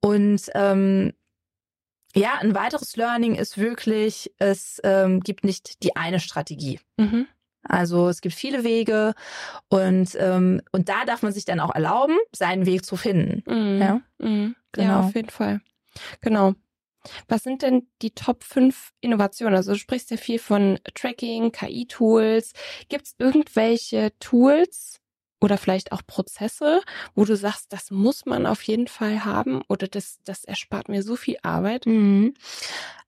Und 0.00 0.42
ähm, 0.54 1.12
ja, 2.14 2.38
ein 2.40 2.54
weiteres 2.54 2.96
Learning 2.96 3.34
ist 3.34 3.58
wirklich, 3.58 4.32
es 4.38 4.80
ähm, 4.84 5.20
gibt 5.20 5.44
nicht 5.44 5.82
die 5.82 5.96
eine 5.96 6.20
Strategie. 6.20 6.80
Mhm. 6.96 7.26
Also 7.62 8.08
es 8.08 8.20
gibt 8.20 8.34
viele 8.34 8.64
Wege 8.64 9.14
und, 9.68 10.16
ähm, 10.18 10.62
und 10.72 10.88
da 10.88 11.04
darf 11.04 11.22
man 11.22 11.32
sich 11.32 11.44
dann 11.44 11.60
auch 11.60 11.74
erlauben, 11.74 12.16
seinen 12.34 12.64
Weg 12.64 12.84
zu 12.84 12.96
finden. 12.96 13.42
Mhm. 13.46 13.80
Ja. 13.80 14.00
Mhm. 14.18 14.56
Genau. 14.72 14.88
Ja, 14.88 15.00
auf 15.00 15.14
jeden 15.14 15.30
Fall. 15.30 15.60
Genau. 16.20 16.54
Was 17.28 17.42
sind 17.42 17.62
denn 17.62 17.88
die 18.02 18.12
Top 18.12 18.42
5 18.44 18.92
Innovationen? 19.00 19.54
Also 19.54 19.72
du 19.72 19.78
sprichst 19.78 20.10
ja 20.10 20.16
viel 20.16 20.38
von 20.38 20.78
Tracking, 20.94 21.52
KI-Tools. 21.52 22.52
Gibt 22.88 23.06
es 23.06 23.14
irgendwelche 23.18 24.12
Tools 24.18 25.00
oder 25.40 25.58
vielleicht 25.58 25.92
auch 25.92 26.02
Prozesse, 26.06 26.82
wo 27.14 27.24
du 27.24 27.36
sagst, 27.36 27.72
das 27.72 27.90
muss 27.90 28.26
man 28.26 28.46
auf 28.46 28.62
jeden 28.62 28.88
Fall 28.88 29.24
haben 29.24 29.62
oder 29.68 29.88
das, 29.88 30.18
das 30.24 30.44
erspart 30.44 30.88
mir 30.88 31.02
so 31.02 31.16
viel 31.16 31.36
Arbeit? 31.42 31.86
Mhm. 31.86 32.34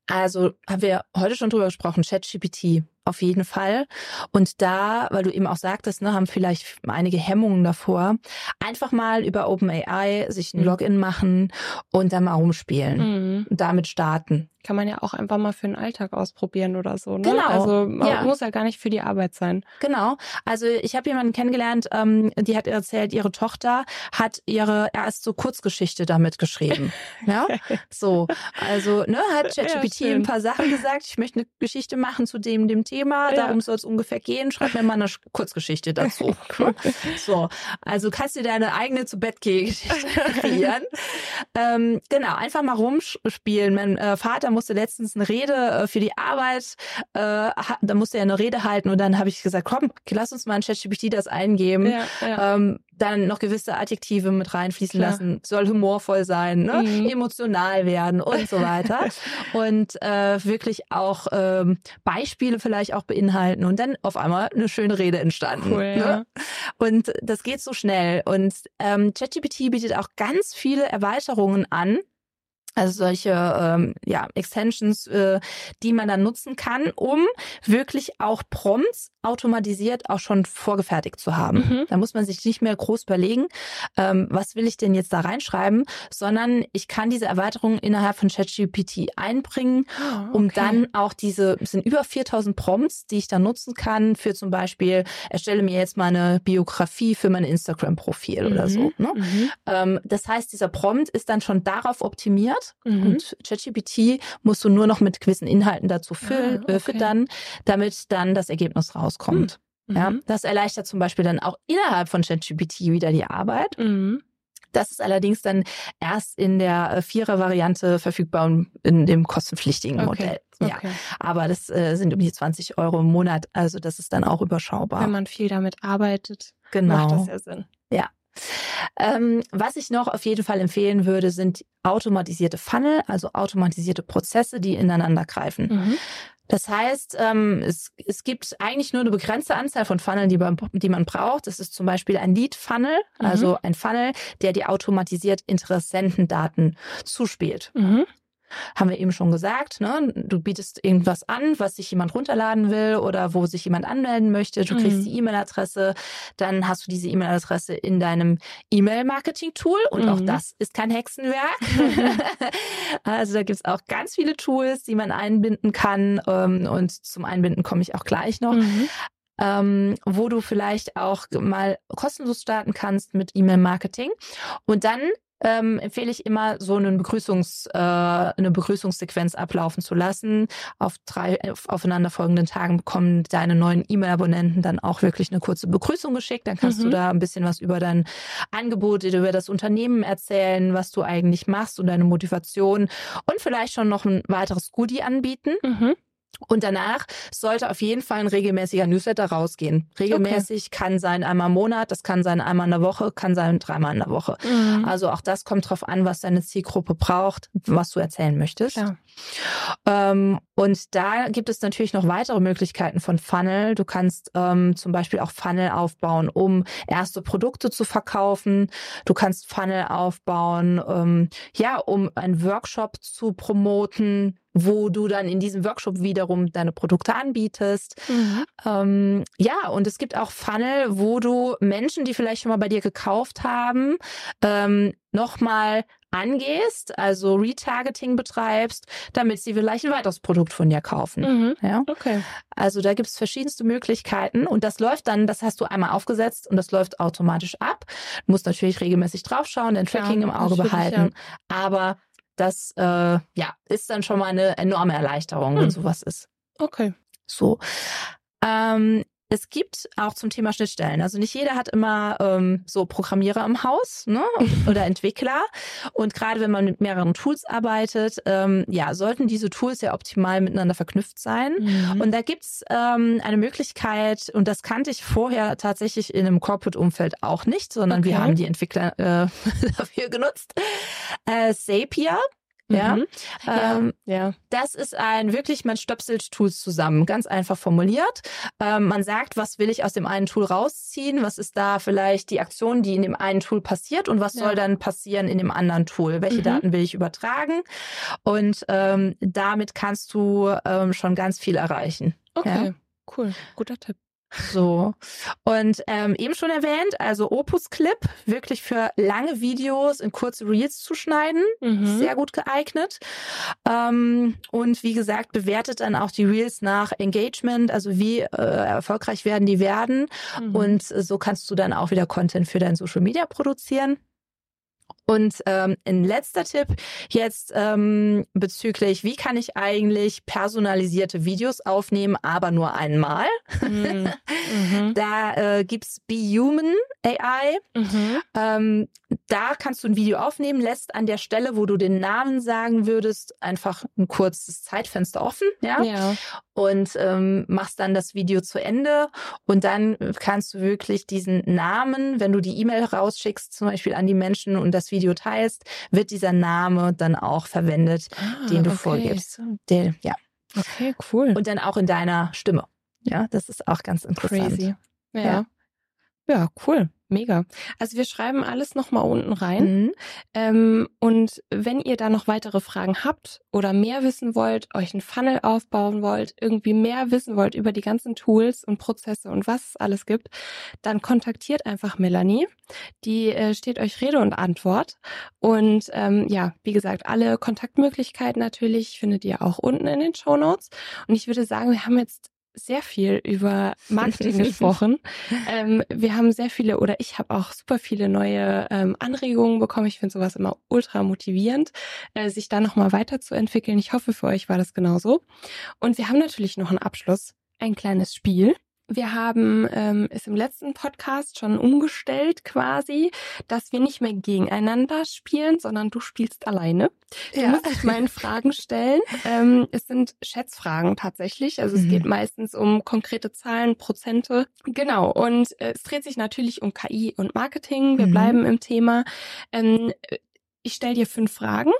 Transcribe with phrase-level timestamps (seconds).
[0.06, 3.86] Also haben wir heute schon drüber gesprochen, ChatGPT auf jeden Fall.
[4.32, 8.16] Und da, weil du eben auch sagtest, ne, haben vielleicht einige Hemmungen davor,
[8.64, 10.66] einfach mal über OpenAI sich ein Mhm.
[10.66, 11.52] Login machen
[11.90, 12.98] und dann mal rumspielen
[13.38, 13.46] Mhm.
[13.50, 14.50] und damit starten.
[14.64, 17.16] Kann man ja auch einfach mal für den Alltag ausprobieren oder so.
[17.16, 17.22] Ne?
[17.30, 18.22] Genau, Also man ja.
[18.22, 19.64] muss ja gar nicht für die Arbeit sein.
[19.80, 20.16] Genau.
[20.44, 25.32] Also ich habe jemanden kennengelernt, ähm, die hat erzählt, ihre Tochter hat ihre erst so
[25.32, 26.92] Kurzgeschichte damit geschrieben.
[27.26, 27.46] ja.
[27.90, 28.26] So,
[28.68, 30.12] also ne, hat Ja, ChatGPT schön.
[30.16, 31.04] ein paar Sachen gesagt.
[31.06, 32.97] Ich möchte eine Geschichte machen zu dem dem Thema.
[33.30, 33.46] Ja.
[33.46, 34.52] Darum soll es ungefähr gehen.
[34.52, 36.34] Schreib mir mal eine Sch- Kurzgeschichte dazu.
[36.58, 36.74] Cool.
[37.16, 37.48] So,
[37.82, 40.82] also kannst du deine eigene zu Bett kreieren.
[41.54, 43.74] ähm, genau, einfach mal rumspielen.
[43.74, 46.74] Mein äh, Vater musste letztens eine Rede äh, für die Arbeit,
[47.14, 47.50] äh,
[47.82, 50.56] da musste er eine Rede halten und dann habe ich gesagt, komm, lass uns mal
[50.56, 51.86] in ChatGPT das eingeben.
[51.86, 52.54] Ja, ja.
[52.54, 55.12] Ähm, dann noch gewisse Adjektive mit reinfließen Klar.
[55.12, 55.40] lassen.
[55.44, 56.82] Soll humorvoll sein, ne?
[56.82, 57.08] Mhm.
[57.08, 59.00] emotional werden und so weiter.
[59.52, 63.64] und äh, wirklich auch ähm, Beispiele vielleicht auch beinhalten.
[63.64, 65.72] Und dann auf einmal eine schöne Rede entstanden.
[65.72, 65.98] Cool, ne?
[65.98, 66.24] ja.
[66.78, 68.22] Und das geht so schnell.
[68.24, 71.98] Und ähm, ChatGPT bietet auch ganz viele Erweiterungen an.
[72.74, 75.40] Also solche ähm, ja, Extensions, äh,
[75.82, 77.26] die man dann nutzen kann, um
[77.64, 81.58] wirklich auch Prompts automatisiert auch schon vorgefertigt zu haben.
[81.58, 81.86] Mhm.
[81.88, 83.46] Da muss man sich nicht mehr groß überlegen,
[83.96, 88.28] ähm, was will ich denn jetzt da reinschreiben, sondern ich kann diese Erweiterung innerhalb von
[88.28, 89.86] ChatGPT einbringen,
[90.32, 90.52] um okay.
[90.54, 94.50] dann auch diese, es sind über 4000 Prompts, die ich dann nutzen kann für zum
[94.50, 98.92] Beispiel, erstelle mir jetzt mal eine Biografie für mein Instagram-Profil oder Mhm, so.
[98.98, 99.12] Ne?
[99.14, 99.50] Mhm.
[99.66, 103.06] Ähm, das heißt, dieser Prompt ist dann schon darauf optimiert Mhm.
[103.06, 106.72] und ChatGPT musst du nur noch mit gewissen Inhalten dazu füllen, Ah, okay.
[106.74, 107.26] äh, füttern,
[107.64, 109.58] damit dann das Ergebnis rauskommt.
[109.90, 110.22] Ja, Mhm.
[110.26, 113.78] das erleichtert zum Beispiel dann auch innerhalb von ChatGPT wieder die Arbeit.
[113.78, 114.22] Mhm.
[114.72, 115.64] Das ist allerdings dann
[115.98, 120.06] erst in der äh, Vierer-Variante verfügbar und in dem kostenpflichtigen Okay.
[120.06, 120.40] Modell.
[120.60, 120.90] Ja, Okay.
[121.20, 124.42] aber das äh, sind um die 20 Euro im Monat, also das ist dann auch
[124.42, 125.00] überschaubar.
[125.02, 126.96] Wenn man viel damit arbeitet, genau.
[126.96, 127.64] macht das ja Sinn.
[128.98, 134.60] Ähm, was ich noch auf jeden Fall empfehlen würde, sind automatisierte Funnel, also automatisierte Prozesse,
[134.60, 135.68] die ineinander greifen.
[135.70, 135.98] Mhm.
[136.50, 140.56] Das heißt, ähm, es, es gibt eigentlich nur eine begrenzte Anzahl von Funneln, die man,
[140.72, 141.46] die man braucht.
[141.46, 143.26] Das ist zum Beispiel ein Lead-Funnel, Mhm.
[143.26, 147.70] also ein Funnel, der dir automatisiert Interessentendaten zuspielt.
[147.74, 148.06] Mhm.
[148.74, 150.12] Haben wir eben schon gesagt, ne?
[150.14, 154.64] Du bietest irgendwas an, was sich jemand runterladen will oder wo sich jemand anmelden möchte.
[154.64, 155.04] Du kriegst mhm.
[155.04, 155.94] die E-Mail-Adresse,
[156.36, 158.38] dann hast du diese E-Mail-Adresse in deinem
[158.70, 160.08] E-Mail-Marketing-Tool und mhm.
[160.08, 161.58] auch das ist kein Hexenwerk.
[163.04, 167.62] also da gibt's auch ganz viele Tools, die man einbinden kann ähm, und zum Einbinden
[167.62, 168.54] komme ich auch gleich noch.
[168.54, 168.88] Mhm.
[169.40, 174.10] Ähm, wo du vielleicht auch mal kostenlos starten kannst mit E-Mail-Marketing.
[174.64, 174.98] Und dann
[175.40, 180.48] ähm, empfehle ich immer, so einen Begrüßungs, äh, eine Begrüßungssequenz ablaufen zu lassen.
[180.78, 186.14] Auf drei auf aufeinanderfolgenden Tagen bekommen deine neuen E-Mail-Abonnenten dann auch wirklich eine kurze Begrüßung
[186.14, 186.46] geschickt.
[186.46, 186.84] Dann kannst mhm.
[186.84, 188.04] du da ein bisschen was über dein
[188.50, 193.88] Angebot, über das Unternehmen erzählen, was du eigentlich machst und deine Motivation und vielleicht schon
[193.88, 195.54] noch ein weiteres Goodie anbieten.
[195.62, 195.94] Mhm.
[196.46, 199.90] Und danach sollte auf jeden Fall ein regelmäßiger Newsletter rausgehen.
[199.98, 200.76] Regelmäßig okay.
[200.76, 203.92] kann sein einmal im Monat, das kann sein einmal in der Woche, kann sein dreimal
[203.92, 204.36] in der Woche.
[204.44, 204.84] Mhm.
[204.84, 208.76] Also auch das kommt drauf an, was deine Zielgruppe braucht, was du erzählen möchtest.
[208.76, 208.96] Ja.
[209.84, 213.74] Ähm, und da gibt es natürlich noch weitere Möglichkeiten von Funnel.
[213.74, 218.70] Du kannst ähm, zum Beispiel auch Funnel aufbauen, um erste Produkte zu verkaufen.
[219.04, 225.40] Du kannst Funnel aufbauen, ähm, ja, um einen Workshop zu promoten wo du dann in
[225.40, 228.00] diesem Workshop wiederum deine Produkte anbietest.
[228.08, 228.44] Mhm.
[228.64, 232.68] Ähm, ja, und es gibt auch Funnel, wo du Menschen, die vielleicht schon mal bei
[232.68, 233.96] dir gekauft haben,
[234.42, 241.22] ähm, nochmal angehst, also Retargeting betreibst, damit sie vielleicht ein weiteres Produkt von dir kaufen.
[241.22, 241.56] Mhm.
[241.60, 241.82] Ja?
[241.86, 242.22] Okay.
[242.56, 246.48] Also da gibt es verschiedenste Möglichkeiten und das läuft dann, das hast du einmal aufgesetzt
[246.48, 247.84] und das läuft automatisch ab.
[248.26, 251.56] Du musst natürlich regelmäßig draufschauen, dein Tracking ja, im Auge behalten, ja.
[251.56, 251.98] aber
[252.40, 255.62] das äh, ja, ist dann schon mal eine enorme Erleichterung, hm.
[255.62, 256.28] wenn sowas ist.
[256.58, 256.94] Okay.
[257.26, 257.58] So.
[258.44, 261.02] Ähm, es gibt auch zum Thema Schnittstellen.
[261.02, 264.22] Also nicht jeder hat immer ähm, so Programmierer im Haus ne?
[264.66, 265.42] oder Entwickler.
[265.92, 270.40] Und gerade wenn man mit mehreren Tools arbeitet, ähm, ja, sollten diese Tools ja optimal
[270.40, 271.54] miteinander verknüpft sein.
[271.58, 272.00] Mhm.
[272.00, 277.22] Und da gibt's ähm, eine Möglichkeit, und das kannte ich vorher tatsächlich in einem Corporate-Umfeld
[277.22, 278.10] auch nicht, sondern okay.
[278.10, 279.26] wir haben die Entwickler äh,
[279.76, 280.54] dafür genutzt.
[281.26, 282.18] Äh, Zapier
[282.68, 282.96] ja?
[282.96, 283.06] Mhm.
[283.46, 284.32] Ähm, ja, ja.
[284.50, 288.20] Das ist ein wirklich, man stöpselt Tools zusammen, ganz einfach formuliert.
[288.60, 291.22] Ähm, man sagt, was will ich aus dem einen Tool rausziehen?
[291.22, 294.44] Was ist da vielleicht die Aktion, die in dem einen Tool passiert und was ja.
[294.44, 296.20] soll dann passieren in dem anderen Tool?
[296.22, 296.44] Welche mhm.
[296.44, 297.62] Daten will ich übertragen?
[298.22, 302.14] Und ähm, damit kannst du ähm, schon ganz viel erreichen.
[302.34, 302.74] Okay,
[303.16, 303.96] cool, guter Tipp.
[304.30, 304.94] So.
[305.44, 310.80] Und ähm, eben schon erwähnt, also Opus Clip, wirklich für lange Videos in kurze Reels
[310.80, 311.42] zu schneiden.
[311.60, 311.98] Mhm.
[311.98, 312.98] Sehr gut geeignet.
[313.68, 319.24] Ähm, und wie gesagt, bewertet dann auch die Reels nach Engagement, also wie äh, erfolgreich
[319.24, 320.06] werden die werden.
[320.40, 320.54] Mhm.
[320.54, 323.98] Und so kannst du dann auch wieder Content für dein Social Media produzieren.
[325.10, 326.68] Und ähm, ein letzter Tipp
[327.08, 333.24] jetzt ähm, bezüglich, wie kann ich eigentlich personalisierte Videos aufnehmen, aber nur einmal.
[333.62, 334.12] Mhm.
[334.52, 334.92] mhm.
[334.94, 337.58] da äh, gibt's Be Human AI.
[337.74, 338.22] Mhm.
[338.36, 338.88] Ähm,
[339.28, 342.86] da kannst du ein Video aufnehmen, lässt an der Stelle, wo du den Namen sagen
[342.86, 345.82] würdest, einfach ein kurzes Zeitfenster offen, ja.
[345.82, 346.16] ja.
[346.58, 349.06] Und ähm, machst dann das Video zu Ende.
[349.46, 354.08] Und dann kannst du wirklich diesen Namen, wenn du die E-Mail rausschickst, zum Beispiel an
[354.08, 358.70] die Menschen und das Video teilst, wird dieser Name dann auch verwendet, ah, den du
[358.70, 358.78] okay.
[358.78, 359.40] vorgibst.
[359.68, 360.14] Der, ja.
[360.56, 361.32] Okay, cool.
[361.36, 362.64] Und dann auch in deiner Stimme.
[363.02, 364.48] Ja, das ist auch ganz interessant.
[364.48, 364.74] Crazy.
[365.12, 365.22] Ja.
[365.22, 365.46] ja.
[366.28, 366.90] Ja, cool.
[367.08, 367.44] Mega.
[367.78, 369.82] Also wir schreiben alles nochmal unten rein.
[369.82, 369.92] Mhm.
[370.34, 375.00] Ähm, und wenn ihr da noch weitere Fragen habt oder mehr wissen wollt, euch einen
[375.00, 379.68] Funnel aufbauen wollt, irgendwie mehr wissen wollt über die ganzen Tools und Prozesse und was
[379.70, 380.28] es alles gibt,
[380.82, 382.46] dann kontaktiert einfach Melanie.
[383.04, 384.98] Die äh, steht euch Rede und Antwort.
[385.40, 390.36] Und ähm, ja, wie gesagt, alle Kontaktmöglichkeiten natürlich findet ihr auch unten in den Show
[390.36, 390.68] Notes.
[391.06, 394.98] Und ich würde sagen, wir haben jetzt sehr viel über Marketing gesprochen.
[395.48, 399.86] Ähm, wir haben sehr viele oder ich habe auch super viele neue ähm, Anregungen bekommen.
[399.86, 401.72] Ich finde sowas immer ultra motivierend,
[402.14, 403.78] äh, sich da nochmal weiterzuentwickeln.
[403.78, 405.22] Ich hoffe, für euch war das genauso.
[405.80, 408.54] Und wir haben natürlich noch einen Abschluss, ein kleines Spiel.
[408.90, 413.10] Wir haben ähm, es im letzten Podcast schon umgestellt quasi,
[413.46, 416.90] dass wir nicht mehr gegeneinander spielen, sondern du spielst alleine.
[417.34, 417.48] Du ja.
[417.48, 419.02] musst dich meinen Fragen stellen.
[419.26, 421.60] Ähm, es sind Schätzfragen tatsächlich.
[421.60, 421.84] Also mhm.
[421.84, 424.46] es geht meistens um konkrete Zahlen, Prozente.
[424.64, 425.12] Genau.
[425.12, 427.98] Und äh, es dreht sich natürlich um KI und Marketing.
[427.98, 428.10] Wir mhm.
[428.10, 429.04] bleiben im Thema.
[429.52, 429.92] Ähm,
[430.62, 431.72] ich stelle dir fünf Fragen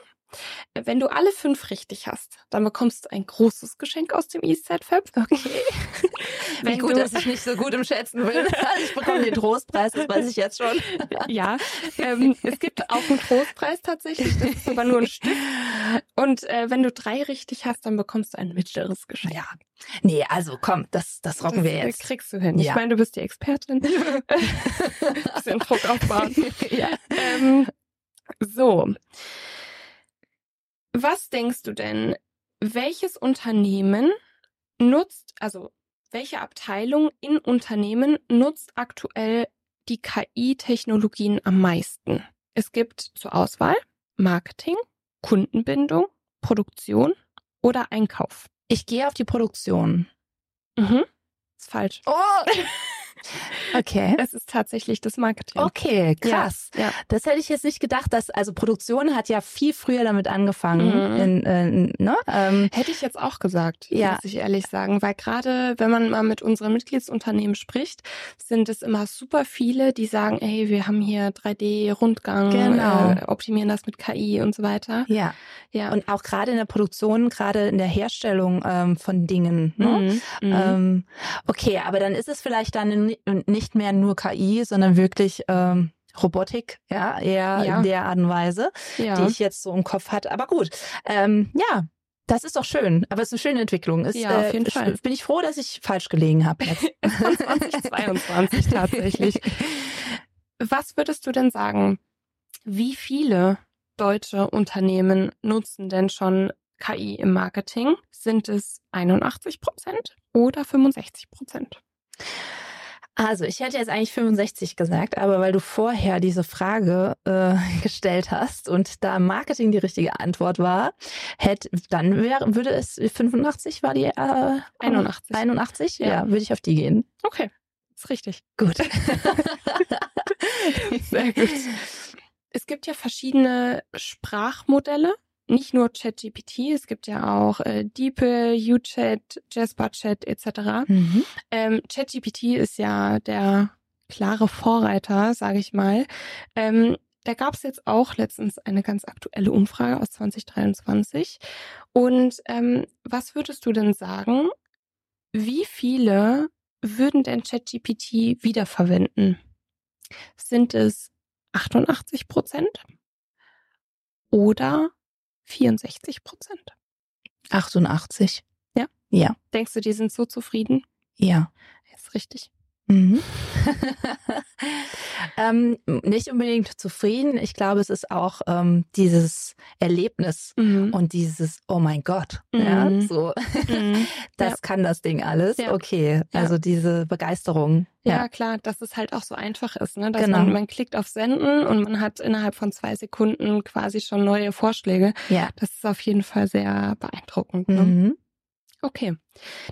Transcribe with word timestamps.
wenn 0.74 1.01
du 1.01 1.09
alle 1.09 1.33
fünf 1.33 1.70
richtig 1.70 2.07
hast, 2.07 2.39
dann 2.51 2.64
bekommst 2.64 3.05
du 3.07 3.11
ein 3.12 3.26
großes 3.26 3.79
Geschenk 3.79 4.12
aus 4.12 4.29
dem 4.29 4.43
Eastside 4.43 4.85
Fab. 4.85 5.05
Okay. 5.18 5.39
Wie 6.62 6.79
gut, 6.79 6.93
du, 6.93 6.97
dass 6.97 7.12
ich 7.12 7.26
nicht 7.26 7.43
so 7.43 7.55
gut 7.55 7.72
im 7.74 7.85
Schätzen 7.85 8.26
will. 8.26 8.47
ich 8.83 8.95
bekomme 8.95 9.22
den 9.22 9.35
Trostpreis, 9.35 9.93
das 9.93 10.09
weiß 10.09 10.29
ich 10.29 10.37
jetzt 10.37 10.59
schon. 10.59 10.81
ja, 11.29 11.57
ähm, 11.99 12.35
es 12.43 12.59
gibt 12.59 12.89
auch 12.91 13.09
einen 13.09 13.20
Trostpreis 13.20 13.81
tatsächlich. 13.83 14.37
Das 14.39 14.51
ist 14.51 14.64
sogar 14.64 14.85
nur 14.85 14.99
ein 14.99 15.07
Stück. 15.07 15.37
Und 16.16 16.45
äh, 16.45 16.70
wenn 16.70 16.83
du 16.83 16.91
drei 16.91 17.22
richtig 17.22 17.64
hast, 17.64 17.87
dann 17.87 17.97
bekommst 17.97 18.35
du 18.35 18.39
ein 18.39 18.49
mittleres 18.55 19.07
Geschenk. 19.07 19.35
Ja. 19.35 19.47
Nee, 20.03 20.24
also 20.29 20.59
komm, 20.61 20.87
das, 20.91 21.20
das 21.22 21.45
rocken 21.45 21.62
das 21.62 21.64
wir 21.64 21.79
jetzt. 21.79 22.01
kriegst 22.01 22.33
du 22.33 22.41
hin. 22.41 22.59
Ja. 22.59 22.70
Ich 22.70 22.76
meine, 22.76 22.89
du 22.91 22.97
bist 22.97 23.16
die 23.16 23.20
Expertin. 23.20 23.81
Bisschen 23.81 25.59
Druck 25.61 25.89
aufbauen. 25.89 26.35
ja. 26.70 26.91
Ähm, 27.11 27.66
so. 28.41 28.95
Was 31.01 31.30
denkst 31.30 31.62
du 31.62 31.74
denn, 31.74 32.16
welches 32.59 33.16
Unternehmen 33.16 34.11
nutzt, 34.80 35.32
also 35.38 35.70
welche 36.11 36.40
Abteilung 36.40 37.11
in 37.20 37.38
Unternehmen 37.38 38.18
nutzt 38.28 38.72
aktuell 38.74 39.46
die 39.88 40.03
KI-Technologien 40.03 41.40
am 41.44 41.61
meisten? 41.61 42.24
Es 42.55 42.72
gibt 42.72 43.12
zur 43.14 43.32
Auswahl 43.32 43.76
Marketing, 44.16 44.74
Kundenbindung, 45.22 46.07
Produktion 46.40 47.14
oder 47.62 47.92
Einkauf. 47.92 48.46
Ich 48.66 48.84
gehe 48.84 49.07
auf 49.07 49.14
die 49.14 49.24
Produktion. 49.24 50.09
Mhm. 50.76 51.05
Ist 51.61 51.70
falsch. 51.70 52.03
Oh! 52.07 52.12
Okay. 53.77 54.16
Es 54.19 54.35
ist 54.35 54.49
tatsächlich 54.49 55.01
das 55.01 55.16
Marketing. 55.16 55.61
Okay, 55.62 56.16
krass. 56.21 56.71
Ja. 56.77 56.91
Das 57.09 57.27
hätte 57.27 57.39
ich 57.39 57.49
jetzt 57.49 57.64
nicht 57.64 57.81
gedacht, 57.81 58.12
dass, 58.12 58.31
also 58.31 58.53
Produktion 58.53 59.14
hat 59.14 59.29
ja 59.29 59.41
viel 59.41 59.73
früher 59.73 60.05
damit 60.05 60.29
angefangen. 60.29 60.87
Mhm. 61.14 61.21
In, 61.21 61.45
äh, 61.47 61.71
ne? 62.03 62.16
ähm, 62.27 62.69
Hätte 62.73 62.91
ich 62.91 63.01
jetzt 63.03 63.19
auch 63.19 63.39
gesagt, 63.39 63.87
Ja. 63.91 64.12
muss 64.12 64.25
ich 64.25 64.37
ehrlich 64.37 64.66
sagen, 64.66 65.03
weil 65.03 65.14
gerade 65.14 65.75
wenn 65.79 65.91
man 65.91 66.11
mal 66.11 66.23
mit 66.23 66.43
unseren 66.43 66.73
Mitgliedsunternehmen 66.73 67.55
spricht, 67.55 68.03
sind 68.39 68.69
es 68.69 68.83
immer 68.83 69.07
super 69.07 69.45
viele, 69.45 69.93
die 69.93 70.07
sagen, 70.07 70.39
ey, 70.41 70.69
wir 70.69 70.87
haben 70.87 71.01
hier 71.01 71.31
3D-Rundgang, 71.33 72.51
Genau. 72.51 73.11
äh, 73.12 73.25
optimieren 73.27 73.69
das 73.69 73.87
mit 73.87 73.99
KI 73.99 74.41
und 74.41 74.55
so 74.55 74.62
weiter. 74.62 75.05
ja. 75.09 75.35
Ja, 75.71 75.93
Und 75.93 76.09
auch 76.09 76.23
gerade 76.23 76.51
in 76.51 76.57
der 76.57 76.64
Produktion, 76.64 77.29
gerade 77.29 77.69
in 77.69 77.77
der 77.77 77.87
Herstellung 77.87 78.62
ähm, 78.64 78.97
von 78.97 79.27
Dingen. 79.27 79.75
Ne? 79.77 79.87
Mhm. 80.41 80.49
Mhm. 80.49 80.55
Ähm, 80.57 81.05
okay, 81.47 81.83
aber 81.85 82.01
dann 82.01 82.14
ist 82.14 82.27
es 82.27 82.41
vielleicht 82.41 82.75
dann 82.75 83.08
ni- 83.09 83.43
nicht 83.47 83.75
mehr 83.75 83.93
nur 83.93 84.17
KI, 84.17 84.65
sondern 84.65 84.97
wirklich 84.97 85.43
ähm, 85.49 85.91
Robotik, 86.23 86.79
ja, 86.91 87.19
eher 87.21 87.65
Ja. 87.65 87.77
in 87.79 87.83
der 87.85 88.05
Art 88.05 88.19
und 88.19 88.29
Weise, 88.29 88.71
ja. 88.97 89.15
die 89.17 89.31
ich 89.31 89.39
jetzt 89.39 89.63
so 89.63 89.73
im 89.73 89.85
Kopf 89.85 90.09
hatte. 90.09 90.31
Aber 90.33 90.47
gut, 90.47 90.71
ähm, 91.05 91.51
ja. 91.55 91.85
Das 92.27 92.45
ist 92.45 92.57
doch 92.57 92.65
schön, 92.67 93.07
aber 93.09 93.23
es 93.23 93.29
ist 93.29 93.33
eine 93.33 93.39
schöne 93.53 93.61
Entwicklung. 93.63 94.05
Ist, 94.05 94.15
Ja, 94.15 94.39
auf 94.41 94.53
jeden 94.53 94.67
äh, 94.67 94.71
Fall. 94.71 94.93
Bin 95.03 95.13
ich 95.13 95.25
froh, 95.25 95.41
dass 95.41 95.57
ich 95.57 95.81
falsch 95.83 96.11
gelegen 96.11 96.45
habe 96.45 96.65
jetzt. 96.67 96.85
Es 97.01 97.21
war 97.23 97.33
2022 97.35 98.67
tatsächlich. 98.69 99.41
Was 100.59 100.97
würdest 100.99 101.27
du 101.27 101.33
denn 101.33 101.51
sagen? 101.51 101.99
Wie 102.65 102.95
viele 102.95 103.57
deutsche 103.97 104.51
Unternehmen 104.51 105.33
nutzen 105.41 105.89
denn 105.89 106.11
schon 106.11 106.53
KI 106.79 107.15
im 107.15 107.33
Marketing? 107.33 107.95
Sind 108.11 108.51
es 108.51 108.83
81 108.93 109.63
Prozent 109.63 110.15
oder 110.35 110.67
65 110.67 111.31
Prozent? 111.31 111.81
Also, 113.19 113.45
ich 113.45 113.59
hätte 113.59 113.77
jetzt 113.77 113.89
eigentlich 113.89 114.12
65 114.12 114.77
gesagt, 114.77 115.19
aber 115.19 115.41
weil 115.41 115.51
du 115.51 115.59
vorher 115.59 116.21
diese 116.21 116.45
Frage 116.45 117.16
äh, 117.25 117.57
gestellt 117.83 118.31
hast 118.31 118.69
und 118.69 119.03
da 119.03 119.19
Marketing 119.19 119.73
die 119.73 119.79
richtige 119.79 120.21
Antwort 120.21 120.61
war, 120.61 120.95
hätte, 121.37 121.69
dann 121.91 122.23
wäre, 122.23 122.55
würde 122.55 122.71
es 122.71 122.95
85 122.95 123.83
war 123.83 123.93
die 123.93 124.05
äh, 124.05 124.61
81. 124.79 125.35
81? 125.35 125.99
Ja. 125.99 126.07
Ja. 126.07 126.27
würde 126.27 126.43
ich 126.43 126.53
auf 126.53 126.61
die 126.61 126.77
gehen. 126.77 127.05
Okay, 127.25 127.51
ist 127.97 128.09
richtig. 128.09 128.45
Gut. 128.57 128.77
Sehr 131.11 131.33
gut. 131.33 131.51
Es 132.51 132.66
gibt 132.66 132.87
ja 132.87 132.95
verschiedene 132.95 133.83
Sprachmodelle, 133.97 135.16
nicht 135.51 135.74
nur 135.74 135.90
ChatGPT, 135.90 136.70
es 136.74 136.86
gibt 136.86 137.07
ja 137.07 137.38
auch 137.38 137.61
äh, 137.61 137.84
DeepL, 137.84 138.57
UChat, 138.57 139.42
JasperChat 139.53 140.26
etc. 140.26 140.88
Mhm. 140.88 141.24
Ähm, 141.51 141.80
ChatGPT 141.88 142.57
ist 142.57 142.78
ja 142.78 143.18
der 143.20 143.70
klare 144.09 144.49
Vorreiter, 144.49 145.34
sage 145.34 145.59
ich 145.59 145.72
mal. 145.72 146.07
Ähm, 146.55 146.96
da 147.24 147.34
gab 147.34 147.55
es 147.55 147.62
jetzt 147.62 147.86
auch 147.86 148.16
letztens 148.16 148.59
eine 148.59 148.82
ganz 148.82 149.05
aktuelle 149.05 149.53
Umfrage 149.53 150.01
aus 150.01 150.11
2023. 150.11 151.38
Und 151.92 152.40
ähm, 152.46 152.86
was 153.05 153.34
würdest 153.34 153.66
du 153.66 153.72
denn 153.72 153.92
sagen, 153.92 154.49
wie 155.32 155.64
viele 155.66 156.49
würden 156.80 157.22
denn 157.22 157.42
ChatGPT 157.42 158.42
wiederverwenden? 158.42 159.38
Sind 160.36 160.74
es 160.74 161.11
88 161.53 162.28
Prozent 162.28 162.84
oder 164.30 164.90
64 165.49 166.22
Prozent? 166.24 166.72
88. 167.51 168.44
Ja? 168.76 168.86
Ja. 169.09 169.36
Denkst 169.53 169.72
du, 169.72 169.80
die 169.80 169.92
sind 169.92 170.12
so 170.12 170.26
zufrieden? 170.26 170.84
Ja. 171.16 171.51
Ist 171.94 172.14
richtig. 172.14 172.51
Mhm. 172.89 173.20
ähm, 175.36 175.76
nicht 176.05 176.30
unbedingt 176.30 176.68
zufrieden. 176.80 177.36
Ich 177.36 177.55
glaube, 177.55 177.80
es 177.80 177.91
ist 177.91 178.11
auch 178.11 178.41
ähm, 178.47 178.84
dieses 178.97 179.55
Erlebnis 179.78 180.53
Mhm. 180.57 180.93
und 180.93 181.12
dieses 181.12 181.61
Oh 181.68 181.78
mein 181.78 182.03
Gott, 182.03 182.41
ja, 182.55 182.86
Mhm. 182.86 183.03
so 183.03 183.32
Mhm. 183.68 184.07
das 184.36 184.51
Ja. 184.53 184.57
kann 184.62 184.82
das 184.82 185.03
Ding 185.03 185.22
alles. 185.22 185.57
Ja. 185.59 185.72
Okay, 185.74 186.22
Ja. 186.32 186.41
also 186.41 186.59
diese 186.59 187.07
Begeisterung. 187.07 187.86
Ja, 188.05 188.28
klar, 188.28 188.57
dass 188.62 188.80
es 188.80 188.97
halt 188.97 189.12
auch 189.12 189.22
so 189.22 189.34
einfach 189.34 189.76
ist, 189.76 189.99
ne? 189.99 190.11
Dass 190.11 190.24
Genau. 190.24 190.39
man, 190.39 190.53
man 190.53 190.66
klickt 190.66 190.97
auf 190.97 191.09
Senden 191.09 191.66
und 191.66 191.82
man 191.82 192.01
hat 192.01 192.20
innerhalb 192.20 192.55
von 192.55 192.72
zwei 192.72 192.97
Sekunden 192.97 193.62
quasi 193.64 194.01
schon 194.01 194.24
neue 194.24 194.53
Vorschläge. 194.53 195.12
Ja. 195.28 195.51
Das 195.57 195.70
ist 195.74 195.84
auf 195.84 196.01
jeden 196.01 196.22
Fall 196.22 196.49
sehr 196.49 196.97
beeindruckend. 196.99 197.68
Ne? 197.68 198.14
Okay. 198.81 199.16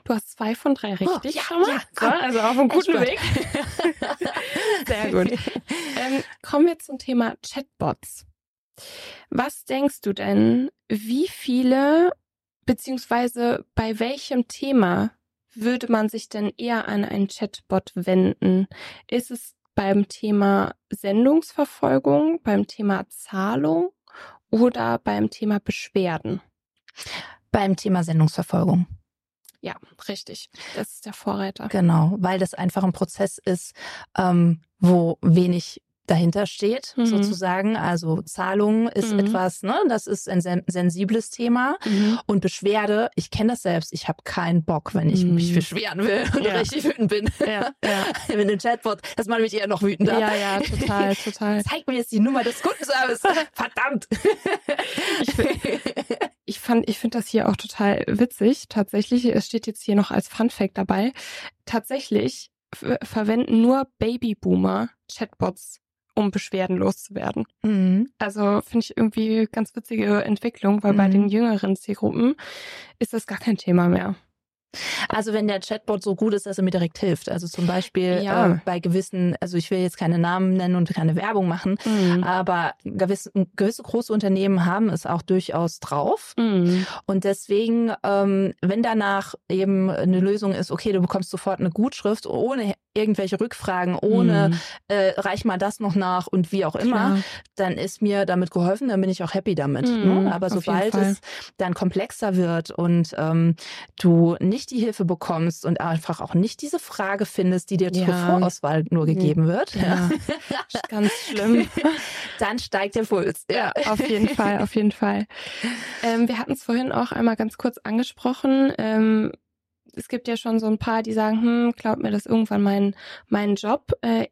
Du 0.04 0.14
hast 0.14 0.32
zwei 0.32 0.54
von 0.54 0.74
drei 0.74 0.94
richtig 0.94 1.34
ja, 1.36 1.42
schon 1.42 1.60
mal. 1.60 1.68
ja, 1.68 1.82
komm. 1.94 2.12
also 2.12 2.40
auf 2.40 2.58
einem 2.58 2.68
guten 2.68 3.00
Weg. 3.00 3.20
Sehr 4.86 5.12
gut. 5.12 5.30
Ähm, 5.30 6.24
kommen 6.42 6.66
wir 6.66 6.78
zum 6.78 6.98
Thema 6.98 7.36
Chatbots. 7.42 8.26
Was 9.30 9.64
denkst 9.64 10.00
du 10.02 10.12
denn, 10.12 10.70
wie 10.88 11.28
viele 11.28 12.12
beziehungsweise 12.66 13.64
bei 13.74 13.98
welchem 14.00 14.48
Thema 14.48 15.12
würde 15.54 15.90
man 15.90 16.08
sich 16.08 16.28
denn 16.28 16.52
eher 16.56 16.88
an 16.88 17.04
einen 17.04 17.28
Chatbot 17.28 17.92
wenden? 17.94 18.66
Ist 19.08 19.30
es 19.30 19.54
beim 19.74 20.08
Thema 20.08 20.74
Sendungsverfolgung, 20.90 22.42
beim 22.42 22.66
Thema 22.66 23.08
Zahlung 23.08 23.92
oder 24.50 24.98
beim 24.98 25.30
Thema 25.30 25.60
Beschwerden? 25.60 26.42
Beim 27.52 27.76
Thema 27.76 28.02
Sendungsverfolgung. 28.02 28.86
Ja, 29.66 29.74
richtig. 30.08 30.48
Das 30.76 30.92
ist 30.92 31.06
der 31.06 31.12
Vorreiter. 31.12 31.66
Genau, 31.66 32.14
weil 32.20 32.38
das 32.38 32.54
einfach 32.54 32.84
ein 32.84 32.92
Prozess 32.92 33.38
ist, 33.38 33.74
ähm, 34.16 34.60
wo 34.78 35.18
wenig 35.22 35.82
dahinter 36.06 36.46
steht, 36.46 36.94
Mhm. 36.96 37.06
sozusagen. 37.06 37.76
Also 37.76 38.22
Zahlung 38.22 38.88
ist 38.88 39.12
Mhm. 39.12 39.18
etwas, 39.20 39.62
ne, 39.62 39.74
das 39.88 40.06
ist 40.06 40.28
ein 40.28 40.40
sen 40.40 40.62
sensibles 40.66 41.30
Thema. 41.30 41.76
Mhm. 41.84 42.18
Und 42.26 42.40
Beschwerde, 42.40 43.10
ich 43.14 43.30
kenne 43.30 43.52
das 43.52 43.62
selbst, 43.62 43.92
ich 43.92 44.08
habe 44.08 44.18
keinen 44.24 44.64
Bock, 44.64 44.94
wenn 44.94 45.08
ich 45.10 45.24
Mhm. 45.24 45.34
mich 45.34 45.54
beschweren 45.54 45.98
will 46.04 46.24
und 46.36 46.44
Ja. 46.44 46.54
richtig 46.54 46.84
wütend 46.84 47.08
bin. 47.08 47.30
Ja, 47.40 47.70
ja. 47.84 48.06
Mit 48.36 48.48
dem 48.50 48.58
Chatbot, 48.58 49.00
das 49.16 49.26
macht 49.26 49.40
mich 49.40 49.54
eher 49.54 49.66
noch 49.66 49.82
wütender. 49.82 50.18
Ja, 50.18 50.34
ja, 50.34 50.60
total, 50.60 51.14
total. 51.24 51.62
Zeig 51.64 51.86
mir 51.86 51.94
jetzt 51.96 52.12
die 52.12 52.20
Nummer 52.20 52.42
des 52.44 52.60
Kundenservice. 52.62 53.20
Verdammt. 53.52 54.06
Ich 55.20 55.34
Ich 56.48 56.60
fand, 56.60 56.88
ich 56.88 56.98
finde 56.98 57.18
das 57.18 57.26
hier 57.26 57.48
auch 57.48 57.56
total 57.56 58.04
witzig. 58.06 58.66
Tatsächlich, 58.68 59.24
es 59.26 59.46
steht 59.46 59.66
jetzt 59.66 59.82
hier 59.82 59.96
noch 59.96 60.10
als 60.12 60.28
Fun 60.28 60.48
Fact 60.50 60.78
dabei. 60.78 61.12
Tatsächlich 61.64 62.50
verwenden 63.02 63.62
nur 63.62 63.86
Babyboomer 63.98 64.90
Chatbots, 65.12 65.80
um 66.16 66.30
Beschwerden 66.30 66.78
loszuwerden. 66.78 67.44
Mhm. 67.62 68.08
Also 68.18 68.62
finde 68.62 68.84
ich 68.84 68.96
irgendwie 68.96 69.46
ganz 69.52 69.76
witzige 69.76 70.24
Entwicklung, 70.24 70.82
weil 70.82 70.94
bei 70.94 71.06
Mhm. 71.08 71.12
den 71.12 71.28
jüngeren 71.28 71.76
Zielgruppen 71.76 72.34
ist 72.98 73.12
das 73.12 73.26
gar 73.26 73.38
kein 73.38 73.56
Thema 73.56 73.88
mehr. 73.88 74.16
Also 75.08 75.32
wenn 75.32 75.48
der 75.48 75.60
Chatbot 75.60 76.02
so 76.02 76.14
gut 76.14 76.34
ist, 76.34 76.44
dass 76.44 76.58
er 76.58 76.64
mir 76.64 76.70
direkt 76.70 76.98
hilft. 76.98 77.30
Also 77.30 77.46
zum 77.46 77.66
Beispiel 77.66 78.20
Ja. 78.22 78.46
äh, 78.54 78.58
bei 78.66 78.78
gewissen, 78.78 79.34
also 79.40 79.56
ich 79.56 79.70
will 79.70 79.78
jetzt 79.78 79.96
keine 79.96 80.18
Namen 80.18 80.52
nennen 80.54 80.74
und 80.74 80.92
keine 80.92 81.16
Werbung 81.16 81.48
machen, 81.48 81.78
Mhm. 81.86 82.22
aber 82.24 82.74
gewisse, 82.84 83.30
gewisse 83.56 83.82
große 83.82 84.12
Unternehmen 84.12 84.66
haben 84.66 84.90
es 84.90 85.06
auch 85.06 85.22
durchaus 85.22 85.80
drauf. 85.80 86.34
Mhm. 86.38 86.86
Und 87.06 87.24
deswegen, 87.24 87.92
ähm, 88.02 88.52
wenn 88.60 88.82
danach 88.82 89.34
eben 89.48 89.88
eine 89.88 90.20
Lösung 90.20 90.52
ist, 90.52 90.70
okay, 90.70 90.92
du 90.92 91.00
bekommst 91.00 91.30
sofort 91.30 91.58
eine 91.60 91.70
Gutschrift, 91.70 92.26
ohne 92.26 92.74
irgendwelche 92.96 93.38
Rückfragen 93.40 93.94
ohne 93.96 94.48
Mhm. 94.50 94.58
äh, 94.88 95.10
reich 95.20 95.44
mal 95.44 95.58
das 95.58 95.78
noch 95.80 95.94
nach 95.94 96.26
und 96.26 96.50
wie 96.52 96.64
auch 96.64 96.74
immer, 96.76 96.96
Klar. 96.96 97.18
dann 97.56 97.72
ist 97.74 98.02
mir 98.02 98.24
damit 98.26 98.50
geholfen, 98.50 98.88
dann 98.88 99.00
bin 99.00 99.10
ich 99.10 99.22
auch 99.22 99.34
happy 99.34 99.54
damit. 99.54 99.88
Mhm, 99.88 100.24
ne? 100.24 100.32
Aber 100.34 100.50
sobald 100.50 100.94
es 100.94 101.20
dann 101.58 101.74
komplexer 101.74 102.36
wird 102.36 102.70
und 102.70 103.14
ähm, 103.18 103.56
du 104.00 104.36
nicht 104.40 104.70
die 104.70 104.78
Hilfe 104.78 105.04
bekommst 105.04 105.64
und 105.66 105.80
einfach 105.80 106.20
auch 106.20 106.34
nicht 106.34 106.62
diese 106.62 106.78
Frage 106.78 107.26
findest, 107.26 107.70
die 107.70 107.76
dir 107.76 107.92
zur 107.92 108.06
Ja. 108.08 108.26
Vorauswahl 108.26 108.84
nur 108.90 109.06
gegeben 109.06 109.46
wird, 109.46 109.74
Ja, 109.74 110.08
ist 110.72 110.88
ganz 110.88 111.12
schlimm. 111.28 111.68
dann 112.38 112.58
steigt 112.58 112.94
der 112.94 113.02
Puls. 113.04 113.44
Ja, 113.50 113.72
auf 113.86 114.08
jeden 114.08 114.28
Fall, 114.28 114.58
auf 114.60 114.74
jeden 114.74 114.92
Fall. 114.92 115.26
Ähm, 116.02 116.28
wir 116.28 116.38
hatten 116.38 116.52
es 116.52 116.62
vorhin 116.62 116.92
auch 116.92 117.12
einmal 117.12 117.36
ganz 117.36 117.56
kurz 117.58 117.78
angesprochen. 117.78 118.72
Ähm, 118.78 119.32
es 119.94 120.08
gibt 120.08 120.28
ja 120.28 120.36
schon 120.36 120.58
so 120.58 120.66
ein 120.66 120.78
paar, 120.78 121.02
die 121.02 121.12
sagen, 121.12 121.40
hm, 121.42 121.72
glaubt 121.76 122.02
mir 122.02 122.10
das 122.10 122.26
irgendwann 122.26 122.62
mein, 122.62 122.96
mein 123.28 123.54
Job. 123.54 123.92
Äh, 124.02 124.26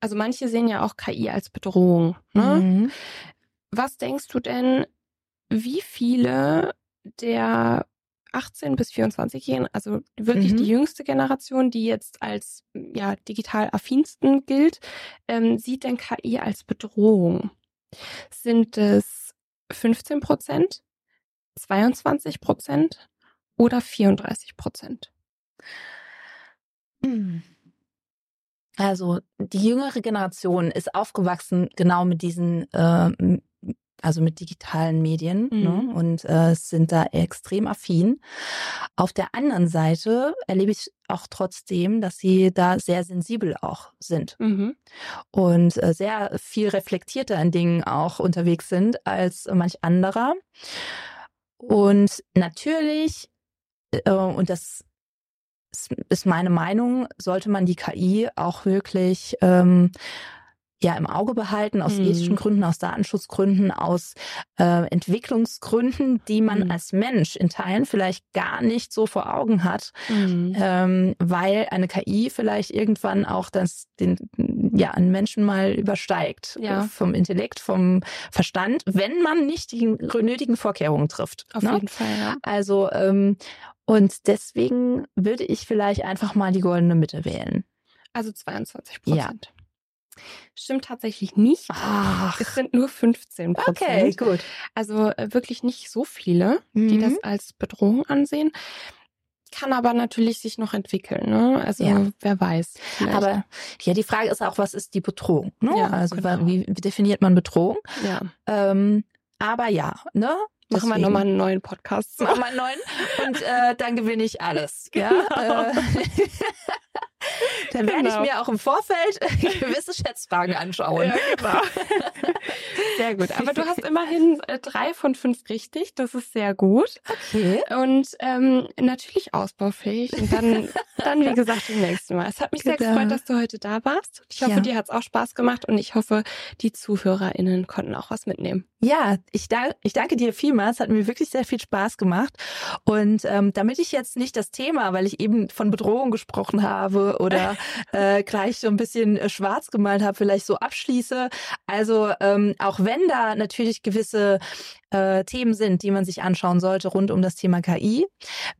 also 0.00 0.16
manche 0.16 0.48
sehen 0.48 0.68
ja 0.68 0.82
auch 0.84 0.96
KI 0.96 1.30
als 1.30 1.50
Bedrohung. 1.50 2.16
Ne? 2.32 2.60
Mhm. 2.62 2.90
Was 3.70 3.96
denkst 3.96 4.28
du 4.28 4.40
denn, 4.40 4.86
wie 5.50 5.80
viele 5.80 6.74
der 7.20 7.86
18 8.32 8.76
bis 8.76 8.90
24-Jährigen, 8.92 9.68
also 9.72 10.00
wirklich 10.18 10.52
Mhm. 10.52 10.56
die 10.58 10.66
jüngste 10.66 11.02
Generation, 11.02 11.70
die 11.70 11.84
jetzt 11.84 12.22
als 12.22 12.62
ja 12.74 13.16
digital 13.16 13.70
affinsten 13.72 14.44
gilt, 14.44 14.80
ähm, 15.26 15.58
sieht 15.58 15.84
denn 15.84 15.96
KI 15.96 16.38
als 16.38 16.62
Bedrohung? 16.64 17.50
Sind 18.30 18.76
es 18.76 19.34
15 19.72 20.20
Prozent, 20.20 20.82
22 21.56 22.40
Prozent 22.40 23.08
oder 23.58 23.80
34 23.80 24.56
Prozent? 24.56 25.12
Also 28.76 29.18
die 29.38 29.64
jüngere 29.68 30.00
Generation 30.00 30.70
ist 30.70 30.94
aufgewachsen 30.94 31.68
genau 31.76 32.04
mit 32.04 32.22
diesen, 32.22 32.66
ähm, 32.72 33.42
also 34.00 34.20
mit 34.22 34.38
digitalen 34.38 35.02
Medien 35.02 35.48
Mhm. 35.50 35.60
ne? 35.62 35.92
und 35.94 36.24
äh, 36.24 36.54
sind 36.54 36.92
da 36.92 37.04
extrem 37.06 37.66
affin. 37.66 38.20
Auf 38.94 39.12
der 39.12 39.34
anderen 39.34 39.66
Seite 39.66 40.34
erlebe 40.46 40.70
ich 40.70 40.92
auch 41.08 41.26
trotzdem, 41.28 42.00
dass 42.00 42.18
sie 42.18 42.52
da 42.54 42.78
sehr 42.78 43.02
sensibel 43.02 43.56
auch 43.60 43.92
sind 43.98 44.36
Mhm. 44.38 44.76
und 45.32 45.82
äh, 45.82 45.92
sehr 45.92 46.30
viel 46.40 46.68
reflektierter 46.68 47.40
in 47.42 47.50
Dingen 47.50 47.82
auch 47.82 48.20
unterwegs 48.20 48.68
sind 48.68 49.04
als 49.04 49.48
manch 49.52 49.82
anderer. 49.82 50.34
Und 51.56 52.22
natürlich, 52.34 53.28
äh, 53.92 54.10
und 54.10 54.50
das 54.50 54.84
ist, 56.08 56.26
meine 56.26 56.50
Meinung, 56.50 57.08
sollte 57.18 57.50
man 57.50 57.66
die 57.66 57.76
KI 57.76 58.28
auch 58.36 58.64
wirklich 58.64 59.36
ähm, 59.42 59.92
ja 60.80 60.96
im 60.96 61.06
Auge 61.06 61.34
behalten, 61.34 61.82
aus 61.82 61.98
Mhm. 61.98 62.04
ethischen 62.06 62.36
Gründen, 62.36 62.62
aus 62.64 62.78
Datenschutzgründen, 62.78 63.70
aus 63.72 64.14
äh, 64.58 64.86
Entwicklungsgründen, 64.90 66.20
die 66.28 66.40
man 66.40 66.60
Mhm. 66.64 66.70
als 66.70 66.92
Mensch 66.92 67.36
in 67.36 67.48
Teilen 67.48 67.86
vielleicht 67.86 68.24
gar 68.32 68.62
nicht 68.62 68.92
so 68.92 69.06
vor 69.06 69.34
Augen 69.34 69.64
hat 69.64 69.92
Mhm. 70.08 70.54
ähm, 70.56 71.14
weil 71.18 71.66
eine 71.70 71.88
KI 71.88 72.30
vielleicht 72.30 72.70
irgendwann 72.70 73.24
auch 73.24 73.50
das 73.50 73.86
den 74.00 74.16
ja 74.72 74.92
einen 74.92 75.10
Menschen 75.10 75.44
mal 75.44 75.72
übersteigt 75.72 76.58
Ja. 76.60 76.82
vom 76.82 77.14
Intellekt, 77.14 77.58
vom 77.60 78.00
Verstand, 78.30 78.82
wenn 78.86 79.20
man 79.22 79.46
nicht 79.46 79.72
die 79.72 79.86
nötigen 79.86 80.56
Vorkehrungen 80.56 81.08
trifft. 81.08 81.46
Auf 81.54 81.62
ne? 81.62 81.74
jeden 81.74 81.88
Fall, 81.88 82.06
ja. 82.20 82.36
Also 82.42 82.90
ähm, 82.92 83.36
und 83.84 84.26
deswegen 84.26 85.06
würde 85.16 85.44
ich 85.44 85.66
vielleicht 85.66 86.04
einfach 86.04 86.34
mal 86.34 86.52
die 86.52 86.60
goldene 86.60 86.94
Mitte 86.94 87.24
wählen. 87.24 87.64
Also 88.12 88.30
22 88.32 89.02
Prozent. 89.02 89.52
Stimmt 90.54 90.84
tatsächlich 90.84 91.36
nicht. 91.36 91.66
Ach, 91.70 92.40
Es 92.40 92.54
sind 92.54 92.74
nur 92.74 92.88
15 92.88 93.50
okay, 93.56 93.62
Prozent. 93.64 94.18
gut. 94.18 94.40
Also 94.74 95.10
äh, 95.10 95.28
wirklich 95.32 95.62
nicht 95.62 95.90
so 95.90 96.04
viele, 96.04 96.60
die 96.74 96.98
Mhm. 96.98 97.00
das 97.00 97.22
als 97.22 97.52
Bedrohung 97.52 98.04
ansehen. 98.06 98.52
Kann 99.50 99.72
aber 99.72 99.94
natürlich 99.94 100.40
sich 100.40 100.58
noch 100.58 100.74
entwickeln. 100.74 101.30
Ne? 101.30 101.62
Also 101.64 101.82
Ja. 101.84 102.06
wer 102.20 102.38
weiß. 102.40 102.74
vielleicht. 102.98 103.14
Aber 103.16 103.44
ja, 103.80 103.94
die 103.94 104.02
Frage 104.02 104.28
ist 104.28 104.42
auch, 104.42 104.58
was 104.58 104.74
ist 104.74 104.92
die 104.94 105.00
Bedrohung? 105.00 105.52
Ne? 105.60 105.72
Ja, 105.76 105.88
also 105.90 106.16
genau. 106.16 106.46
wie, 106.46 106.64
definiert 106.66 107.22
man 107.22 107.34
Bedrohung? 107.34 107.78
ja, 108.04 108.20
Ähm, 108.46 109.04
aber 109.38 109.68
ja, 109.68 109.94
ne? 110.12 110.26
machen 110.70 110.88
wir 110.88 110.96
Deswegen- 110.96 111.00
nochmal 111.00 111.22
einen 111.22 111.36
neuen 111.38 111.62
Podcast. 111.62 112.20
Mach 112.20 112.36
mal 112.36 112.48
einen 112.48 112.56
neuen 112.58 112.78
und 113.26 113.40
äh, 113.40 113.74
dann 113.76 113.96
gewinne 113.96 114.22
ich 114.24 114.42
alles. 114.42 114.90
Ja? 114.94 115.12
Äh, 115.36 115.72
dann 117.72 117.86
werde 117.86 118.08
ich 118.08 118.14
Genau. 118.14 118.20
mir 118.22 118.40
auch 118.40 118.48
im 118.48 118.58
Vorfeld 118.58 119.20
gewisse 119.60 119.92
Schätzfragen 119.94 120.54
anschauen. 120.54 121.12
genau. 121.36 121.60
Sehr 122.96 123.14
gut. 123.14 123.30
Aber 123.38 123.52
du 123.52 123.64
hast 123.64 123.78
immerhin 123.80 124.40
äh, 124.48 124.58
drei 124.58 124.92
von 124.94 125.14
fünf 125.14 125.48
richtig. 125.48 125.94
Das 125.94 126.14
ist 126.14 126.32
sehr 126.32 126.54
gut. 126.54 127.00
Okay. 127.32 127.62
Und 127.74 128.08
ähm, 128.20 128.68
natürlich 128.80 129.34
ausbaufähig. 129.34 130.12
Und 130.14 130.32
dann, 130.32 130.68
dann, 130.96 131.20
wie 131.24 131.34
gesagt, 131.34 131.68
im 131.70 131.80
nächsten 131.80 132.16
Mal. 132.16 132.28
Es 132.28 132.40
hat 132.40 132.52
mich 132.52 132.62
sehr 132.62 132.76
Genau. 132.76 132.90
gefreut, 132.94 133.10
dass 133.10 133.24
du 133.24 133.36
heute 133.38 133.58
da 133.58 133.84
warst. 133.84 134.22
Ich 134.30 134.42
hoffe, 134.42 134.52
Ja. 134.54 134.60
dir 134.60 134.74
hat 134.76 134.86
es 134.86 134.90
auch 134.90 135.02
Spaß 135.02 135.34
gemacht 135.34 135.64
und 135.66 135.78
ich 135.78 135.94
hoffe, 135.94 136.22
die 136.60 136.72
ZuhörerInnen 136.72 137.66
konnten 137.66 137.94
auch 137.94 138.10
was 138.10 138.26
mitnehmen. 138.26 138.68
Ja, 138.80 139.16
ich, 139.32 139.48
da, 139.48 139.70
ich 139.82 139.92
danke 139.92 140.16
dir 140.16 140.32
vielmals. 140.32 140.80
Hat 140.80 140.88
mir 140.88 141.06
wirklich 141.06 141.30
sehr 141.30 141.44
viel 141.44 141.60
Spaß 141.60 141.96
gemacht. 141.98 142.34
Und 142.84 143.24
ähm, 143.24 143.52
damit 143.52 143.78
ich 143.78 143.92
jetzt 143.92 144.16
nicht 144.16 144.36
das 144.36 144.50
Thema, 144.50 144.92
weil 144.92 145.06
ich 145.06 145.20
eben 145.20 145.48
von 145.50 145.70
Bedrohung 145.70 146.10
gesprochen 146.10 146.62
habe 146.62 147.07
oder 147.16 147.56
äh, 147.92 148.22
gleich 148.22 148.58
so 148.58 148.68
ein 148.68 148.76
bisschen 148.76 149.16
äh, 149.16 149.28
schwarz 149.28 149.70
gemalt 149.70 150.02
habe, 150.02 150.16
vielleicht 150.16 150.46
so 150.46 150.56
abschließe. 150.56 151.28
Also 151.66 152.12
ähm, 152.20 152.54
auch 152.58 152.80
wenn 152.80 153.00
da 153.08 153.34
natürlich 153.34 153.82
gewisse 153.82 154.38
äh, 154.90 155.24
Themen 155.24 155.54
sind, 155.54 155.82
die 155.82 155.90
man 155.90 156.04
sich 156.04 156.22
anschauen 156.22 156.60
sollte 156.60 156.88
rund 156.88 157.10
um 157.10 157.22
das 157.22 157.34
Thema 157.34 157.60
KI, 157.60 158.06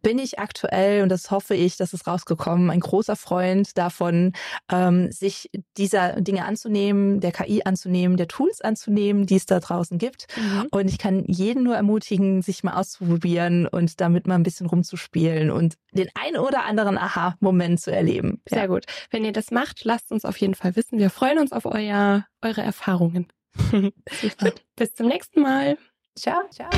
bin 0.02 0.18
ich 0.18 0.38
aktuell, 0.38 1.02
und 1.02 1.08
das 1.08 1.30
hoffe 1.30 1.54
ich, 1.54 1.76
dass 1.76 1.92
es 1.92 2.06
rausgekommen, 2.06 2.70
ein 2.70 2.80
großer 2.80 3.16
Freund 3.16 3.76
davon, 3.78 4.32
ähm, 4.70 5.10
sich 5.10 5.50
dieser 5.76 6.20
Dinge 6.20 6.44
anzunehmen, 6.44 7.20
der 7.20 7.32
KI 7.32 7.62
anzunehmen, 7.64 8.16
der 8.16 8.28
Tools 8.28 8.60
anzunehmen, 8.60 9.26
die 9.26 9.36
es 9.36 9.46
da 9.46 9.60
draußen 9.60 9.98
gibt. 9.98 10.26
Und 10.70 10.88
ich 10.88 10.98
kann 10.98 11.24
jeden 11.26 11.62
nur 11.62 11.76
ermutigen, 11.76 12.42
sich 12.42 12.62
mal 12.62 12.74
auszuprobieren 12.74 13.66
und 13.66 14.00
damit 14.00 14.26
mal 14.26 14.34
ein 14.34 14.42
bisschen 14.42 14.66
rumzuspielen 14.66 15.50
und 15.50 15.74
den 15.92 16.08
ein 16.14 16.36
oder 16.36 16.64
anderen 16.64 16.98
Aha-Moment 16.98 17.80
zu 17.80 17.90
erleben. 17.90 18.37
Sehr 18.46 18.68
gut. 18.68 18.84
Wenn 19.10 19.24
ihr 19.24 19.32
das 19.32 19.50
macht, 19.50 19.84
lasst 19.84 20.12
uns 20.12 20.24
auf 20.24 20.36
jeden 20.38 20.54
Fall 20.54 20.76
wissen. 20.76 20.98
Wir 20.98 21.10
freuen 21.10 21.38
uns 21.38 21.52
auf 21.52 21.66
euer, 21.66 22.26
eure 22.42 22.62
Erfahrungen. 22.62 23.28
Super. 24.10 24.52
Bis 24.76 24.94
zum 24.94 25.06
nächsten 25.08 25.40
Mal. 25.42 25.78
Ciao. 26.16 26.48
Ciao. 26.50 26.70